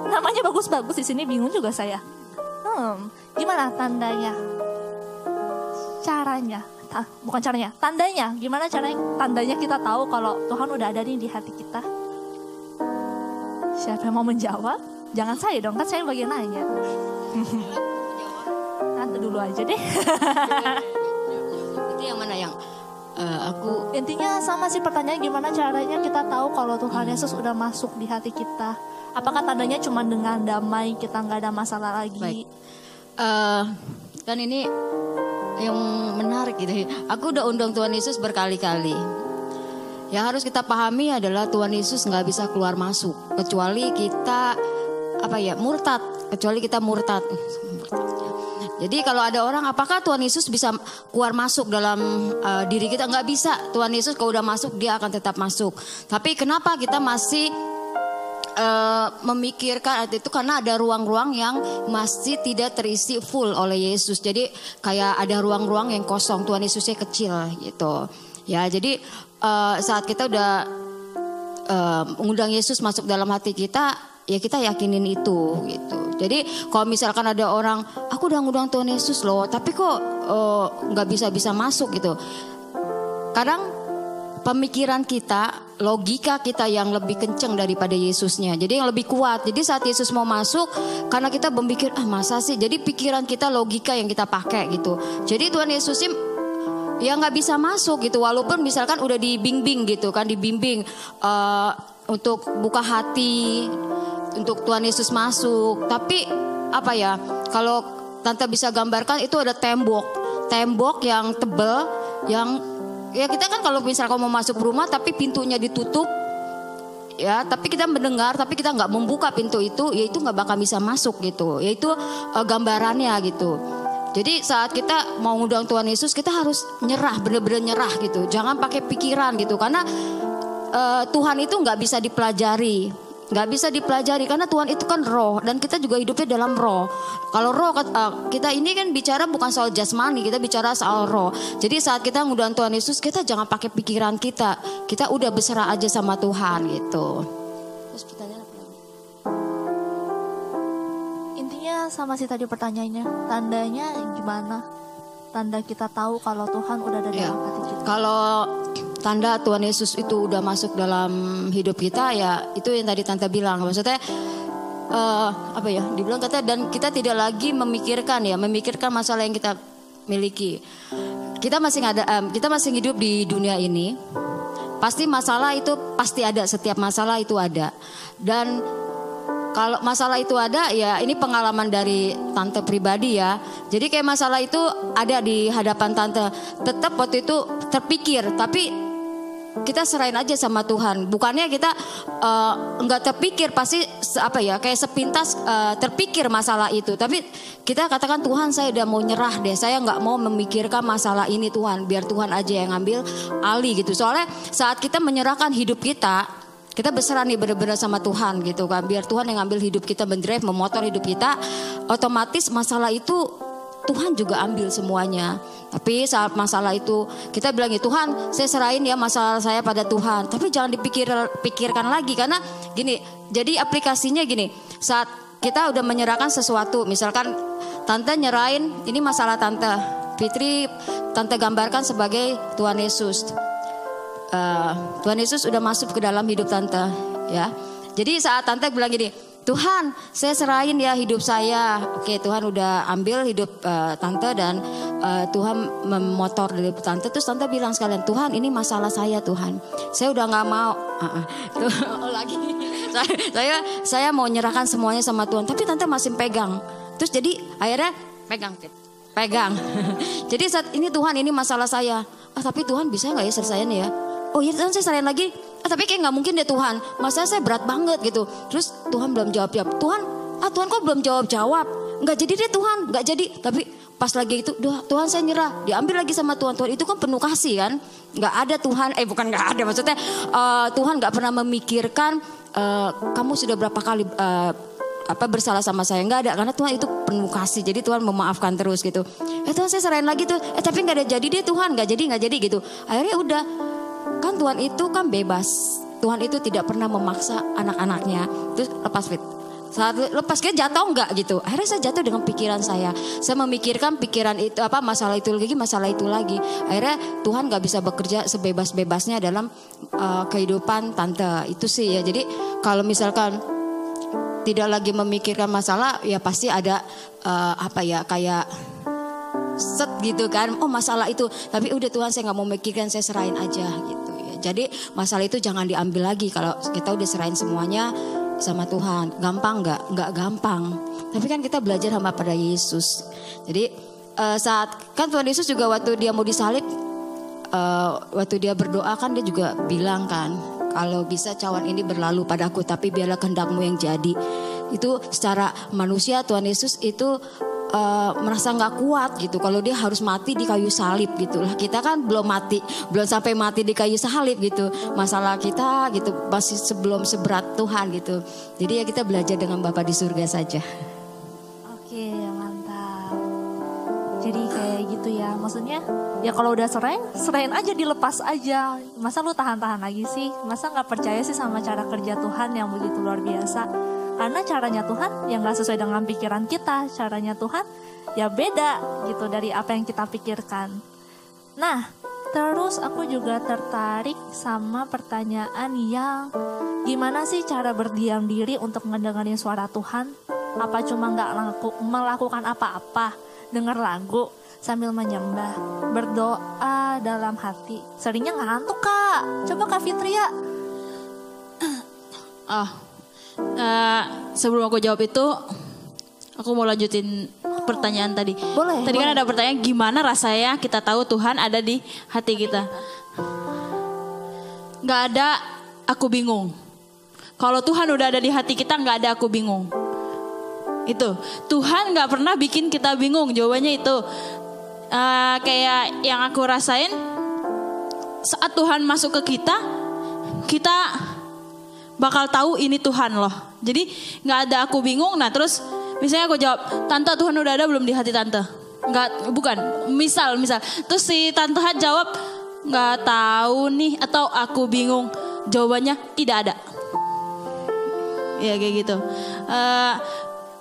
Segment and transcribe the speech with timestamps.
[0.05, 1.97] namanya bagus-bagus di sini bingung juga saya.
[2.61, 4.31] Hmm, gimana tandanya?
[6.05, 6.61] Caranya,
[6.91, 8.35] Ta- bukan caranya, tandanya.
[8.35, 8.99] Gimana caranya?
[9.15, 11.79] Tandanya kita tahu kalau Tuhan udah ada nih di hati kita.
[13.79, 14.75] Siapa yang mau menjawab?
[15.15, 16.67] Jangan saya dong, kan saya bagian nanya.
[18.99, 19.81] Tante dulu aja deh.
[21.95, 22.51] itu yang mana yang
[23.15, 27.95] eh, aku Intinya sama sih pertanyaan gimana caranya kita tahu kalau Tuhan Yesus udah masuk
[27.95, 28.75] di hati kita.
[29.15, 32.19] Apakah tandanya cuma dengan damai kita nggak ada masalah lagi?
[32.19, 32.47] Baik.
[33.15, 33.63] Eh,
[34.27, 34.67] kan ini
[35.59, 35.75] yang
[36.15, 36.87] menarik gitu.
[37.11, 38.95] Aku udah undang Tuhan Yesus berkali-kali.
[40.11, 44.59] Yang harus kita pahami adalah Tuhan Yesus nggak bisa keluar masuk kecuali kita
[45.21, 46.03] apa ya murtad,
[46.35, 47.23] kecuali kita murtad.
[48.81, 50.73] Jadi kalau ada orang, apakah Tuhan Yesus bisa
[51.13, 52.01] keluar masuk dalam
[52.41, 53.05] uh, diri kita?
[53.05, 53.53] Nggak bisa.
[53.69, 55.77] Tuhan Yesus kalau udah masuk, dia akan tetap masuk.
[56.09, 57.53] Tapi kenapa kita masih
[58.61, 61.57] uh, memikirkan itu karena ada ruang-ruang yang
[61.89, 64.21] masih tidak terisi full oleh Yesus.
[64.21, 64.47] Jadi
[64.79, 66.45] kayak ada ruang-ruang yang kosong.
[66.45, 67.33] Tuhan Yesusnya kecil
[67.65, 68.05] gitu.
[68.45, 69.01] Ya, jadi
[69.41, 70.51] uh, saat kita udah
[71.69, 73.97] uh, mengundang Yesus masuk dalam hati kita,
[74.29, 75.97] ya kita yakinin itu gitu.
[76.21, 77.81] Jadi kalau misalkan ada orang,
[78.13, 79.97] aku udah ngundang Tuhan Yesus loh, tapi kok
[80.93, 82.13] nggak uh, bisa bisa masuk gitu.
[83.31, 83.80] Kadang
[84.41, 88.57] pemikiran kita, logika kita yang lebih kenceng daripada Yesusnya.
[88.57, 89.45] Jadi yang lebih kuat.
[89.45, 90.67] Jadi saat Yesus mau masuk,
[91.07, 92.57] karena kita berpikir, ah masa sih?
[92.57, 94.97] Jadi pikiran kita logika yang kita pakai gitu.
[95.29, 95.97] Jadi Tuhan Yesus
[97.01, 98.21] ya nggak bisa masuk gitu.
[98.21, 100.85] Walaupun misalkan udah dibimbing gitu kan, dibimbing
[101.21, 101.71] uh,
[102.09, 103.69] untuk buka hati,
[104.37, 105.85] untuk Tuhan Yesus masuk.
[105.85, 106.25] Tapi
[106.73, 107.17] apa ya?
[107.53, 107.85] Kalau
[108.21, 110.05] tante bisa gambarkan itu ada tembok,
[110.49, 111.89] tembok yang tebel,
[112.29, 112.61] yang
[113.11, 116.07] ya kita kan kalau misalkan mau masuk rumah tapi pintunya ditutup
[117.19, 120.81] ya tapi kita mendengar tapi kita nggak membuka pintu itu ya itu nggak bakal bisa
[120.81, 121.59] masuk gitu.
[121.61, 123.59] Yaitu uh, gambarannya gitu.
[124.11, 128.27] Jadi saat kita mau ngundang Tuhan Yesus kita harus nyerah bener-bener nyerah gitu.
[128.27, 129.85] Jangan pakai pikiran gitu karena
[130.71, 135.55] uh, Tuhan itu nggak bisa dipelajari nggak bisa dipelajari karena Tuhan itu kan roh dan
[135.55, 136.91] kita juga hidupnya dalam roh.
[137.31, 141.31] Kalau roh uh, kita ini kan bicara bukan soal jasmani, kita bicara soal roh.
[141.57, 144.59] Jadi saat kita ngundang Tuhan Yesus, kita jangan pakai pikiran kita.
[144.83, 147.23] Kita udah berserah aja sama Tuhan gitu.
[147.95, 148.77] Terus pertanyaan apa lagi?
[151.39, 154.59] Intinya sama sih tadi pertanyaannya, tandanya gimana?
[155.31, 157.31] Tanda kita tahu kalau Tuhan udah ada Ya.
[157.31, 157.81] dalam hati kita.
[157.87, 158.21] Kalau
[159.01, 161.11] tanda Tuhan Yesus itu udah masuk dalam
[161.49, 163.97] hidup kita ya itu yang tadi tante bilang maksudnya
[164.91, 169.57] eh, apa ya dibilang kata dan kita tidak lagi memikirkan ya memikirkan masalah yang kita
[170.05, 170.61] miliki
[171.41, 173.97] kita masih ada em, kita masih hidup di dunia ini
[174.77, 177.73] pasti masalah itu pasti ada setiap masalah itu ada
[178.17, 178.61] dan
[179.51, 183.35] kalau masalah itu ada ya ini pengalaman dari tante pribadi ya.
[183.67, 184.59] Jadi kayak masalah itu
[184.95, 186.23] ada di hadapan tante.
[186.63, 187.35] Tetap waktu itu
[187.67, 188.90] terpikir tapi
[189.67, 191.11] kita serahin aja sama Tuhan.
[191.11, 191.69] Bukannya kita
[192.23, 193.83] eh, nggak terpikir pasti
[194.19, 196.95] apa ya kayak sepintas eh, terpikir masalah itu.
[196.95, 197.19] Tapi
[197.67, 199.55] kita katakan Tuhan saya udah mau nyerah deh.
[199.55, 201.85] Saya nggak mau memikirkan masalah ini Tuhan.
[201.85, 203.03] Biar Tuhan aja yang ngambil
[203.43, 203.91] alih gitu.
[203.91, 206.41] Soalnya saat kita menyerahkan hidup kita
[206.71, 208.87] kita berserah nih benar-benar sama Tuhan gitu kan.
[208.87, 211.35] Biar Tuhan yang ngambil hidup kita, mendrive, memotor hidup kita.
[211.91, 213.27] Otomatis masalah itu
[213.91, 215.35] Tuhan juga ambil semuanya.
[215.67, 217.03] Tapi saat masalah itu
[217.35, 220.31] kita bilang ya Tuhan saya serahin ya masalah saya pada Tuhan.
[220.31, 221.11] Tapi jangan dipikir
[221.43, 222.39] pikirkan lagi karena
[222.71, 223.03] gini.
[223.27, 224.47] Jadi aplikasinya gini.
[224.79, 225.11] Saat
[225.43, 227.35] kita udah menyerahkan sesuatu, misalkan
[227.83, 229.99] tante nyerahin ini masalah tante.
[230.15, 230.71] Fitri
[231.11, 233.27] tante gambarkan sebagai Tuhan Yesus.
[234.31, 234.71] Eh,
[235.03, 236.87] Tuhan Yesus udah masuk ke dalam hidup tante
[237.27, 237.51] ya.
[237.91, 239.11] Jadi saat tante bilang gini,
[239.41, 241.81] Tuhan saya serahin ya hidup saya.
[241.97, 244.61] Oke Tuhan udah ambil hidup eh, tante dan
[245.01, 247.09] eh, Tuhan memotor dari tante.
[247.09, 249.57] Terus tante bilang sekalian, Tuhan ini masalah saya Tuhan.
[249.89, 250.73] Saya udah nggak mau.
[251.01, 251.25] Ah.
[251.57, 251.73] Tuh,
[252.05, 252.37] oh lagi.
[252.91, 255.49] saya, saya saya mau nyerahkan semuanya sama Tuhan.
[255.49, 256.61] Tapi tante masih pegang.
[257.01, 257.91] Terus jadi akhirnya
[258.29, 258.53] pegang.
[259.11, 259.51] Pegang.
[260.31, 262.05] jadi saat ini Tuhan ini masalah saya.
[262.37, 263.89] Ah, tapi Tuhan bisa nggak ya selesaiin ya?
[264.31, 265.50] Oh iya Tuhan saya serahin lagi.
[265.61, 266.81] Ah, tapi kayak nggak mungkin deh Tuhan.
[266.97, 268.25] Masa saya berat banget gitu.
[268.49, 269.77] Terus Tuhan belum jawab jawab.
[269.77, 270.01] Tuhan,
[270.41, 271.65] ah Tuhan kok belum jawab jawab?
[272.01, 273.25] Nggak jadi deh Tuhan, nggak jadi.
[273.45, 273.61] Tapi
[274.01, 275.61] pas lagi itu, Duh, Tuhan saya nyerah.
[275.69, 276.57] Diambil lagi sama Tuhan.
[276.57, 277.77] Tuhan itu kan penuh kasih kan.
[278.17, 279.95] Nggak ada Tuhan, eh bukan nggak ada maksudnya.
[280.33, 282.17] eh, Tuhan nggak pernah memikirkan
[282.57, 284.51] eh, kamu sudah berapa kali eh,
[285.01, 288.79] apa bersalah sama saya nggak ada karena Tuhan itu penuh kasih jadi Tuhan memaafkan terus
[288.79, 289.03] gitu
[289.43, 292.01] eh Tuhan saya serahin lagi tuh eh tapi nggak ada jadi deh Tuhan nggak jadi
[292.15, 292.57] nggak jadi gitu
[292.87, 293.41] akhirnya udah
[294.21, 295.49] kan Tuhan itu kan bebas.
[296.01, 298.25] Tuhan itu tidak pernah memaksa anak-anaknya.
[298.57, 299.21] Terus lepas fit.
[299.71, 301.39] Saat lepas kita jatuh nggak gitu?
[301.47, 302.91] Akhirnya saya jatuh dengan pikiran saya.
[303.23, 306.35] Saya memikirkan pikiran itu apa masalah itu lagi masalah itu lagi.
[306.67, 309.47] Akhirnya Tuhan nggak bisa bekerja sebebas-bebasnya dalam
[309.95, 311.47] uh, kehidupan tante.
[311.47, 312.03] Itu sih ya.
[312.03, 312.27] Jadi
[312.59, 313.39] kalau misalkan
[314.43, 316.81] tidak lagi memikirkan masalah ya pasti ada
[317.21, 318.49] eh, apa ya kayak
[319.53, 320.57] set gitu kan.
[320.57, 321.29] Oh masalah itu.
[321.29, 324.10] Tapi udah Tuhan saya nggak mau mikirkan saya serahin aja gitu
[324.41, 324.67] jadi
[324.97, 327.93] masalah itu jangan diambil lagi kalau kita udah serahin semuanya
[328.41, 329.21] sama Tuhan.
[329.21, 329.81] Gampang nggak?
[329.93, 330.63] Nggak gampang.
[331.13, 333.05] Tapi kan kita belajar sama pada Yesus.
[333.45, 333.69] Jadi
[334.17, 336.65] eh, saat kan Tuhan Yesus juga waktu dia mau disalib
[337.53, 340.35] eh, waktu dia berdoa kan dia juga bilang kan
[340.73, 344.17] kalau bisa cawan ini berlalu padaku tapi biarlah kehendakmu yang jadi.
[344.71, 347.19] Itu secara manusia Tuhan Yesus itu
[347.71, 349.39] eh, merasa nggak kuat gitu.
[349.39, 351.55] Kalau dia harus mati di kayu salib gitu lah.
[351.55, 352.59] Kita kan belum mati
[352.91, 354.69] belum sampai mati di kayu salib gitu.
[354.93, 358.21] Masalah kita gitu masih sebelum seberat Tuhan gitu.
[358.59, 360.61] Jadi ya kita belajar dengan Bapa di surga saja.
[361.71, 363.15] Oke, mantap.
[364.21, 365.37] Jadi kayak gitu ya.
[365.37, 365.79] Maksudnya
[366.25, 368.81] ya kalau udah serain, serain aja dilepas aja.
[368.97, 370.33] Masa lu tahan-tahan lagi sih?
[370.49, 373.69] Masa nggak percaya sih sama cara kerja Tuhan yang begitu luar biasa?
[374.17, 376.89] Karena caranya Tuhan yang nggak sesuai dengan pikiran kita.
[376.89, 377.65] Caranya Tuhan
[378.17, 380.73] ya beda gitu dari apa yang kita pikirkan.
[381.57, 381.89] Nah,
[382.33, 386.31] terus aku juga tertarik sama pertanyaan yang
[386.87, 390.11] gimana sih cara berdiam diri untuk mendengarin suara Tuhan?
[390.51, 393.15] Apa cuma nggak laku- melakukan apa-apa,
[393.51, 394.31] dengar lagu
[394.63, 395.53] sambil menyembah,
[395.91, 397.83] berdoa dalam hati.
[397.99, 399.45] Seringnya ngantuk kak.
[399.51, 400.25] Coba kak Fitria.
[402.51, 402.69] Oh,
[403.59, 404.01] eh,
[404.35, 405.25] sebelum aku jawab itu,
[406.35, 407.27] aku mau lanjutin
[407.67, 408.35] pertanyaan tadi.
[408.35, 409.17] Boleh, Tadi kan boleh.
[409.17, 411.79] ada pertanyaan gimana rasanya kita tahu Tuhan ada di
[412.11, 412.67] hati kita.
[414.81, 415.37] Gak ada
[415.85, 416.51] aku bingung.
[417.37, 419.65] Kalau Tuhan udah ada di hati kita nggak ada aku bingung.
[420.89, 421.13] Itu
[421.49, 423.33] Tuhan nggak pernah bikin kita bingung.
[423.35, 423.95] Jawabannya itu
[424.91, 426.91] Eh, kayak yang aku rasain
[428.27, 429.55] saat Tuhan masuk ke kita,
[430.51, 430.77] kita
[431.95, 433.31] bakal tahu ini Tuhan loh.
[433.63, 433.87] Jadi
[434.27, 435.15] nggak ada aku bingung.
[435.15, 435.63] Nah terus
[436.03, 436.59] misalnya aku jawab,
[436.91, 438.43] tante Tuhan udah ada belum di hati tante?
[438.83, 439.57] Nggak, bukan.
[439.95, 440.59] Misal, misal.
[440.59, 442.11] Terus si tante Hat jawab
[442.67, 445.07] nggak tahu nih atau aku bingung.
[445.47, 446.53] Jawabannya tidak ada.
[448.43, 448.99] Ya kayak gitu.
[449.47, 449.93] Eh,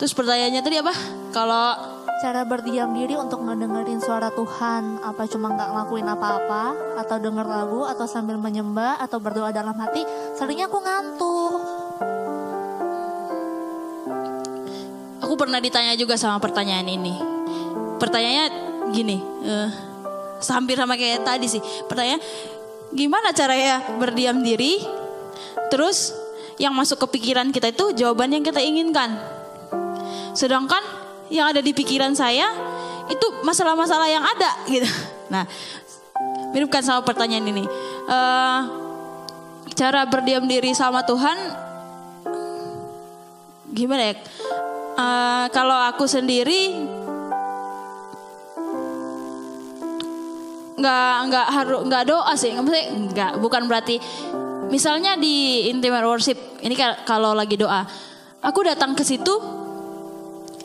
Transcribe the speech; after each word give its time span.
terus 0.01 0.17
pertanyaannya 0.17 0.63
tadi 0.65 0.81
apa? 0.81 0.95
Kalau 1.31 2.01
Cara 2.21 2.45
berdiam 2.45 2.93
diri 2.93 3.17
untuk 3.17 3.41
ngedengerin 3.49 3.97
suara 3.97 4.29
Tuhan. 4.29 5.01
Apa 5.01 5.25
cuma 5.25 5.57
nggak 5.57 5.73
ngelakuin 5.73 6.05
apa-apa, 6.05 6.65
atau 7.01 7.17
denger 7.17 7.49
lagu, 7.49 7.89
atau 7.89 8.05
sambil 8.05 8.37
menyembah, 8.37 9.01
atau 9.01 9.17
berdoa 9.17 9.49
dalam 9.57 9.73
hati. 9.73 10.05
Seringnya 10.37 10.69
aku 10.69 10.85
ngantuk. 10.85 11.61
Aku 15.25 15.33
pernah 15.33 15.65
ditanya 15.65 15.97
juga 15.97 16.21
sama 16.21 16.37
pertanyaan 16.37 16.93
ini. 16.93 17.17
Pertanyaannya 17.97 18.47
gini, 18.93 19.17
eh, 19.41 19.69
hampir 20.45 20.77
sama 20.77 21.01
kayak 21.01 21.25
tadi 21.25 21.49
sih. 21.49 21.63
Pertanyaan, 21.89 22.21
gimana 22.93 23.33
caranya 23.33 23.81
berdiam 23.97 24.45
diri? 24.45 24.77
Terus 25.73 26.13
yang 26.61 26.77
masuk 26.77 27.01
ke 27.01 27.17
pikiran 27.17 27.49
kita 27.49 27.73
itu 27.73 27.97
jawaban 27.97 28.29
yang 28.29 28.45
kita 28.45 28.61
inginkan. 28.61 29.40
Sedangkan 30.33 30.83
yang 31.31 31.51
ada 31.51 31.63
di 31.63 31.71
pikiran 31.71 32.15
saya 32.15 32.47
itu 33.07 33.27
masalah-masalah 33.43 34.09
yang 34.11 34.23
ada 34.23 34.51
gitu. 34.67 34.87
Nah, 35.31 35.47
mirip 36.51 36.71
kan 36.71 36.83
sama 36.83 37.07
pertanyaan 37.07 37.47
ini. 37.47 37.65
Eh, 38.11 38.61
cara 39.79 40.05
berdiam 40.11 40.43
diri 40.45 40.75
sama 40.75 41.07
Tuhan 41.07 41.39
gimana 43.71 44.11
ya? 44.11 44.15
Eh, 44.99 45.47
kalau 45.55 45.79
aku 45.87 46.05
sendiri 46.11 46.75
nggak 50.81 51.15
nggak 51.29 51.47
harus 51.53 51.81
nggak 51.93 52.05
doa 52.09 52.33
sih 52.41 52.57
maksudnya 52.57 52.85
nggak 53.13 53.33
bukan 53.45 53.69
berarti 53.69 54.01
misalnya 54.73 55.13
di 55.21 55.69
intimate 55.69 56.09
worship 56.09 56.41
ini 56.65 56.73
ka- 56.73 57.05
kalau 57.05 57.37
lagi 57.37 57.61
doa 57.61 57.85
aku 58.41 58.65
datang 58.65 58.97
ke 58.97 59.05
situ 59.05 59.37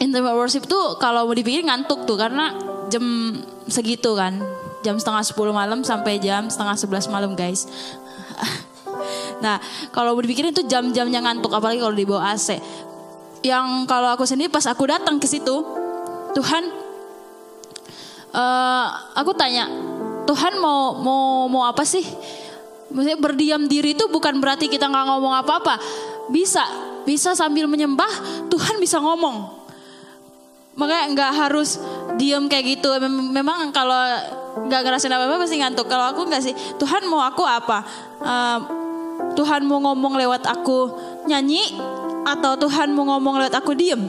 intimate 0.06 0.38
worship 0.38 0.70
tuh 0.70 1.02
kalau 1.02 1.26
mau 1.26 1.34
dipikir 1.34 1.66
ngantuk 1.66 2.06
tuh 2.06 2.14
karena 2.14 2.54
jam 2.94 3.04
segitu 3.66 4.14
kan. 4.14 4.38
Jam 4.86 5.02
setengah 5.02 5.26
10 5.26 5.34
malam 5.50 5.82
sampai 5.82 6.22
jam 6.22 6.46
setengah 6.46 6.78
11 6.78 7.10
malam 7.10 7.34
guys. 7.34 7.66
Nah 9.36 9.60
kalau 9.92 10.16
mau 10.16 10.24
dipikirin 10.24 10.56
itu 10.56 10.64
jam-jamnya 10.66 11.20
ngantuk 11.20 11.52
apalagi 11.52 11.84
kalau 11.84 11.94
di 11.94 12.08
bawah 12.08 12.32
AC 12.34 12.56
yang 13.46 13.84
kalau 13.86 14.10
aku 14.10 14.24
sendiri 14.24 14.50
pas 14.50 14.64
aku 14.66 14.88
datang 14.90 15.22
ke 15.22 15.28
situ 15.28 15.62
Tuhan 16.34 16.64
eh 18.34 18.88
aku 19.14 19.36
tanya 19.36 19.70
Tuhan 20.26 20.58
mau 20.58 20.98
mau 20.98 21.46
mau 21.46 21.64
apa 21.70 21.86
sih? 21.86 22.04
Maksudnya 22.90 23.18
berdiam 23.22 23.62
diri 23.70 23.94
itu 23.94 24.10
bukan 24.10 24.42
berarti 24.42 24.66
kita 24.66 24.90
nggak 24.90 25.06
ngomong 25.14 25.34
apa-apa. 25.38 25.78
Bisa 26.34 26.66
bisa 27.06 27.38
sambil 27.38 27.70
menyembah 27.70 28.10
Tuhan 28.50 28.82
bisa 28.82 28.98
ngomong 28.98 29.65
makanya 30.76 31.06
nggak 31.16 31.32
harus 31.48 31.80
diem 32.20 32.48
kayak 32.52 32.80
gitu 32.80 32.92
Mem- 33.00 33.32
memang 33.32 33.72
kalau 33.72 33.96
nggak 34.68 34.82
ngerasain 34.88 35.12
apa-apa 35.12 35.44
pasti 35.44 35.60
ngantuk 35.60 35.88
kalau 35.88 36.12
aku 36.12 36.28
nggak 36.28 36.44
sih 36.44 36.56
Tuhan 36.80 37.08
mau 37.08 37.24
aku 37.24 37.44
apa 37.44 37.84
Eh, 38.26 38.60
Tuhan 39.38 39.68
mau 39.70 39.78
ngomong 39.84 40.18
lewat 40.18 40.48
aku 40.50 40.90
nyanyi 41.30 41.78
atau 42.26 42.58
Tuhan 42.58 42.90
mau 42.90 43.06
ngomong 43.06 43.38
lewat 43.38 43.54
aku 43.54 43.78
diem 43.78 44.02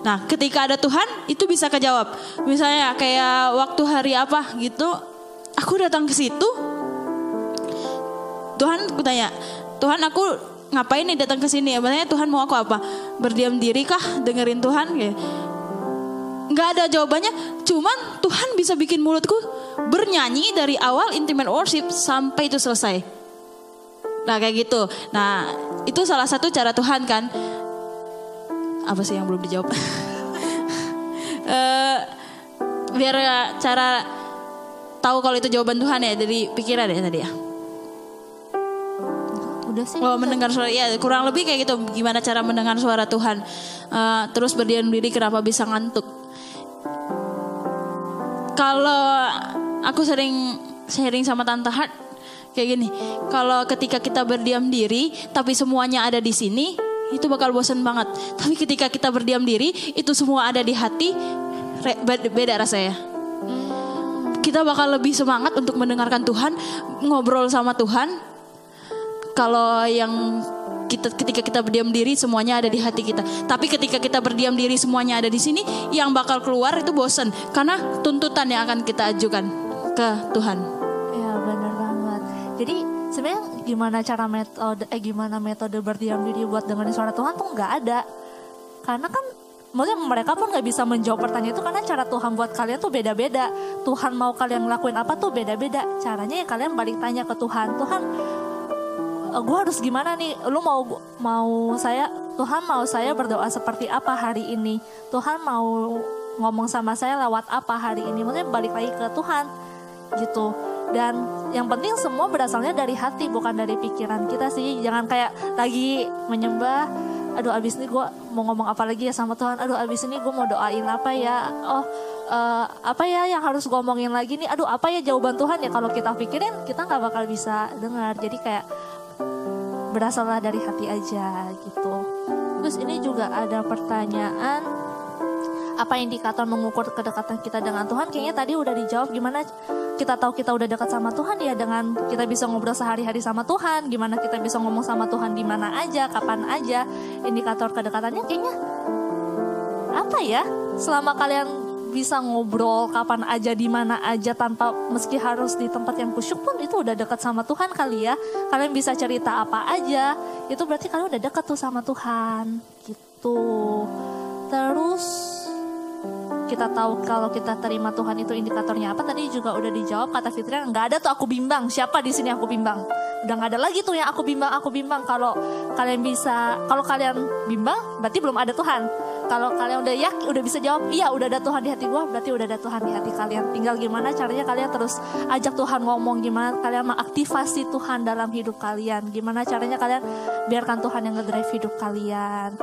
Nah, 0.00 0.24
ketika 0.24 0.64
ada 0.64 0.80
Tuhan, 0.80 1.28
itu 1.28 1.44
bisa 1.44 1.68
kejawab. 1.68 2.16
Misalnya 2.48 2.96
kayak 2.96 3.52
waktu 3.52 3.82
hari 3.84 4.12
apa 4.16 4.56
gitu, 4.56 4.88
aku 5.52 5.76
datang 5.76 6.08
ke 6.08 6.14
situ. 6.16 6.48
Tuhan 8.56 8.88
aku 8.92 9.00
tanya, 9.04 9.28
Tuhan 9.76 10.00
aku 10.00 10.24
ngapain 10.72 11.04
nih 11.04 11.20
datang 11.20 11.36
ke 11.36 11.48
sini? 11.52 11.76
Maksudnya 11.76 12.08
Tuhan 12.08 12.28
mau 12.32 12.40
aku 12.40 12.56
apa? 12.56 12.80
Berdiam 13.20 13.60
diri 13.60 13.84
kah? 13.84 14.00
Dengerin 14.24 14.64
Tuhan? 14.64 14.96
Kayak, 14.96 15.16
nggak 16.50 16.68
ada 16.76 16.84
jawabannya. 16.90 17.62
Cuman 17.62 18.20
Tuhan 18.20 18.48
bisa 18.58 18.74
bikin 18.74 18.98
mulutku 18.98 19.38
bernyanyi 19.88 20.52
dari 20.52 20.74
awal 20.76 21.14
intimate 21.14 21.48
worship 21.48 21.88
sampai 21.88 22.50
itu 22.50 22.58
selesai. 22.58 23.00
Nah 24.26 24.36
kayak 24.36 24.66
gitu. 24.66 24.90
Nah 25.14 25.48
itu 25.86 26.02
salah 26.04 26.26
satu 26.26 26.50
cara 26.50 26.74
Tuhan 26.74 27.06
kan 27.06 27.30
apa 28.84 29.02
sih 29.06 29.14
yang 29.16 29.30
belum 29.30 29.42
dijawab? 29.46 29.70
Eh, 31.50 31.98
biar 32.94 33.16
cara 33.58 34.06
tahu 35.02 35.18
kalau 35.18 35.34
itu 35.34 35.50
jawaban 35.50 35.82
Tuhan 35.82 35.98
ya 35.98 36.14
dari 36.14 36.46
pikiran 36.46 36.86
ya 36.86 37.02
tadi 37.02 37.18
ya. 37.18 37.30
Udah 39.66 39.82
sih. 39.82 39.98
Oh 39.98 40.14
mendengar 40.14 40.54
suara 40.54 40.70
ya 40.70 40.94
kurang 41.02 41.26
lebih 41.26 41.42
kayak 41.42 41.66
gitu. 41.66 41.74
Gimana 41.90 42.22
cara 42.22 42.46
mendengar 42.46 42.78
suara 42.78 43.02
Tuhan? 43.02 43.42
Eh, 43.90 44.24
terus 44.30 44.54
berdiam 44.54 44.86
diri 44.94 45.10
kenapa 45.10 45.42
bisa 45.42 45.66
ngantuk? 45.66 46.19
Kalau 48.54 49.04
aku 49.86 50.04
sering 50.04 50.60
sharing 50.90 51.24
sama 51.24 51.46
Tante 51.46 51.70
Hart 51.72 51.92
kayak 52.52 52.76
gini. 52.76 52.88
Kalau 53.30 53.62
ketika 53.64 54.02
kita 54.02 54.26
berdiam 54.26 54.68
diri 54.68 55.14
tapi 55.30 55.54
semuanya 55.54 56.04
ada 56.04 56.18
di 56.18 56.34
sini, 56.34 56.74
itu 57.14 57.26
bakal 57.30 57.54
bosan 57.54 57.80
banget. 57.82 58.10
Tapi 58.38 58.54
ketika 58.58 58.86
kita 58.90 59.08
berdiam 59.10 59.42
diri, 59.42 59.72
itu 59.94 60.12
semua 60.14 60.50
ada 60.50 60.62
di 60.62 60.74
hati, 60.74 61.14
beda 62.30 62.60
rasanya. 62.60 62.94
Kita 64.40 64.66
bakal 64.66 64.98
lebih 64.98 65.14
semangat 65.14 65.54
untuk 65.54 65.78
mendengarkan 65.78 66.26
Tuhan, 66.26 66.52
ngobrol 67.06 67.46
sama 67.52 67.76
Tuhan. 67.76 68.08
Kalau 69.36 69.86
yang 69.86 70.42
kita 70.90 71.14
ketika 71.14 71.40
kita 71.46 71.60
berdiam 71.62 71.94
diri 71.94 72.18
semuanya 72.18 72.58
ada 72.58 72.66
di 72.66 72.82
hati 72.82 73.06
kita. 73.06 73.22
Tapi 73.46 73.70
ketika 73.70 74.02
kita 74.02 74.18
berdiam 74.18 74.58
diri 74.58 74.74
semuanya 74.74 75.22
ada 75.22 75.30
di 75.30 75.38
sini, 75.38 75.62
yang 75.94 76.10
bakal 76.10 76.42
keluar 76.42 76.74
itu 76.82 76.90
bosan 76.90 77.30
karena 77.54 77.78
tuntutan 78.02 78.50
yang 78.50 78.66
akan 78.66 78.82
kita 78.82 79.14
ajukan 79.14 79.46
ke 79.94 80.08
Tuhan. 80.34 80.58
Iya 81.14 81.32
benar 81.46 81.72
banget. 81.78 82.20
Jadi 82.58 82.74
sebenarnya 83.14 83.42
gimana 83.62 83.96
cara 84.02 84.26
metode 84.26 84.82
eh 84.90 84.98
gimana 84.98 85.38
metode 85.38 85.78
berdiam 85.78 86.26
diri 86.26 86.42
buat 86.42 86.66
dengerin 86.66 86.90
suara 86.90 87.14
Tuhan 87.14 87.38
tuh 87.38 87.54
nggak 87.54 87.70
ada. 87.84 88.02
Karena 88.82 89.06
kan 89.06 89.24
maksudnya 89.70 90.02
mereka 90.02 90.34
pun 90.34 90.50
nggak 90.50 90.66
bisa 90.66 90.82
menjawab 90.82 91.30
pertanyaan 91.30 91.54
itu 91.54 91.62
karena 91.62 91.80
cara 91.86 92.02
Tuhan 92.02 92.34
buat 92.34 92.50
kalian 92.50 92.78
tuh 92.82 92.90
beda-beda. 92.90 93.46
Tuhan 93.86 94.12
mau 94.18 94.34
kalian 94.34 94.66
ngelakuin 94.66 94.96
apa 94.98 95.14
tuh 95.14 95.30
beda-beda. 95.30 95.86
Caranya 96.02 96.42
ya 96.42 96.46
kalian 96.48 96.74
balik 96.74 96.98
tanya 96.98 97.22
ke 97.22 97.34
Tuhan. 97.38 97.78
Tuhan 97.78 98.02
gue 99.38 99.56
harus 99.56 99.78
gimana 99.78 100.18
nih? 100.18 100.34
Lu 100.50 100.58
mau 100.58 100.82
mau 101.22 101.78
saya 101.78 102.10
Tuhan 102.34 102.66
mau 102.66 102.82
saya 102.88 103.14
berdoa 103.14 103.46
seperti 103.46 103.86
apa 103.86 104.18
hari 104.18 104.54
ini? 104.54 104.82
Tuhan 105.14 105.42
mau 105.46 105.98
ngomong 106.40 106.66
sama 106.66 106.98
saya 106.98 107.20
lewat 107.22 107.46
apa 107.46 107.74
hari 107.78 108.02
ini? 108.02 108.26
Maksudnya 108.26 108.48
balik 108.50 108.72
lagi 108.74 108.90
ke 108.90 109.06
Tuhan 109.14 109.44
gitu. 110.18 110.50
Dan 110.90 111.14
yang 111.54 111.70
penting 111.70 111.94
semua 112.02 112.26
berasalnya 112.26 112.74
dari 112.74 112.98
hati 112.98 113.30
bukan 113.30 113.54
dari 113.54 113.78
pikiran 113.78 114.26
kita 114.26 114.50
sih. 114.50 114.82
Jangan 114.82 115.06
kayak 115.06 115.30
lagi 115.54 116.10
menyembah 116.26 117.10
aduh 117.30 117.54
abis 117.54 117.78
ini 117.78 117.86
gue 117.86 118.04
mau 118.34 118.42
ngomong 118.42 118.66
apa 118.66 118.82
lagi 118.82 119.06
ya 119.06 119.14
sama 119.14 119.38
Tuhan 119.38 119.60
aduh 119.62 119.78
abis 119.78 120.02
ini 120.06 120.18
gue 120.18 120.32
mau 120.34 120.46
doain 120.50 120.82
apa 120.82 121.14
ya 121.14 121.46
oh 121.62 121.84
uh, 122.26 122.64
apa 122.82 123.04
ya 123.06 123.30
yang 123.30 123.42
harus 123.42 123.70
gue 123.70 123.78
omongin 123.78 124.10
lagi 124.10 124.34
nih 124.34 124.50
aduh 124.50 124.66
apa 124.66 124.90
ya 124.90 125.00
jawaban 125.00 125.38
Tuhan 125.38 125.62
ya 125.62 125.70
kalau 125.70 125.88
kita 125.94 126.10
pikirin 126.18 126.66
kita 126.66 126.84
nggak 126.86 127.00
bakal 127.10 127.22
bisa 127.30 127.70
dengar 127.78 128.18
jadi 128.18 128.36
kayak 128.42 128.64
berasallah 129.90 130.38
dari 130.38 130.58
hati 130.62 130.86
aja 130.86 131.50
gitu. 131.54 131.94
Terus 132.60 132.76
ini 132.78 133.00
juga 133.00 133.32
ada 133.32 133.64
pertanyaan 133.64 134.62
apa 135.80 135.96
indikator 135.96 136.44
mengukur 136.44 136.92
kedekatan 136.92 137.40
kita 137.40 137.64
dengan 137.64 137.88
Tuhan? 137.88 138.12
Kayaknya 138.12 138.34
tadi 138.36 138.52
udah 138.52 138.74
dijawab 138.76 139.08
gimana 139.16 139.40
kita 139.96 140.16
tahu 140.20 140.36
kita 140.36 140.52
udah 140.52 140.68
dekat 140.68 140.92
sama 140.92 141.08
Tuhan? 141.08 141.40
Ya 141.40 141.56
dengan 141.56 141.96
kita 142.08 142.28
bisa 142.28 142.44
ngobrol 142.44 142.76
sehari-hari 142.76 143.24
sama 143.24 143.48
Tuhan. 143.48 143.88
Gimana 143.88 144.20
kita 144.20 144.36
bisa 144.44 144.60
ngomong 144.60 144.84
sama 144.84 145.08
Tuhan 145.08 145.32
di 145.32 145.40
mana 145.40 145.72
aja 145.80 146.12
kapan 146.12 146.44
aja? 146.52 146.84
Indikator 147.24 147.72
kedekatannya 147.72 148.22
kayaknya 148.28 148.54
apa 149.96 150.18
ya? 150.20 150.44
Selama 150.76 151.16
kalian 151.16 151.69
bisa 151.90 152.22
ngobrol 152.22 152.88
kapan 152.94 153.26
aja 153.26 153.52
di 153.52 153.66
mana 153.66 153.98
aja 154.06 154.32
tanpa 154.32 154.70
meski 154.94 155.18
harus 155.18 155.58
di 155.58 155.66
tempat 155.66 155.98
yang 155.98 156.14
kusyuk 156.14 156.40
pun 156.40 156.56
itu 156.62 156.80
udah 156.80 156.94
dekat 156.94 157.18
sama 157.18 157.42
Tuhan 157.42 157.74
kali 157.74 158.06
ya. 158.06 158.14
Kalian 158.48 158.70
bisa 158.70 158.94
cerita 158.94 159.42
apa 159.42 159.66
aja 159.74 160.14
itu 160.46 160.62
berarti 160.62 160.86
kalian 160.86 161.10
udah 161.10 161.20
dekat 161.20 161.44
tuh 161.44 161.58
sama 161.58 161.82
Tuhan. 161.82 162.62
Gitu. 162.86 163.42
Terus 164.50 165.04
kita 166.50 166.66
tahu 166.74 167.06
kalau 167.06 167.30
kita 167.30 167.54
terima 167.62 167.94
Tuhan 167.94 168.18
itu 168.26 168.34
indikatornya 168.34 168.90
apa 168.90 169.06
tadi 169.06 169.30
juga 169.30 169.54
udah 169.54 169.70
dijawab 169.70 170.10
kata 170.10 170.34
Fitria 170.34 170.66
nggak 170.66 170.84
ada 170.90 170.96
tuh 170.98 171.14
aku 171.14 171.30
bimbang. 171.30 171.70
Siapa 171.70 172.02
di 172.02 172.10
sini 172.10 172.26
aku 172.26 172.50
bimbang? 172.50 172.82
Udah 173.22 173.34
nggak 173.38 173.54
ada 173.54 173.60
lagi 173.62 173.86
tuh 173.86 173.94
yang 173.94 174.10
aku 174.10 174.26
bimbang 174.26 174.50
aku 174.50 174.74
bimbang. 174.74 175.06
Kalau 175.06 175.38
kalian 175.78 176.02
bisa 176.02 176.58
kalau 176.66 176.82
kalian 176.82 177.22
bimbang 177.46 178.02
berarti 178.02 178.18
belum 178.18 178.34
ada 178.34 178.50
Tuhan. 178.50 178.82
Kalau 179.30 179.54
kalian 179.54 179.86
udah 179.86 179.94
yakin 179.94 180.26
udah 180.26 180.42
bisa 180.42 180.58
jawab 180.58 180.90
iya 180.90 181.06
udah 181.14 181.30
ada 181.30 181.38
Tuhan 181.38 181.62
di 181.62 181.70
hati 181.70 181.86
gua 181.86 182.02
berarti 182.10 182.34
udah 182.34 182.46
ada 182.50 182.58
Tuhan 182.58 182.80
di 182.82 182.92
hati 182.98 183.10
kalian. 183.14 183.44
Tinggal 183.54 183.74
gimana 183.78 184.10
caranya 184.10 184.42
kalian 184.42 184.70
terus 184.74 184.98
ajak 185.30 185.54
Tuhan 185.54 185.86
ngomong 185.86 186.18
gimana 186.18 186.58
kalian 186.58 186.90
mengaktifasi 186.90 187.70
Tuhan 187.70 188.02
dalam 188.02 188.26
hidup 188.34 188.58
kalian. 188.58 189.06
Gimana 189.14 189.46
caranya 189.46 189.78
kalian 189.78 190.02
biarkan 190.50 190.82
Tuhan 190.82 191.00
yang 191.06 191.14
ngedrive 191.14 191.50
hidup 191.54 191.78
kalian 191.78 192.58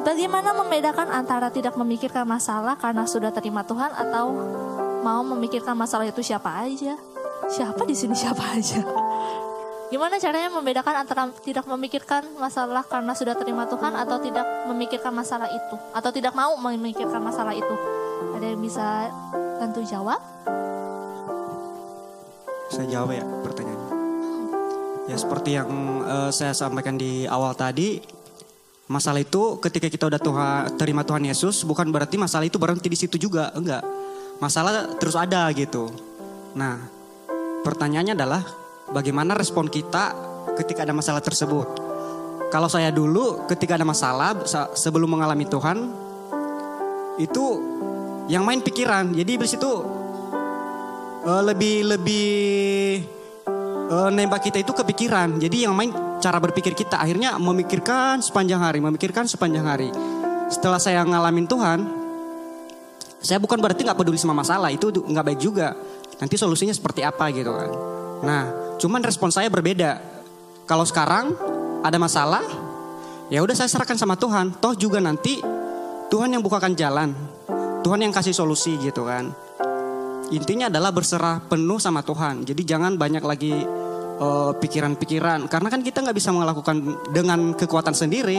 Bagaimana 0.00 0.56
membedakan 0.56 1.12
antara 1.12 1.52
tidak 1.52 1.76
memikirkan 1.76 2.24
masalah 2.24 2.72
karena 2.80 3.04
sudah 3.04 3.28
terima 3.36 3.60
Tuhan 3.68 3.92
atau 3.92 4.32
mau 5.04 5.20
memikirkan 5.20 5.76
masalah 5.76 6.08
itu 6.08 6.24
siapa 6.24 6.48
aja? 6.64 6.96
Siapa 7.52 7.84
di 7.84 7.92
sini 7.92 8.16
siapa 8.16 8.40
aja? 8.56 8.80
Gimana 9.90 10.22
caranya 10.22 10.48
membedakan 10.54 11.02
antara 11.02 11.28
tidak 11.42 11.66
memikirkan 11.66 12.22
masalah 12.38 12.86
karena 12.86 13.12
sudah 13.12 13.34
terima 13.34 13.66
Tuhan 13.66 13.92
atau 13.98 14.22
tidak 14.22 14.46
memikirkan 14.70 15.10
masalah 15.10 15.50
itu 15.50 15.76
atau 15.90 16.10
tidak 16.14 16.32
mau 16.32 16.54
memikirkan 16.56 17.18
masalah 17.18 17.52
itu? 17.52 17.74
Ada 18.38 18.46
yang 18.54 18.60
bisa 18.62 19.10
bantu 19.58 19.82
jawab? 19.82 20.20
Saya 22.70 22.86
jawab 22.86 23.10
ya 23.18 23.26
pertanyaannya. 23.42 23.88
Ya 25.10 25.16
seperti 25.18 25.58
yang 25.58 25.68
uh, 26.06 26.30
saya 26.30 26.54
sampaikan 26.54 26.94
di 26.94 27.26
awal 27.26 27.50
tadi, 27.58 27.98
masalah 28.90 29.22
itu 29.22 29.62
ketika 29.62 29.86
kita 29.86 30.10
udah 30.10 30.18
Tuhan, 30.18 30.74
terima 30.74 31.06
Tuhan 31.06 31.22
Yesus 31.22 31.62
bukan 31.62 31.86
berarti 31.94 32.18
masalah 32.18 32.42
itu 32.42 32.58
berhenti 32.58 32.90
di 32.90 32.98
situ 32.98 33.14
juga, 33.22 33.54
enggak. 33.54 33.86
Masalah 34.42 34.98
terus 34.98 35.14
ada 35.14 35.46
gitu. 35.54 35.94
Nah, 36.58 36.90
pertanyaannya 37.62 38.18
adalah 38.18 38.42
bagaimana 38.90 39.38
respon 39.38 39.70
kita 39.70 40.10
ketika 40.58 40.82
ada 40.82 40.90
masalah 40.90 41.22
tersebut. 41.22 41.70
Kalau 42.50 42.66
saya 42.66 42.90
dulu 42.90 43.46
ketika 43.46 43.78
ada 43.78 43.86
masalah 43.86 44.42
sebelum 44.74 45.06
mengalami 45.06 45.46
Tuhan 45.46 45.86
itu 47.22 47.46
yang 48.26 48.42
main 48.42 48.58
pikiran. 48.58 49.14
Jadi 49.14 49.38
di 49.38 49.46
situ 49.46 49.70
uh, 51.22 51.42
lebih 51.46 51.94
lebih 51.94 52.30
uh, 53.86 54.10
nembak 54.10 54.50
kita 54.50 54.58
itu 54.58 54.74
kepikiran. 54.74 55.38
Jadi 55.38 55.62
yang 55.62 55.78
main 55.78 56.09
cara 56.20 56.36
berpikir 56.38 56.76
kita 56.76 57.00
akhirnya 57.00 57.40
memikirkan 57.40 58.20
sepanjang 58.20 58.60
hari, 58.60 58.78
memikirkan 58.78 59.24
sepanjang 59.24 59.64
hari. 59.64 59.88
Setelah 60.52 60.76
saya 60.76 61.00
ngalamin 61.02 61.48
Tuhan, 61.48 61.80
saya 63.24 63.40
bukan 63.40 63.58
berarti 63.58 63.82
nggak 63.82 63.98
peduli 63.98 64.20
sama 64.20 64.36
masalah 64.36 64.68
itu 64.68 64.92
nggak 64.92 65.24
baik 65.32 65.40
juga. 65.40 65.72
Nanti 66.20 66.36
solusinya 66.36 66.76
seperti 66.76 67.00
apa 67.00 67.32
gitu 67.32 67.50
kan. 67.50 67.70
Nah, 68.20 68.42
cuman 68.76 69.00
respon 69.00 69.32
saya 69.32 69.48
berbeda. 69.48 69.96
Kalau 70.68 70.84
sekarang 70.84 71.32
ada 71.80 71.96
masalah, 71.96 72.44
ya 73.32 73.40
udah 73.40 73.56
saya 73.56 73.72
serahkan 73.72 73.96
sama 73.96 74.20
Tuhan. 74.20 74.52
Toh 74.60 74.76
juga 74.76 75.00
nanti 75.00 75.40
Tuhan 76.12 76.28
yang 76.28 76.44
bukakan 76.44 76.76
jalan. 76.76 77.16
Tuhan 77.80 78.04
yang 78.04 78.12
kasih 78.12 78.36
solusi 78.36 78.76
gitu 78.76 79.08
kan. 79.08 79.32
Intinya 80.30 80.68
adalah 80.68 80.92
berserah 80.92 81.40
penuh 81.42 81.80
sama 81.80 82.04
Tuhan. 82.04 82.44
Jadi 82.44 82.62
jangan 82.62 82.94
banyak 83.00 83.24
lagi 83.24 83.64
pikiran 84.20 84.60
pikiran-pikiran. 84.60 85.40
Karena 85.48 85.68
kan 85.72 85.80
kita 85.80 86.04
nggak 86.04 86.16
bisa 86.16 86.30
melakukan 86.30 86.76
dengan 87.08 87.56
kekuatan 87.56 87.96
sendiri. 87.96 88.36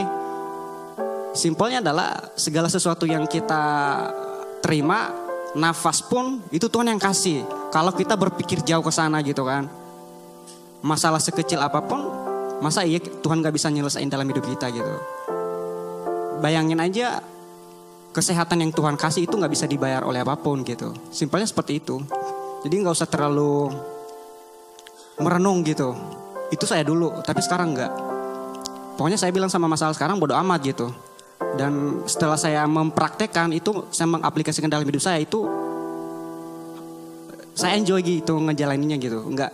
Simpelnya 1.34 1.82
adalah 1.82 2.30
segala 2.38 2.70
sesuatu 2.70 3.02
yang 3.02 3.26
kita 3.26 3.64
terima, 4.62 5.10
nafas 5.58 6.04
pun 6.06 6.38
itu 6.54 6.70
Tuhan 6.70 6.86
yang 6.86 7.02
kasih. 7.02 7.42
Kalau 7.74 7.90
kita 7.90 8.14
berpikir 8.14 8.62
jauh 8.62 8.84
ke 8.84 8.92
sana 8.94 9.18
gitu 9.26 9.42
kan. 9.42 9.66
Masalah 10.82 11.18
sekecil 11.22 11.58
apa 11.62 11.78
pun, 11.82 11.98
masa 12.58 12.82
iya 12.82 12.98
Tuhan 12.98 13.38
gak 13.38 13.54
bisa 13.54 13.70
nyelesain 13.70 14.10
dalam 14.10 14.26
hidup 14.26 14.42
kita 14.46 14.70
gitu. 14.70 14.94
Bayangin 16.42 16.78
aja 16.82 17.22
kesehatan 18.12 18.66
yang 18.66 18.70
Tuhan 18.74 18.98
kasih 18.98 19.30
itu 19.30 19.34
nggak 19.38 19.52
bisa 19.54 19.70
dibayar 19.70 20.02
oleh 20.02 20.26
apa 20.26 20.34
pun 20.34 20.66
gitu. 20.66 20.90
Simpelnya 21.14 21.46
seperti 21.46 21.78
itu. 21.78 22.02
Jadi 22.66 22.74
nggak 22.82 22.94
usah 22.98 23.06
terlalu 23.06 23.70
merenung 25.22 25.62
gitu. 25.62 25.94
Itu 26.52 26.68
saya 26.68 26.84
dulu, 26.84 27.22
tapi 27.24 27.40
sekarang 27.40 27.72
nggak. 27.72 27.92
Pokoknya 29.00 29.16
saya 29.16 29.32
bilang 29.32 29.48
sama 29.48 29.70
masalah 29.70 29.96
sekarang 29.96 30.20
bodoh 30.20 30.36
amat 30.36 30.60
gitu. 30.66 30.92
Dan 31.56 32.04
setelah 32.04 32.36
saya 32.36 32.64
mempraktekkan 32.68 33.50
itu, 33.56 33.88
saya 33.88 34.08
mengaplikasikan 34.08 34.68
dalam 34.68 34.84
hidup 34.84 35.00
saya 35.00 35.20
itu, 35.20 35.48
saya 37.52 37.76
enjoy 37.76 38.00
gitu 38.04 38.36
ngejalaninnya 38.40 38.96
gitu. 39.00 39.24
Nggak 39.24 39.52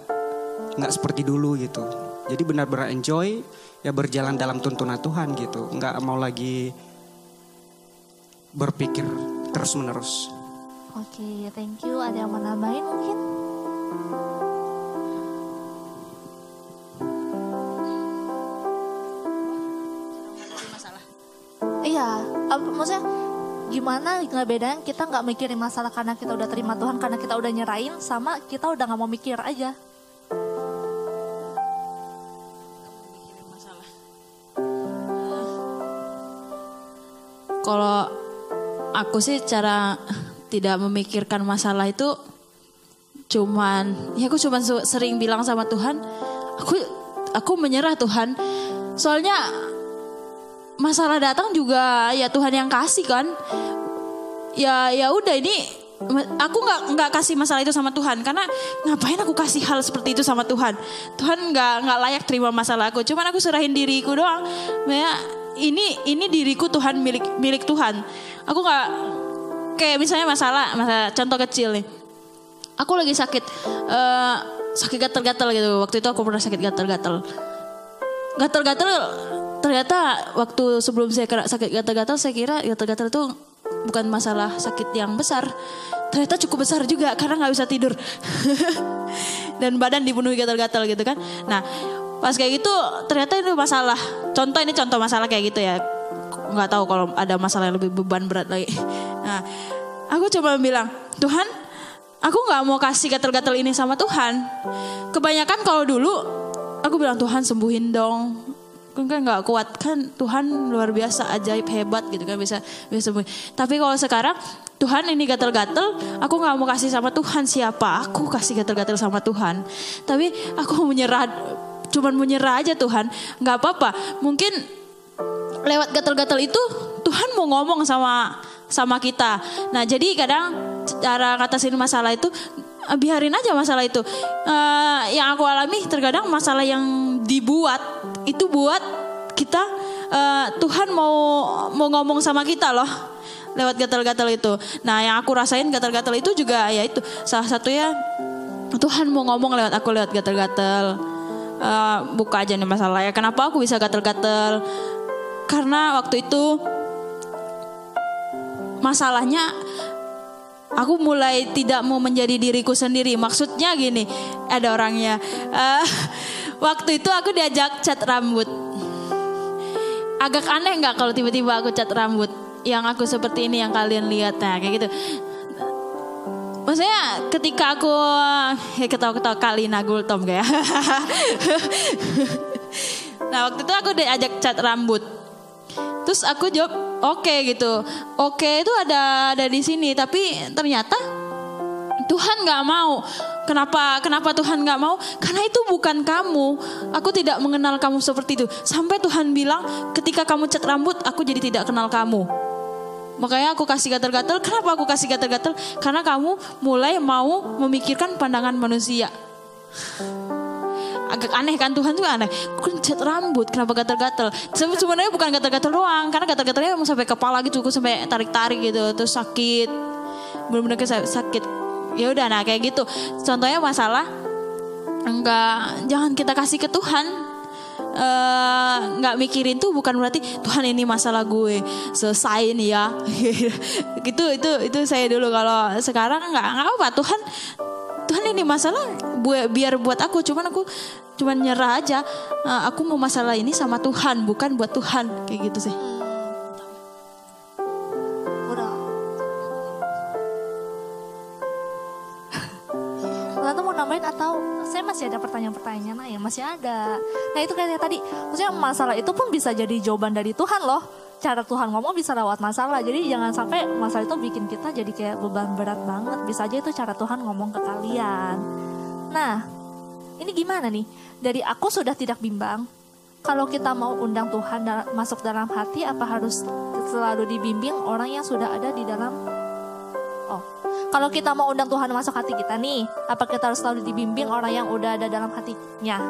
nggak 0.79 0.93
seperti 0.95 1.27
dulu 1.27 1.59
gitu. 1.59 1.83
Jadi 2.29 2.43
benar-benar 2.45 2.93
enjoy 2.93 3.41
ya 3.83 3.91
berjalan 3.95 4.37
dalam 4.37 4.61
tuntunan 4.61 5.01
Tuhan 5.01 5.33
gitu. 5.39 5.71
Nggak 5.75 5.99
mau 6.03 6.19
lagi 6.19 6.71
berpikir 8.53 9.07
terus 9.55 9.73
menerus. 9.79 10.13
Oke, 10.99 11.23
okay, 11.23 11.53
thank 11.55 11.79
you. 11.87 12.03
Ada 12.03 12.27
yang 12.27 12.31
mau 12.33 12.43
nambahin 12.43 12.85
mungkin? 12.85 13.19
Maksudnya 22.79 23.03
gimana 23.69 24.23
ngebedain 24.23 24.81
kita 24.87 25.05
nggak 25.11 25.27
mikirin 25.27 25.59
masalah 25.59 25.91
karena 25.91 26.15
kita 26.15 26.33
udah 26.33 26.49
terima 26.49 26.79
Tuhan 26.79 26.97
karena 27.03 27.19
kita 27.19 27.35
udah 27.35 27.51
nyerahin 27.51 27.99
sama 27.99 28.39
kita 28.47 28.71
udah 28.71 28.87
nggak 28.87 29.01
mau 29.01 29.11
mikir 29.11 29.37
aja. 29.43 29.75
Kalau 37.67 38.09
aku 38.97 39.21
sih 39.21 39.45
cara 39.45 40.01
tidak 40.49 40.81
memikirkan 40.81 41.45
masalah 41.45 41.85
itu 41.85 42.17
cuman 43.29 44.17
ya 44.17 44.33
aku 44.33 44.41
cuman 44.41 44.65
sering 44.89 45.21
bilang 45.21 45.45
sama 45.45 45.69
Tuhan 45.69 46.01
aku 46.57 46.81
aku 47.37 47.53
menyerah 47.61 47.93
Tuhan 47.93 48.33
Soalnya 48.99 49.37
masalah 50.79 51.19
datang 51.19 51.51
juga 51.51 52.15
ya 52.15 52.31
Tuhan 52.31 52.55
yang 52.55 52.69
kasih 52.71 53.05
kan. 53.05 53.27
Ya 54.59 54.91
ya 54.91 55.11
udah 55.15 55.35
ini 55.39 55.67
aku 56.39 56.59
nggak 56.63 56.81
nggak 56.95 57.11
kasih 57.19 57.35
masalah 57.35 57.61
itu 57.63 57.75
sama 57.75 57.91
Tuhan. 57.91 58.23
Karena 58.23 58.47
ngapain 58.87 59.19
aku 59.19 59.35
kasih 59.35 59.63
hal 59.67 59.83
seperti 59.83 60.15
itu 60.15 60.23
sama 60.23 60.47
Tuhan? 60.47 60.79
Tuhan 61.19 61.39
nggak 61.51 61.75
nggak 61.85 61.99
layak 61.99 62.23
terima 62.25 62.55
masalah 62.55 62.95
aku. 62.95 63.03
Cuman 63.03 63.29
aku 63.29 63.43
serahin 63.43 63.75
diriku 63.75 64.15
doang. 64.15 64.47
Ya 64.87 65.13
ini 65.59 65.99
ini 66.07 66.31
diriku 66.31 66.71
Tuhan 66.71 67.03
milik 67.03 67.27
milik 67.43 67.67
Tuhan. 67.67 68.01
Aku 68.47 68.63
nggak 68.63 68.87
kayak 69.79 69.99
misalnya 69.99 70.27
masalah 70.27 70.75
masalah 70.79 71.11
contoh 71.11 71.39
kecil 71.43 71.75
nih. 71.75 71.85
Aku 72.79 72.95
lagi 72.95 73.11
sakit 73.11 73.43
uh, 73.91 74.37
sakit 74.79 74.99
gatal-gatal 75.11 75.51
gitu. 75.51 75.83
Waktu 75.83 75.99
itu 75.99 76.09
aku 76.09 76.23
pernah 76.23 76.39
sakit 76.39 76.61
gatal-gatal. 76.63 77.27
Gatal-gatal 78.39 78.87
ternyata 79.59 80.31
waktu 80.39 80.79
sebelum 80.79 81.11
saya 81.11 81.27
kena 81.27 81.45
sakit 81.47 81.71
gatal-gatal 81.73 82.17
saya 82.17 82.35
kira 82.35 82.63
gatal-gatal 82.63 83.11
itu 83.11 83.23
bukan 83.89 84.05
masalah 84.09 84.57
sakit 84.57 84.93
yang 84.97 85.15
besar. 85.15 85.47
Ternyata 86.09 86.41
cukup 86.41 86.65
besar 86.65 86.89
juga 86.89 87.13
karena 87.15 87.45
nggak 87.45 87.53
bisa 87.53 87.67
tidur. 87.69 87.93
Dan 89.61 89.77
badan 89.77 90.07
dipenuhi 90.07 90.39
gatal-gatal 90.39 90.89
gitu 90.89 91.03
kan. 91.05 91.17
Nah 91.47 91.61
pas 92.19 92.35
kayak 92.35 92.63
gitu 92.63 92.73
ternyata 93.07 93.39
itu 93.39 93.53
masalah. 93.53 93.99
Contoh 94.33 94.61
ini 94.63 94.73
contoh 94.73 94.99
masalah 94.99 95.29
kayak 95.29 95.53
gitu 95.53 95.61
ya. 95.61 95.79
Nggak 96.49 96.69
tahu 96.73 96.85
kalau 96.89 97.13
ada 97.13 97.35
masalah 97.37 97.69
yang 97.69 97.77
lebih 97.77 97.93
beban 97.93 98.27
berat 98.27 98.49
lagi. 98.49 98.69
Nah 99.29 99.45
aku 100.09 100.33
coba 100.41 100.57
bilang 100.57 100.89
Tuhan 101.21 101.45
aku 102.25 102.39
nggak 102.49 102.63
mau 102.65 102.81
kasih 102.81 103.13
gatal-gatal 103.13 103.53
ini 103.53 103.77
sama 103.77 103.93
Tuhan. 103.93 104.41
Kebanyakan 105.13 105.61
kalau 105.69 105.85
dulu 105.85 106.13
aku 106.81 106.97
bilang 106.97 107.21
Tuhan 107.21 107.45
sembuhin 107.45 107.93
dong 107.93 108.57
kan 109.07 109.21
nggak 109.23 109.47
kuat. 109.47 109.79
Kan 109.79 110.11
Tuhan 110.19 110.73
luar 110.73 110.91
biasa 110.91 111.31
ajaib 111.39 111.69
hebat 111.71 112.09
gitu 112.11 112.25
kan 112.27 112.35
bisa 112.35 112.59
bisa 112.91 113.15
tapi 113.55 113.79
kalau 113.79 113.95
sekarang 113.95 114.35
Tuhan 114.79 115.11
ini 115.11 115.27
gatel-gatel 115.27 116.19
aku 116.23 116.35
nggak 116.39 116.55
mau 116.59 116.67
kasih 116.67 116.91
sama 116.91 117.15
Tuhan. 117.15 117.47
Siapa? 117.47 118.11
Aku 118.11 118.27
kasih 118.27 118.59
gatel-gatel 118.63 118.99
sama 118.99 119.23
Tuhan. 119.23 119.63
Tapi 120.03 120.31
aku 120.59 120.83
menyerah 120.87 121.27
cuman 121.91 122.15
menyerah 122.15 122.63
aja 122.63 122.75
Tuhan. 122.75 123.11
Nggak 123.43 123.57
apa-apa. 123.63 123.91
Mungkin 124.23 124.51
lewat 125.67 125.91
gatel-gatel 125.93 126.47
itu 126.47 126.63
Tuhan 127.03 127.35
mau 127.35 127.47
ngomong 127.51 127.83
sama 127.83 128.39
sama 128.71 129.03
kita. 129.03 129.43
Nah 129.75 129.83
jadi 129.83 130.15
kadang 130.15 130.55
cara 131.03 131.37
ngatasin 131.41 131.75
masalah 131.75 132.15
itu 132.15 132.31
biarin 132.97 133.35
aja 133.35 133.53
masalah 133.53 133.85
itu. 133.85 134.01
Uh, 134.47 135.03
yang 135.13 135.35
aku 135.35 135.45
alami 135.45 135.85
terkadang 135.91 136.31
masalah 136.31 136.65
yang 136.65 137.19
dibuat 137.25 137.81
itu 138.29 138.45
buat 138.53 138.83
kita 139.33 139.63
uh, 140.13 140.47
Tuhan 140.61 140.93
mau 140.93 141.15
mau 141.73 141.89
ngomong 141.89 142.21
sama 142.21 142.45
kita 142.45 142.75
loh 142.75 142.89
lewat 143.57 143.75
gatal-gatal 143.81 144.29
itu. 144.31 144.53
Nah 144.85 145.03
yang 145.03 145.17
aku 145.19 145.35
rasain 145.35 145.67
gatal-gatal 145.73 146.15
itu 146.15 146.31
juga 146.37 146.69
ya 146.71 146.85
itu 146.85 147.01
salah 147.25 147.49
satunya 147.49 147.91
Tuhan 148.77 149.09
mau 149.09 149.25
ngomong 149.25 149.57
lewat 149.57 149.73
aku 149.73 149.89
lewat 149.91 150.13
gatal-gatal. 150.13 151.01
Uh, 151.59 152.15
buka 152.15 152.47
aja 152.47 152.55
nih 152.55 152.69
masalah 152.69 153.03
ya. 153.03 153.11
Kenapa 153.11 153.51
aku 153.51 153.65
bisa 153.65 153.81
gatal-gatal? 153.81 154.63
Karena 155.51 155.99
waktu 155.99 156.23
itu 156.23 156.61
masalahnya 158.79 159.51
aku 160.71 161.01
mulai 161.03 161.51
tidak 161.51 161.83
mau 161.83 161.99
menjadi 161.99 162.39
diriku 162.39 162.77
sendiri. 162.77 163.19
Maksudnya 163.19 163.75
gini, 163.75 164.07
ada 164.47 164.71
orangnya. 164.71 165.19
Uh, 165.51 165.87
waktu 166.59 167.03
itu 167.03 167.11
aku 167.11 167.31
diajak 167.35 167.83
cat 167.83 168.01
rambut. 168.07 168.47
Agak 170.19 170.51
aneh 170.51 170.75
nggak 170.83 170.99
kalau 170.99 171.15
tiba-tiba 171.15 171.63
aku 171.63 171.71
cat 171.71 171.91
rambut? 171.91 172.31
Yang 172.67 172.85
aku 172.91 173.03
seperti 173.07 173.47
ini 173.47 173.63
yang 173.63 173.71
kalian 173.71 174.11
lihat, 174.11 174.35
nah 174.43 174.59
kayak 174.59 174.83
gitu. 174.83 174.89
Maksudnya 176.69 177.33
ketika 177.33 177.81
aku 177.81 177.89
ya 178.77 178.87
ketawa-ketawa 178.93 179.41
kali 179.41 179.73
nagul 179.73 180.05
Tom 180.05 180.21
kayak. 180.27 180.45
nah 183.33 183.49
waktu 183.49 183.65
itu 183.65 183.73
aku 183.73 183.91
diajak 183.97 184.37
cat 184.37 184.59
rambut. 184.61 185.01
Terus 186.05 186.29
aku 186.29 186.53
jawab 186.53 187.01
oke 187.01 187.25
okay, 187.25 187.57
gitu. 187.57 187.81
Oke 188.21 188.45
okay, 188.45 188.55
itu 188.67 188.73
ada 188.85 189.33
ada 189.33 189.49
di 189.49 189.65
sini, 189.65 189.97
tapi 189.97 190.53
ternyata 190.53 191.18
Tuhan 192.09 192.37
nggak 192.43 192.63
mau. 192.65 193.05
Kenapa? 193.45 194.01
Kenapa 194.01 194.33
Tuhan 194.33 194.65
nggak 194.65 194.79
mau? 194.81 194.97
Karena 195.21 195.45
itu 195.45 195.61
bukan 195.69 196.03
kamu. 196.03 196.47
Aku 196.97 197.09
tidak 197.13 197.37
mengenal 197.41 197.77
kamu 197.77 198.01
seperti 198.01 198.43
itu. 198.43 198.47
Sampai 198.65 199.01
Tuhan 199.01 199.37
bilang, 199.37 199.93
ketika 199.93 200.25
kamu 200.25 200.49
cat 200.49 200.65
rambut, 200.65 200.97
aku 201.05 201.23
jadi 201.23 201.41
tidak 201.41 201.69
kenal 201.69 201.89
kamu. 201.93 202.25
Makanya 203.19 203.53
aku 203.53 203.69
kasih 203.69 203.99
gatal-gatal. 203.99 204.41
Kenapa 204.41 204.73
aku 204.73 204.85
kasih 204.89 205.11
gatal-gatal? 205.11 205.53
Karena 205.81 206.01
kamu 206.01 206.61
mulai 206.65 206.97
mau 206.97 207.61
memikirkan 207.61 208.17
pandangan 208.17 208.57
manusia 208.57 209.13
agak 211.09 211.33
aneh 211.33 211.57
kan 211.57 211.73
Tuhan 211.73 211.97
tuh 211.97 212.05
aneh. 212.05 212.29
Cat 212.85 213.01
rambut, 213.01 213.49
kenapa 213.49 213.73
gatal-gatal? 213.73 214.29
Sebenarnya 214.53 215.09
bukan 215.09 215.33
gatal-gatal 215.33 215.73
doang, 215.73 216.13
karena 216.13 216.27
gatal-gatalnya 216.29 216.77
emang 216.77 216.85
sampai 216.85 217.09
kepala 217.09 217.41
gitu, 217.43 217.65
gue 217.65 217.73
sampai 217.73 218.05
tarik-tarik 218.05 218.61
gitu, 218.61 218.93
terus 218.93 219.17
sakit, 219.17 219.69
benar-benar 220.53 220.79
sakit. 220.85 221.68
Ya 221.99 222.15
udah, 222.15 222.27
nah 222.31 222.47
kayak 222.47 222.71
gitu. 222.71 222.87
Contohnya 223.27 223.59
masalah 223.59 224.07
enggak 225.03 225.87
jangan 225.91 226.15
kita 226.15 226.33
kasih 226.33 226.63
ke 226.63 226.69
Tuhan. 226.71 227.07
Nggak 229.03 229.15
uh, 229.15 229.19
mikirin 229.19 229.59
tuh 229.59 229.75
bukan 229.75 229.99
berarti 229.99 230.23
Tuhan 230.23 230.71
ini 230.71 230.87
masalah 230.87 231.27
gue 231.27 231.59
selesai 231.91 232.55
nih 232.55 232.69
ya. 232.71 232.95
Gitu 234.07 234.25
itu 234.39 234.51
itu 234.71 234.79
saya 234.87 235.11
dulu. 235.11 235.27
Kalau 235.35 235.75
sekarang 235.83 236.23
nggak 236.31 236.47
nggak 236.47 236.69
apa 236.79 236.87
Tuhan 236.95 237.21
Tuhan 238.09 238.25
ini 238.33 238.43
masalah 238.47 238.87
buat 239.19 239.51
biar 239.51 239.75
buat 239.83 239.99
aku. 239.99 240.23
Cuman 240.23 240.55
aku 240.55 240.63
cuman 241.19 241.37
nyerah 241.43 241.83
aja. 241.83 242.07
Uh, 242.47 242.71
aku 242.71 242.87
mau 242.87 242.97
masalah 242.97 243.35
ini 243.35 243.51
sama 243.51 243.83
Tuhan 243.83 244.23
bukan 244.23 244.55
buat 244.55 244.71
Tuhan. 244.71 245.27
Kayak 245.27 245.51
gitu 245.51 245.67
sih 245.67 245.88
masih 256.29 256.45
ada 256.45 257.01
nah 257.33 257.41
itu 257.41 257.57
kayak 257.57 257.81
tadi 257.81 257.99
maksudnya 258.05 258.53
masalah 258.53 258.95
itu 258.95 259.09
pun 259.17 259.33
bisa 259.33 259.57
jadi 259.57 259.81
jawaban 259.81 260.13
dari 260.13 260.37
Tuhan 260.37 260.61
loh 260.61 261.09
cara 261.19 261.43
Tuhan 261.43 261.75
ngomong 261.75 261.99
bisa 261.99 262.15
lewat 262.15 262.39
masalah. 262.39 262.79
Jadi 262.81 263.11
jangan 263.11 263.35
sampai 263.35 263.67
masalah 263.67 264.07
itu 264.07 264.17
bikin 264.17 264.47
kita 264.47 264.71
jadi 264.71 264.93
kayak 264.95 265.17
beban 265.19 265.59
berat 265.59 265.83
banget. 265.83 266.19
Bisa 266.25 266.47
aja 266.47 266.57
itu 266.63 266.71
cara 266.71 266.95
Tuhan 266.95 267.19
ngomong 267.27 267.51
ke 267.51 267.61
kalian. 267.61 268.37
Nah, 269.11 269.43
ini 270.23 270.31
gimana 270.31 270.71
nih? 270.71 270.87
Dari 271.19 271.43
aku 271.43 271.69
sudah 271.69 271.99
tidak 271.99 272.23
bimbang. 272.23 272.67
Kalau 273.19 273.51
kita 273.51 273.75
mau 273.75 273.99
undang 273.99 274.31
Tuhan 274.31 274.63
masuk 274.95 275.27
dalam 275.27 275.51
hati, 275.51 275.83
apa 275.83 276.07
harus 276.07 276.47
selalu 276.95 277.27
dibimbing 277.27 277.75
orang 277.75 278.15
yang 278.15 278.23
sudah 278.23 278.55
ada 278.55 278.71
di 278.71 278.87
dalam? 278.87 279.11
Kalau 280.89 281.13
kita 281.13 281.37
mau 281.37 281.53
undang 281.53 281.69
Tuhan 281.69 281.93
masuk 281.93 282.17
hati 282.17 282.33
kita 282.33 282.57
nih, 282.57 282.89
apa 283.13 283.29
kita 283.29 283.53
harus 283.53 283.61
selalu 283.61 283.85
dibimbing 283.85 284.25
orang 284.25 284.57
yang 284.57 284.67
udah 284.73 284.97
ada 284.97 285.05
dalam 285.05 285.29
hatinya? 285.37 286.01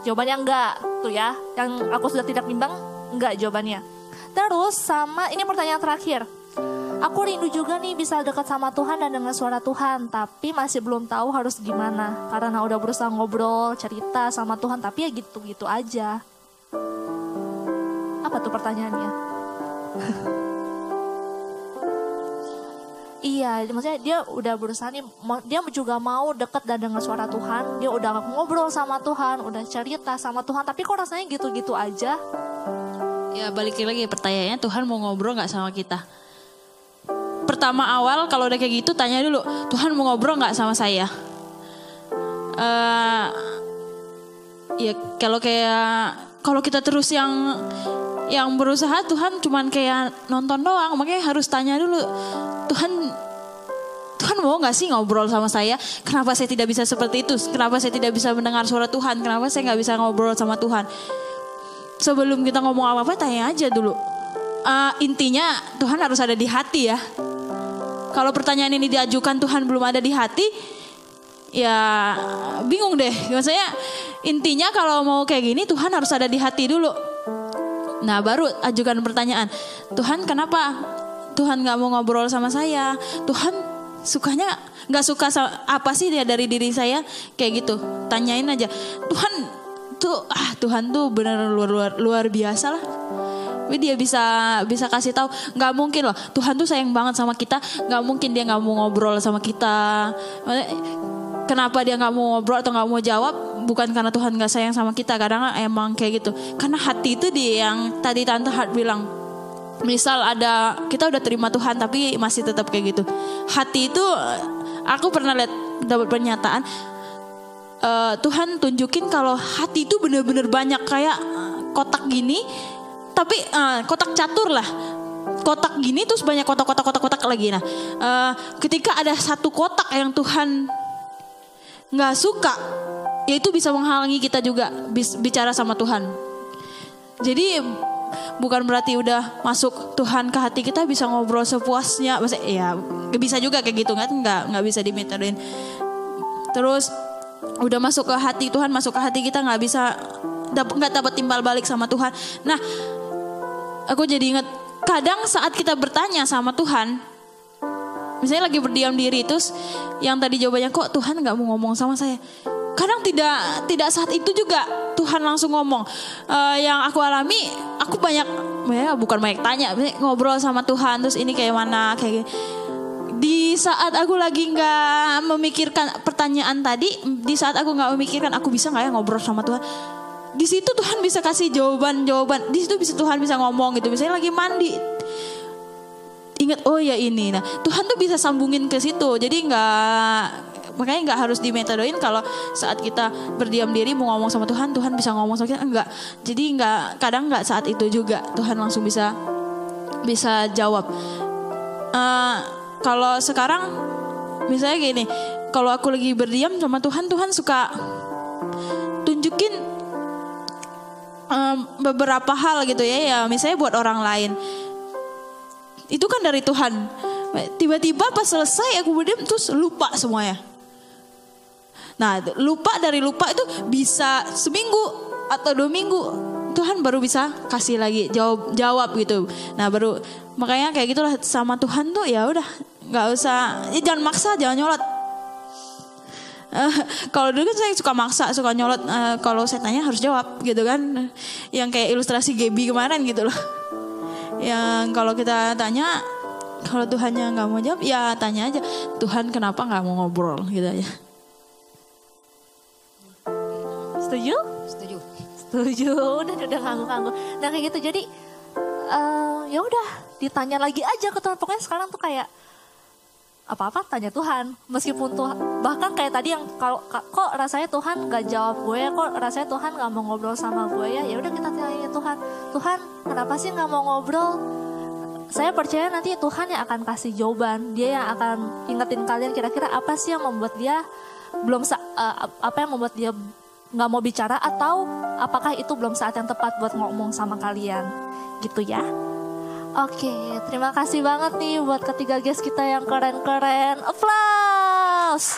Jawabannya 0.00 0.36
enggak, 0.48 0.72
tuh 1.04 1.12
ya. 1.12 1.36
Yang 1.52 1.92
aku 1.92 2.06
sudah 2.08 2.24
tidak 2.24 2.48
bimbang, 2.48 2.72
enggak 3.12 3.36
jawabannya. 3.36 3.84
Terus 4.32 4.80
sama 4.80 5.28
ini 5.28 5.44
pertanyaan 5.44 5.82
terakhir. 5.84 6.24
Aku 6.98 7.20
rindu 7.22 7.52
juga 7.52 7.76
nih 7.76 7.94
bisa 7.94 8.24
dekat 8.24 8.48
sama 8.48 8.72
Tuhan 8.72 8.96
dan 8.96 9.12
dengar 9.12 9.36
suara 9.36 9.60
Tuhan, 9.60 10.08
tapi 10.08 10.56
masih 10.56 10.80
belum 10.80 11.04
tahu 11.04 11.28
harus 11.28 11.60
gimana. 11.60 12.32
Karena 12.32 12.64
udah 12.64 12.80
berusaha 12.80 13.12
ngobrol, 13.12 13.76
cerita 13.76 14.32
sama 14.32 14.56
Tuhan, 14.56 14.80
tapi 14.80 15.04
ya 15.04 15.10
gitu-gitu 15.12 15.68
aja. 15.68 16.24
Apa 18.24 18.36
tuh 18.40 18.50
pertanyaannya? 18.50 19.10
Iya, 23.18 23.66
maksudnya 23.74 23.98
dia 23.98 24.18
udah 24.30 24.54
berusaha 24.54 24.94
nih, 24.94 25.02
dia 25.42 25.58
juga 25.74 25.98
mau 25.98 26.30
deket 26.30 26.62
dan 26.62 26.78
dengar 26.78 27.02
suara 27.02 27.26
Tuhan, 27.26 27.82
dia 27.82 27.90
udah 27.90 28.22
ngobrol 28.30 28.70
sama 28.70 29.02
Tuhan, 29.02 29.42
udah 29.42 29.62
cerita 29.66 30.14
sama 30.14 30.46
Tuhan, 30.46 30.62
tapi 30.62 30.86
kok 30.86 30.94
rasanya 30.94 31.26
gitu-gitu 31.26 31.74
aja? 31.74 32.14
Ya 33.34 33.50
balik 33.50 33.74
lagi 33.74 34.06
pertanyaannya 34.06 34.62
Tuhan 34.62 34.86
mau 34.86 35.02
ngobrol 35.02 35.34
nggak 35.34 35.50
sama 35.50 35.74
kita? 35.74 35.98
Pertama 37.42 37.90
awal 37.90 38.30
kalau 38.30 38.46
udah 38.46 38.54
kayak 38.54 38.86
gitu 38.86 38.94
tanya 38.94 39.18
dulu 39.18 39.42
Tuhan 39.72 39.98
mau 39.98 40.14
ngobrol 40.14 40.38
nggak 40.38 40.54
sama 40.54 40.78
saya? 40.78 41.10
Uh, 42.54 43.26
ya 44.78 44.94
kalau 45.18 45.42
kayak 45.42 46.14
kalau 46.42 46.62
kita 46.62 46.78
terus 46.82 47.10
yang 47.10 47.58
yang 48.28 48.54
berusaha 48.60 49.04
Tuhan 49.08 49.40
cuman 49.40 49.72
kayak 49.72 50.28
nonton 50.28 50.60
doang 50.60 50.96
makanya 51.00 51.32
harus 51.32 51.48
tanya 51.48 51.80
dulu 51.80 51.96
Tuhan 52.68 52.90
Tuhan 54.18 54.36
mau 54.42 54.58
gak 54.58 54.74
sih 54.74 54.90
ngobrol 54.90 55.30
sama 55.30 55.46
saya? 55.46 55.78
Kenapa 56.02 56.34
saya 56.34 56.50
tidak 56.50 56.66
bisa 56.66 56.82
seperti 56.82 57.22
itu? 57.22 57.38
Kenapa 57.54 57.78
saya 57.78 57.94
tidak 57.94 58.10
bisa 58.10 58.34
mendengar 58.34 58.66
suara 58.66 58.90
Tuhan? 58.90 59.22
Kenapa 59.22 59.46
saya 59.46 59.70
nggak 59.70 59.78
bisa 59.78 59.94
ngobrol 59.94 60.34
sama 60.34 60.58
Tuhan? 60.58 60.90
sebelum 61.98 62.46
kita 62.46 62.62
ngomong 62.62 62.86
apa-apa 62.86 63.18
tanya 63.18 63.50
aja 63.50 63.68
dulu. 63.68 63.92
Uh, 64.62 64.92
intinya 65.02 65.54
Tuhan 65.76 65.98
harus 65.98 66.18
ada 66.22 66.32
di 66.32 66.46
hati 66.46 66.88
ya. 66.88 66.98
Kalau 68.14 68.30
pertanyaan 68.32 68.74
ini 68.74 68.88
diajukan 68.88 69.38
Tuhan 69.38 69.68
belum 69.68 69.82
ada 69.84 70.00
di 70.02 70.10
hati, 70.10 70.46
ya 71.52 72.14
bingung 72.66 72.96
deh. 72.98 73.12
Maksudnya 73.30 73.68
intinya 74.26 74.72
kalau 74.74 75.04
mau 75.04 75.22
kayak 75.28 75.54
gini 75.54 75.62
Tuhan 75.68 75.90
harus 75.92 76.10
ada 76.10 76.26
di 76.26 76.38
hati 76.40 76.70
dulu. 76.70 76.90
Nah 78.02 78.22
baru 78.22 78.46
ajukan 78.62 79.02
pertanyaan, 79.02 79.50
Tuhan 79.94 80.22
kenapa 80.22 80.74
Tuhan 81.34 81.62
nggak 81.62 81.76
mau 81.78 81.94
ngobrol 81.94 82.26
sama 82.30 82.50
saya? 82.50 82.94
Tuhan 83.26 83.54
sukanya 84.06 84.58
nggak 84.86 85.04
suka 85.04 85.28
apa 85.66 85.90
sih 85.94 86.10
dia 86.10 86.22
dari 86.22 86.46
diri 86.46 86.70
saya 86.70 87.02
kayak 87.34 87.64
gitu? 87.64 87.74
Tanyain 88.06 88.46
aja, 88.46 88.70
Tuhan 89.10 89.32
tuh 89.98 90.26
ah 90.30 90.54
Tuhan 90.62 90.94
tuh 90.94 91.10
benar 91.10 91.50
luar 91.50 91.70
luar 91.70 91.92
luar 91.98 92.24
biasa 92.30 92.66
lah. 92.74 92.84
Dia 93.68 94.00
bisa 94.00 94.22
bisa 94.64 94.88
kasih 94.88 95.12
tahu 95.12 95.28
nggak 95.52 95.72
mungkin 95.76 96.08
loh 96.08 96.16
Tuhan 96.32 96.56
tuh 96.56 96.64
sayang 96.64 96.88
banget 96.96 97.20
sama 97.20 97.36
kita 97.36 97.60
nggak 97.60 98.00
mungkin 98.00 98.32
dia 98.32 98.48
nggak 98.48 98.64
mau 98.64 98.80
ngobrol 98.80 99.20
sama 99.20 99.44
kita 99.44 100.08
kenapa 101.48 101.80
dia 101.80 101.96
nggak 101.96 102.12
mau 102.12 102.36
ngobrol 102.36 102.60
atau 102.60 102.70
nggak 102.70 102.86
mau 102.86 103.00
jawab 103.00 103.34
bukan 103.64 103.88
karena 103.90 104.12
Tuhan 104.12 104.36
nggak 104.36 104.52
sayang 104.52 104.74
sama 104.76 104.92
kita 104.92 105.16
kadang 105.16 105.48
emang 105.56 105.96
kayak 105.96 106.22
gitu. 106.22 106.30
Karena 106.60 106.76
hati 106.76 107.16
itu 107.16 107.32
dia 107.32 107.66
yang 107.68 108.04
tadi 108.04 108.28
tante 108.28 108.52
Hart 108.52 108.76
bilang 108.76 109.08
misal 109.82 110.18
ada 110.22 110.74
kita 110.90 111.06
udah 111.06 111.22
terima 111.22 111.48
Tuhan 111.48 111.80
tapi 111.80 112.14
masih 112.20 112.44
tetap 112.44 112.68
kayak 112.68 112.94
gitu. 112.94 113.02
Hati 113.48 113.88
itu 113.88 114.04
aku 114.84 115.08
pernah 115.08 115.32
lihat 115.32 115.52
dapat 115.88 116.06
pernyataan 116.10 116.62
uh, 117.82 118.14
Tuhan 118.18 118.58
tunjukin 118.58 119.06
kalau 119.08 119.38
hati 119.38 119.86
itu 119.86 119.96
bener-bener 120.02 120.50
banyak 120.50 120.82
kayak 120.86 121.16
kotak 121.72 122.06
gini 122.10 122.42
tapi 123.14 123.34
uh, 123.54 123.82
kotak 123.86 124.14
catur 124.14 124.50
lah. 124.50 124.66
Kotak 125.44 125.78
gini 125.84 126.08
terus 126.08 126.24
banyak 126.24 126.42
kotak-kotak 126.42 126.82
kotak-kotak 126.82 127.22
lagi. 127.28 127.52
Nah 127.54 127.62
uh, 128.00 128.32
ketika 128.58 128.96
ada 128.98 129.14
satu 129.14 129.52
kotak 129.52 129.86
yang 129.94 130.10
Tuhan 130.10 130.66
nggak 131.88 132.12
suka 132.12 132.54
ya 133.28 133.36
itu 133.36 133.48
bisa 133.52 133.68
menghalangi 133.72 134.16
kita 134.20 134.40
juga 134.40 134.72
bicara 135.20 135.52
sama 135.52 135.76
Tuhan. 135.76 136.08
Jadi 137.20 137.60
bukan 138.40 138.64
berarti 138.64 138.96
udah 138.96 139.44
masuk 139.44 139.92
Tuhan 139.98 140.32
ke 140.32 140.38
hati 140.40 140.60
kita 140.64 140.88
bisa 140.88 141.04
ngobrol 141.04 141.44
sepuasnya, 141.44 142.22
maksudnya 142.24 142.48
ya 142.48 142.68
bisa 143.20 143.36
juga 143.36 143.60
kayak 143.60 143.84
gitu 143.84 143.92
kan 143.92 144.08
nggak 144.08 144.40
nggak 144.48 144.64
bisa 144.64 144.80
dimeterin. 144.80 145.36
Terus 146.56 146.88
udah 147.60 147.78
masuk 147.78 148.08
ke 148.08 148.16
hati 148.16 148.46
Tuhan 148.48 148.72
masuk 148.72 148.96
ke 148.96 149.00
hati 149.02 149.20
kita 149.20 149.44
nggak 149.44 149.60
bisa 149.60 149.92
nggak 150.56 150.92
dapat 150.96 151.12
timbal 151.12 151.44
balik 151.44 151.68
sama 151.68 151.84
Tuhan. 151.84 152.14
Nah 152.48 152.56
aku 153.92 154.08
jadi 154.08 154.24
ingat 154.24 154.46
kadang 154.88 155.28
saat 155.28 155.52
kita 155.52 155.76
bertanya 155.76 156.24
sama 156.24 156.56
Tuhan 156.56 156.96
misalnya 158.20 158.50
lagi 158.50 158.58
berdiam 158.58 158.94
diri 158.94 159.22
terus 159.22 159.54
yang 160.02 160.18
tadi 160.18 160.38
jawabannya 160.38 160.70
kok 160.70 160.90
Tuhan 160.94 161.22
nggak 161.22 161.34
mau 161.38 161.54
ngomong 161.54 161.74
sama 161.78 161.94
saya? 161.94 162.18
Kadang 162.78 163.02
tidak 163.02 163.66
tidak 163.66 163.90
saat 163.90 164.10
itu 164.14 164.30
juga 164.30 164.62
Tuhan 164.94 165.18
langsung 165.18 165.50
ngomong. 165.50 165.82
Uh, 166.30 166.56
yang 166.62 166.78
aku 166.86 167.02
alami 167.02 167.50
aku 167.82 167.98
banyak 167.98 168.26
ya 168.70 168.94
bukan 168.94 169.18
banyak 169.18 169.40
tanya 169.42 169.74
ngobrol 169.98 170.36
sama 170.38 170.62
Tuhan 170.62 171.02
terus 171.02 171.16
ini 171.16 171.32
kayak 171.32 171.56
mana 171.56 171.96
kayak 171.96 172.28
di 173.18 173.58
saat 173.58 173.90
aku 173.98 174.14
lagi 174.14 174.54
nggak 174.54 175.26
memikirkan 175.26 176.06
pertanyaan 176.06 176.62
tadi 176.62 176.86
di 177.02 177.34
saat 177.34 177.58
aku 177.58 177.74
nggak 177.74 177.98
memikirkan 177.98 178.30
aku 178.30 178.46
bisa 178.54 178.70
nggak 178.70 178.84
ya 178.86 178.90
ngobrol 178.94 179.18
sama 179.18 179.42
Tuhan? 179.42 179.62
Di 180.38 180.46
situ 180.46 180.70
Tuhan 180.70 181.02
bisa 181.02 181.18
kasih 181.18 181.50
jawaban 181.50 182.06
jawaban 182.06 182.54
di 182.54 182.62
situ 182.62 182.78
bisa 182.78 182.94
Tuhan 182.94 183.18
bisa 183.18 183.34
ngomong 183.42 183.74
gitu. 183.82 183.90
Misalnya 183.90 184.22
lagi 184.22 184.30
mandi 184.30 184.97
ingat 186.48 186.64
oh 186.64 186.80
ya 186.80 186.96
ini. 186.96 187.30
Nah 187.30 187.44
Tuhan 187.62 187.84
tuh 187.84 187.98
bisa 188.00 188.16
sambungin 188.16 188.66
ke 188.66 188.80
situ. 188.80 189.20
Jadi 189.20 189.44
nggak 189.46 190.48
makanya 190.80 191.12
nggak 191.12 191.20
harus 191.26 191.42
dimetodoin 191.42 191.98
kalau 191.98 192.22
saat 192.54 192.78
kita 192.78 193.10
berdiam 193.34 193.68
diri 193.74 193.92
mau 193.98 194.14
ngomong 194.14 194.30
sama 194.30 194.46
Tuhan 194.46 194.72
Tuhan 194.72 194.96
bisa 194.96 195.12
ngomong 195.12 195.36
sama 195.36 195.48
kita. 195.52 195.60
Enggak 195.60 195.86
jadi 196.24 196.44
nggak 196.56 196.80
kadang 197.02 197.28
nggak 197.28 197.44
saat 197.44 197.68
itu 197.68 197.86
juga 197.92 198.24
Tuhan 198.32 198.56
langsung 198.56 198.82
bisa 198.82 199.12
bisa 200.02 200.48
jawab. 200.56 200.88
Uh, 201.88 202.36
kalau 202.80 203.18
sekarang 203.18 203.64
misalnya 204.48 204.78
gini 204.80 205.04
kalau 205.52 205.72
aku 205.72 205.92
lagi 205.92 206.12
berdiam 206.16 206.56
sama 206.56 206.78
Tuhan 206.78 207.08
Tuhan 207.08 207.30
suka 207.32 207.72
tunjukin 209.04 209.54
um, 211.28 211.58
beberapa 211.80 212.32
hal 212.32 212.64
gitu 212.68 212.82
ya 212.84 212.98
ya 213.04 213.18
misalnya 213.26 213.56
buat 213.60 213.74
orang 213.76 214.00
lain 214.04 214.30
itu 215.88 216.04
kan 216.04 216.20
dari 216.20 216.40
Tuhan 216.44 216.72
tiba-tiba 217.60 218.08
pas 218.12 218.24
selesai 218.24 218.80
aku 218.80 218.92
berdiam 218.92 219.20
terus 219.24 219.52
lupa 219.52 219.92
semuanya 219.96 220.40
Nah 221.98 222.22
lupa 222.38 222.78
dari 222.78 223.02
lupa 223.02 223.26
itu 223.34 223.42
bisa 223.66 224.22
seminggu 224.32 225.10
atau 225.28 225.52
dua 225.52 225.68
minggu 225.68 226.00
Tuhan 226.54 226.80
baru 226.80 227.02
bisa 227.02 227.30
kasih 227.50 227.76
lagi 227.78 228.06
jawab 228.14 228.54
jawab 228.54 228.94
gitu. 228.96 229.26
Nah 229.58 229.66
baru 229.68 229.98
makanya 230.38 230.70
kayak 230.70 230.94
gitulah 230.94 231.12
sama 231.20 231.58
Tuhan 231.58 231.90
tuh 231.90 232.06
ya 232.06 232.24
udah 232.30 232.46
nggak 232.88 233.06
usah 233.12 233.68
ya 233.74 233.80
jangan 233.82 234.00
maksa 234.00 234.38
jangan 234.38 234.56
nyolot. 234.56 234.82
Uh, 236.48 236.72
kalau 237.14 237.28
dulu 237.28 237.44
kan 237.44 237.56
saya 237.60 237.76
suka 237.76 237.92
maksa 237.92 238.24
suka 238.32 238.56
nyolot 238.56 238.80
uh, 238.88 239.20
kalau 239.20 239.44
saya 239.44 239.60
tanya 239.60 239.84
harus 239.84 240.00
jawab 240.00 240.40
gitu 240.40 240.64
kan 240.64 241.12
yang 241.52 241.68
kayak 241.68 241.92
ilustrasi 241.92 242.32
Gaby 242.32 242.72
kemarin 242.72 243.04
gitu 243.04 243.28
loh 243.28 243.36
yang 244.38 244.94
kalau 244.94 245.12
kita 245.12 245.54
tanya 245.58 246.02
kalau 246.66 246.86
Tuhannya 246.86 247.38
nggak 247.38 247.48
mau 247.48 247.62
jawab 247.62 247.80
ya 247.82 248.14
tanya 248.18 248.50
aja 248.50 248.60
Tuhan 248.98 249.30
kenapa 249.30 249.62
nggak 249.62 249.82
mau 249.86 250.04
ngobrol 250.04 250.42
gitu 250.50 250.66
aja 250.66 250.88
Setuju? 254.08 254.36
Setuju. 254.64 254.96
Setuju. 255.36 255.92
Udah 256.24 256.34
udah 256.48 256.60
nganggu-nganggu. 256.64 257.10
Nah 257.44 257.48
kayak 257.52 257.64
gitu. 257.68 257.78
Jadi 257.92 258.02
uh, 258.88 259.44
ya 259.52 259.60
udah 259.60 260.16
ditanya 260.16 260.56
lagi 260.56 260.80
aja 260.80 261.12
ke 261.12 261.20
Tuhan. 261.20 261.36
Pokoknya 261.36 261.60
sekarang 261.60 261.92
tuh 261.92 262.00
kayak 262.00 262.24
apa-apa 263.48 263.80
tanya 263.88 264.12
Tuhan. 264.12 264.52
Meskipun 264.68 265.16
Tuhan 265.16 265.36
bahkan 265.64 265.96
kayak 265.96 266.12
tadi 266.12 266.36
yang 266.36 266.44
kalau 266.60 266.84
kok 266.88 267.30
rasanya 267.34 267.68
Tuhan 267.72 268.06
nggak 268.06 268.24
jawab 268.28 268.56
gue 268.68 268.80
kok 268.92 269.10
rasanya 269.16 269.48
Tuhan 269.48 269.70
nggak 269.74 269.90
mau 269.90 270.02
ngobrol 270.12 270.36
sama 270.36 270.68
gue 270.68 270.86
ya? 270.86 271.02
Ya 271.08 271.16
udah 271.16 271.32
kita 271.32 271.48
tanya 271.48 271.88
Tuhan. 271.88 272.16
Tuhan 272.52 272.78
kenapa 273.08 273.34
sih 273.40 273.48
nggak 273.50 273.68
mau 273.72 273.82
ngobrol? 273.88 274.30
Saya 275.28 275.52
percaya 275.52 275.92
nanti 275.92 276.16
Tuhan 276.16 276.46
yang 276.52 276.62
akan 276.64 276.80
kasih 276.84 277.12
jawaban. 277.16 277.72
Dia 277.72 278.00
yang 278.00 278.06
akan 278.16 278.36
ingetin 278.68 279.02
kalian 279.08 279.32
kira-kira 279.32 279.68
apa 279.72 279.96
sih 279.96 280.12
yang 280.12 280.24
membuat 280.24 280.56
dia 280.60 280.84
belum 281.44 281.64
uh, 281.64 282.14
apa 282.44 282.56
yang 282.64 282.70
membuat 282.76 282.92
dia 282.96 283.10
nggak 283.68 283.88
mau 283.92 284.00
bicara 284.00 284.40
atau 284.40 284.88
apakah 285.20 285.52
itu 285.52 285.68
belum 285.76 285.92
saat 285.92 286.16
yang 286.16 286.24
tepat 286.24 286.56
buat 286.60 286.76
ngomong 286.76 287.12
sama 287.12 287.36
kalian? 287.40 287.84
Gitu 288.44 288.64
ya 288.64 289.08
Oke, 289.76 290.40
terima 290.48 290.72
kasih 290.72 291.04
banget 291.04 291.36
nih 291.36 291.60
buat 291.60 291.84
ketiga 291.84 292.22
guest 292.24 292.40
kita 292.40 292.64
yang 292.64 292.84
keren-keren. 292.88 293.84
Applause. 293.84 295.36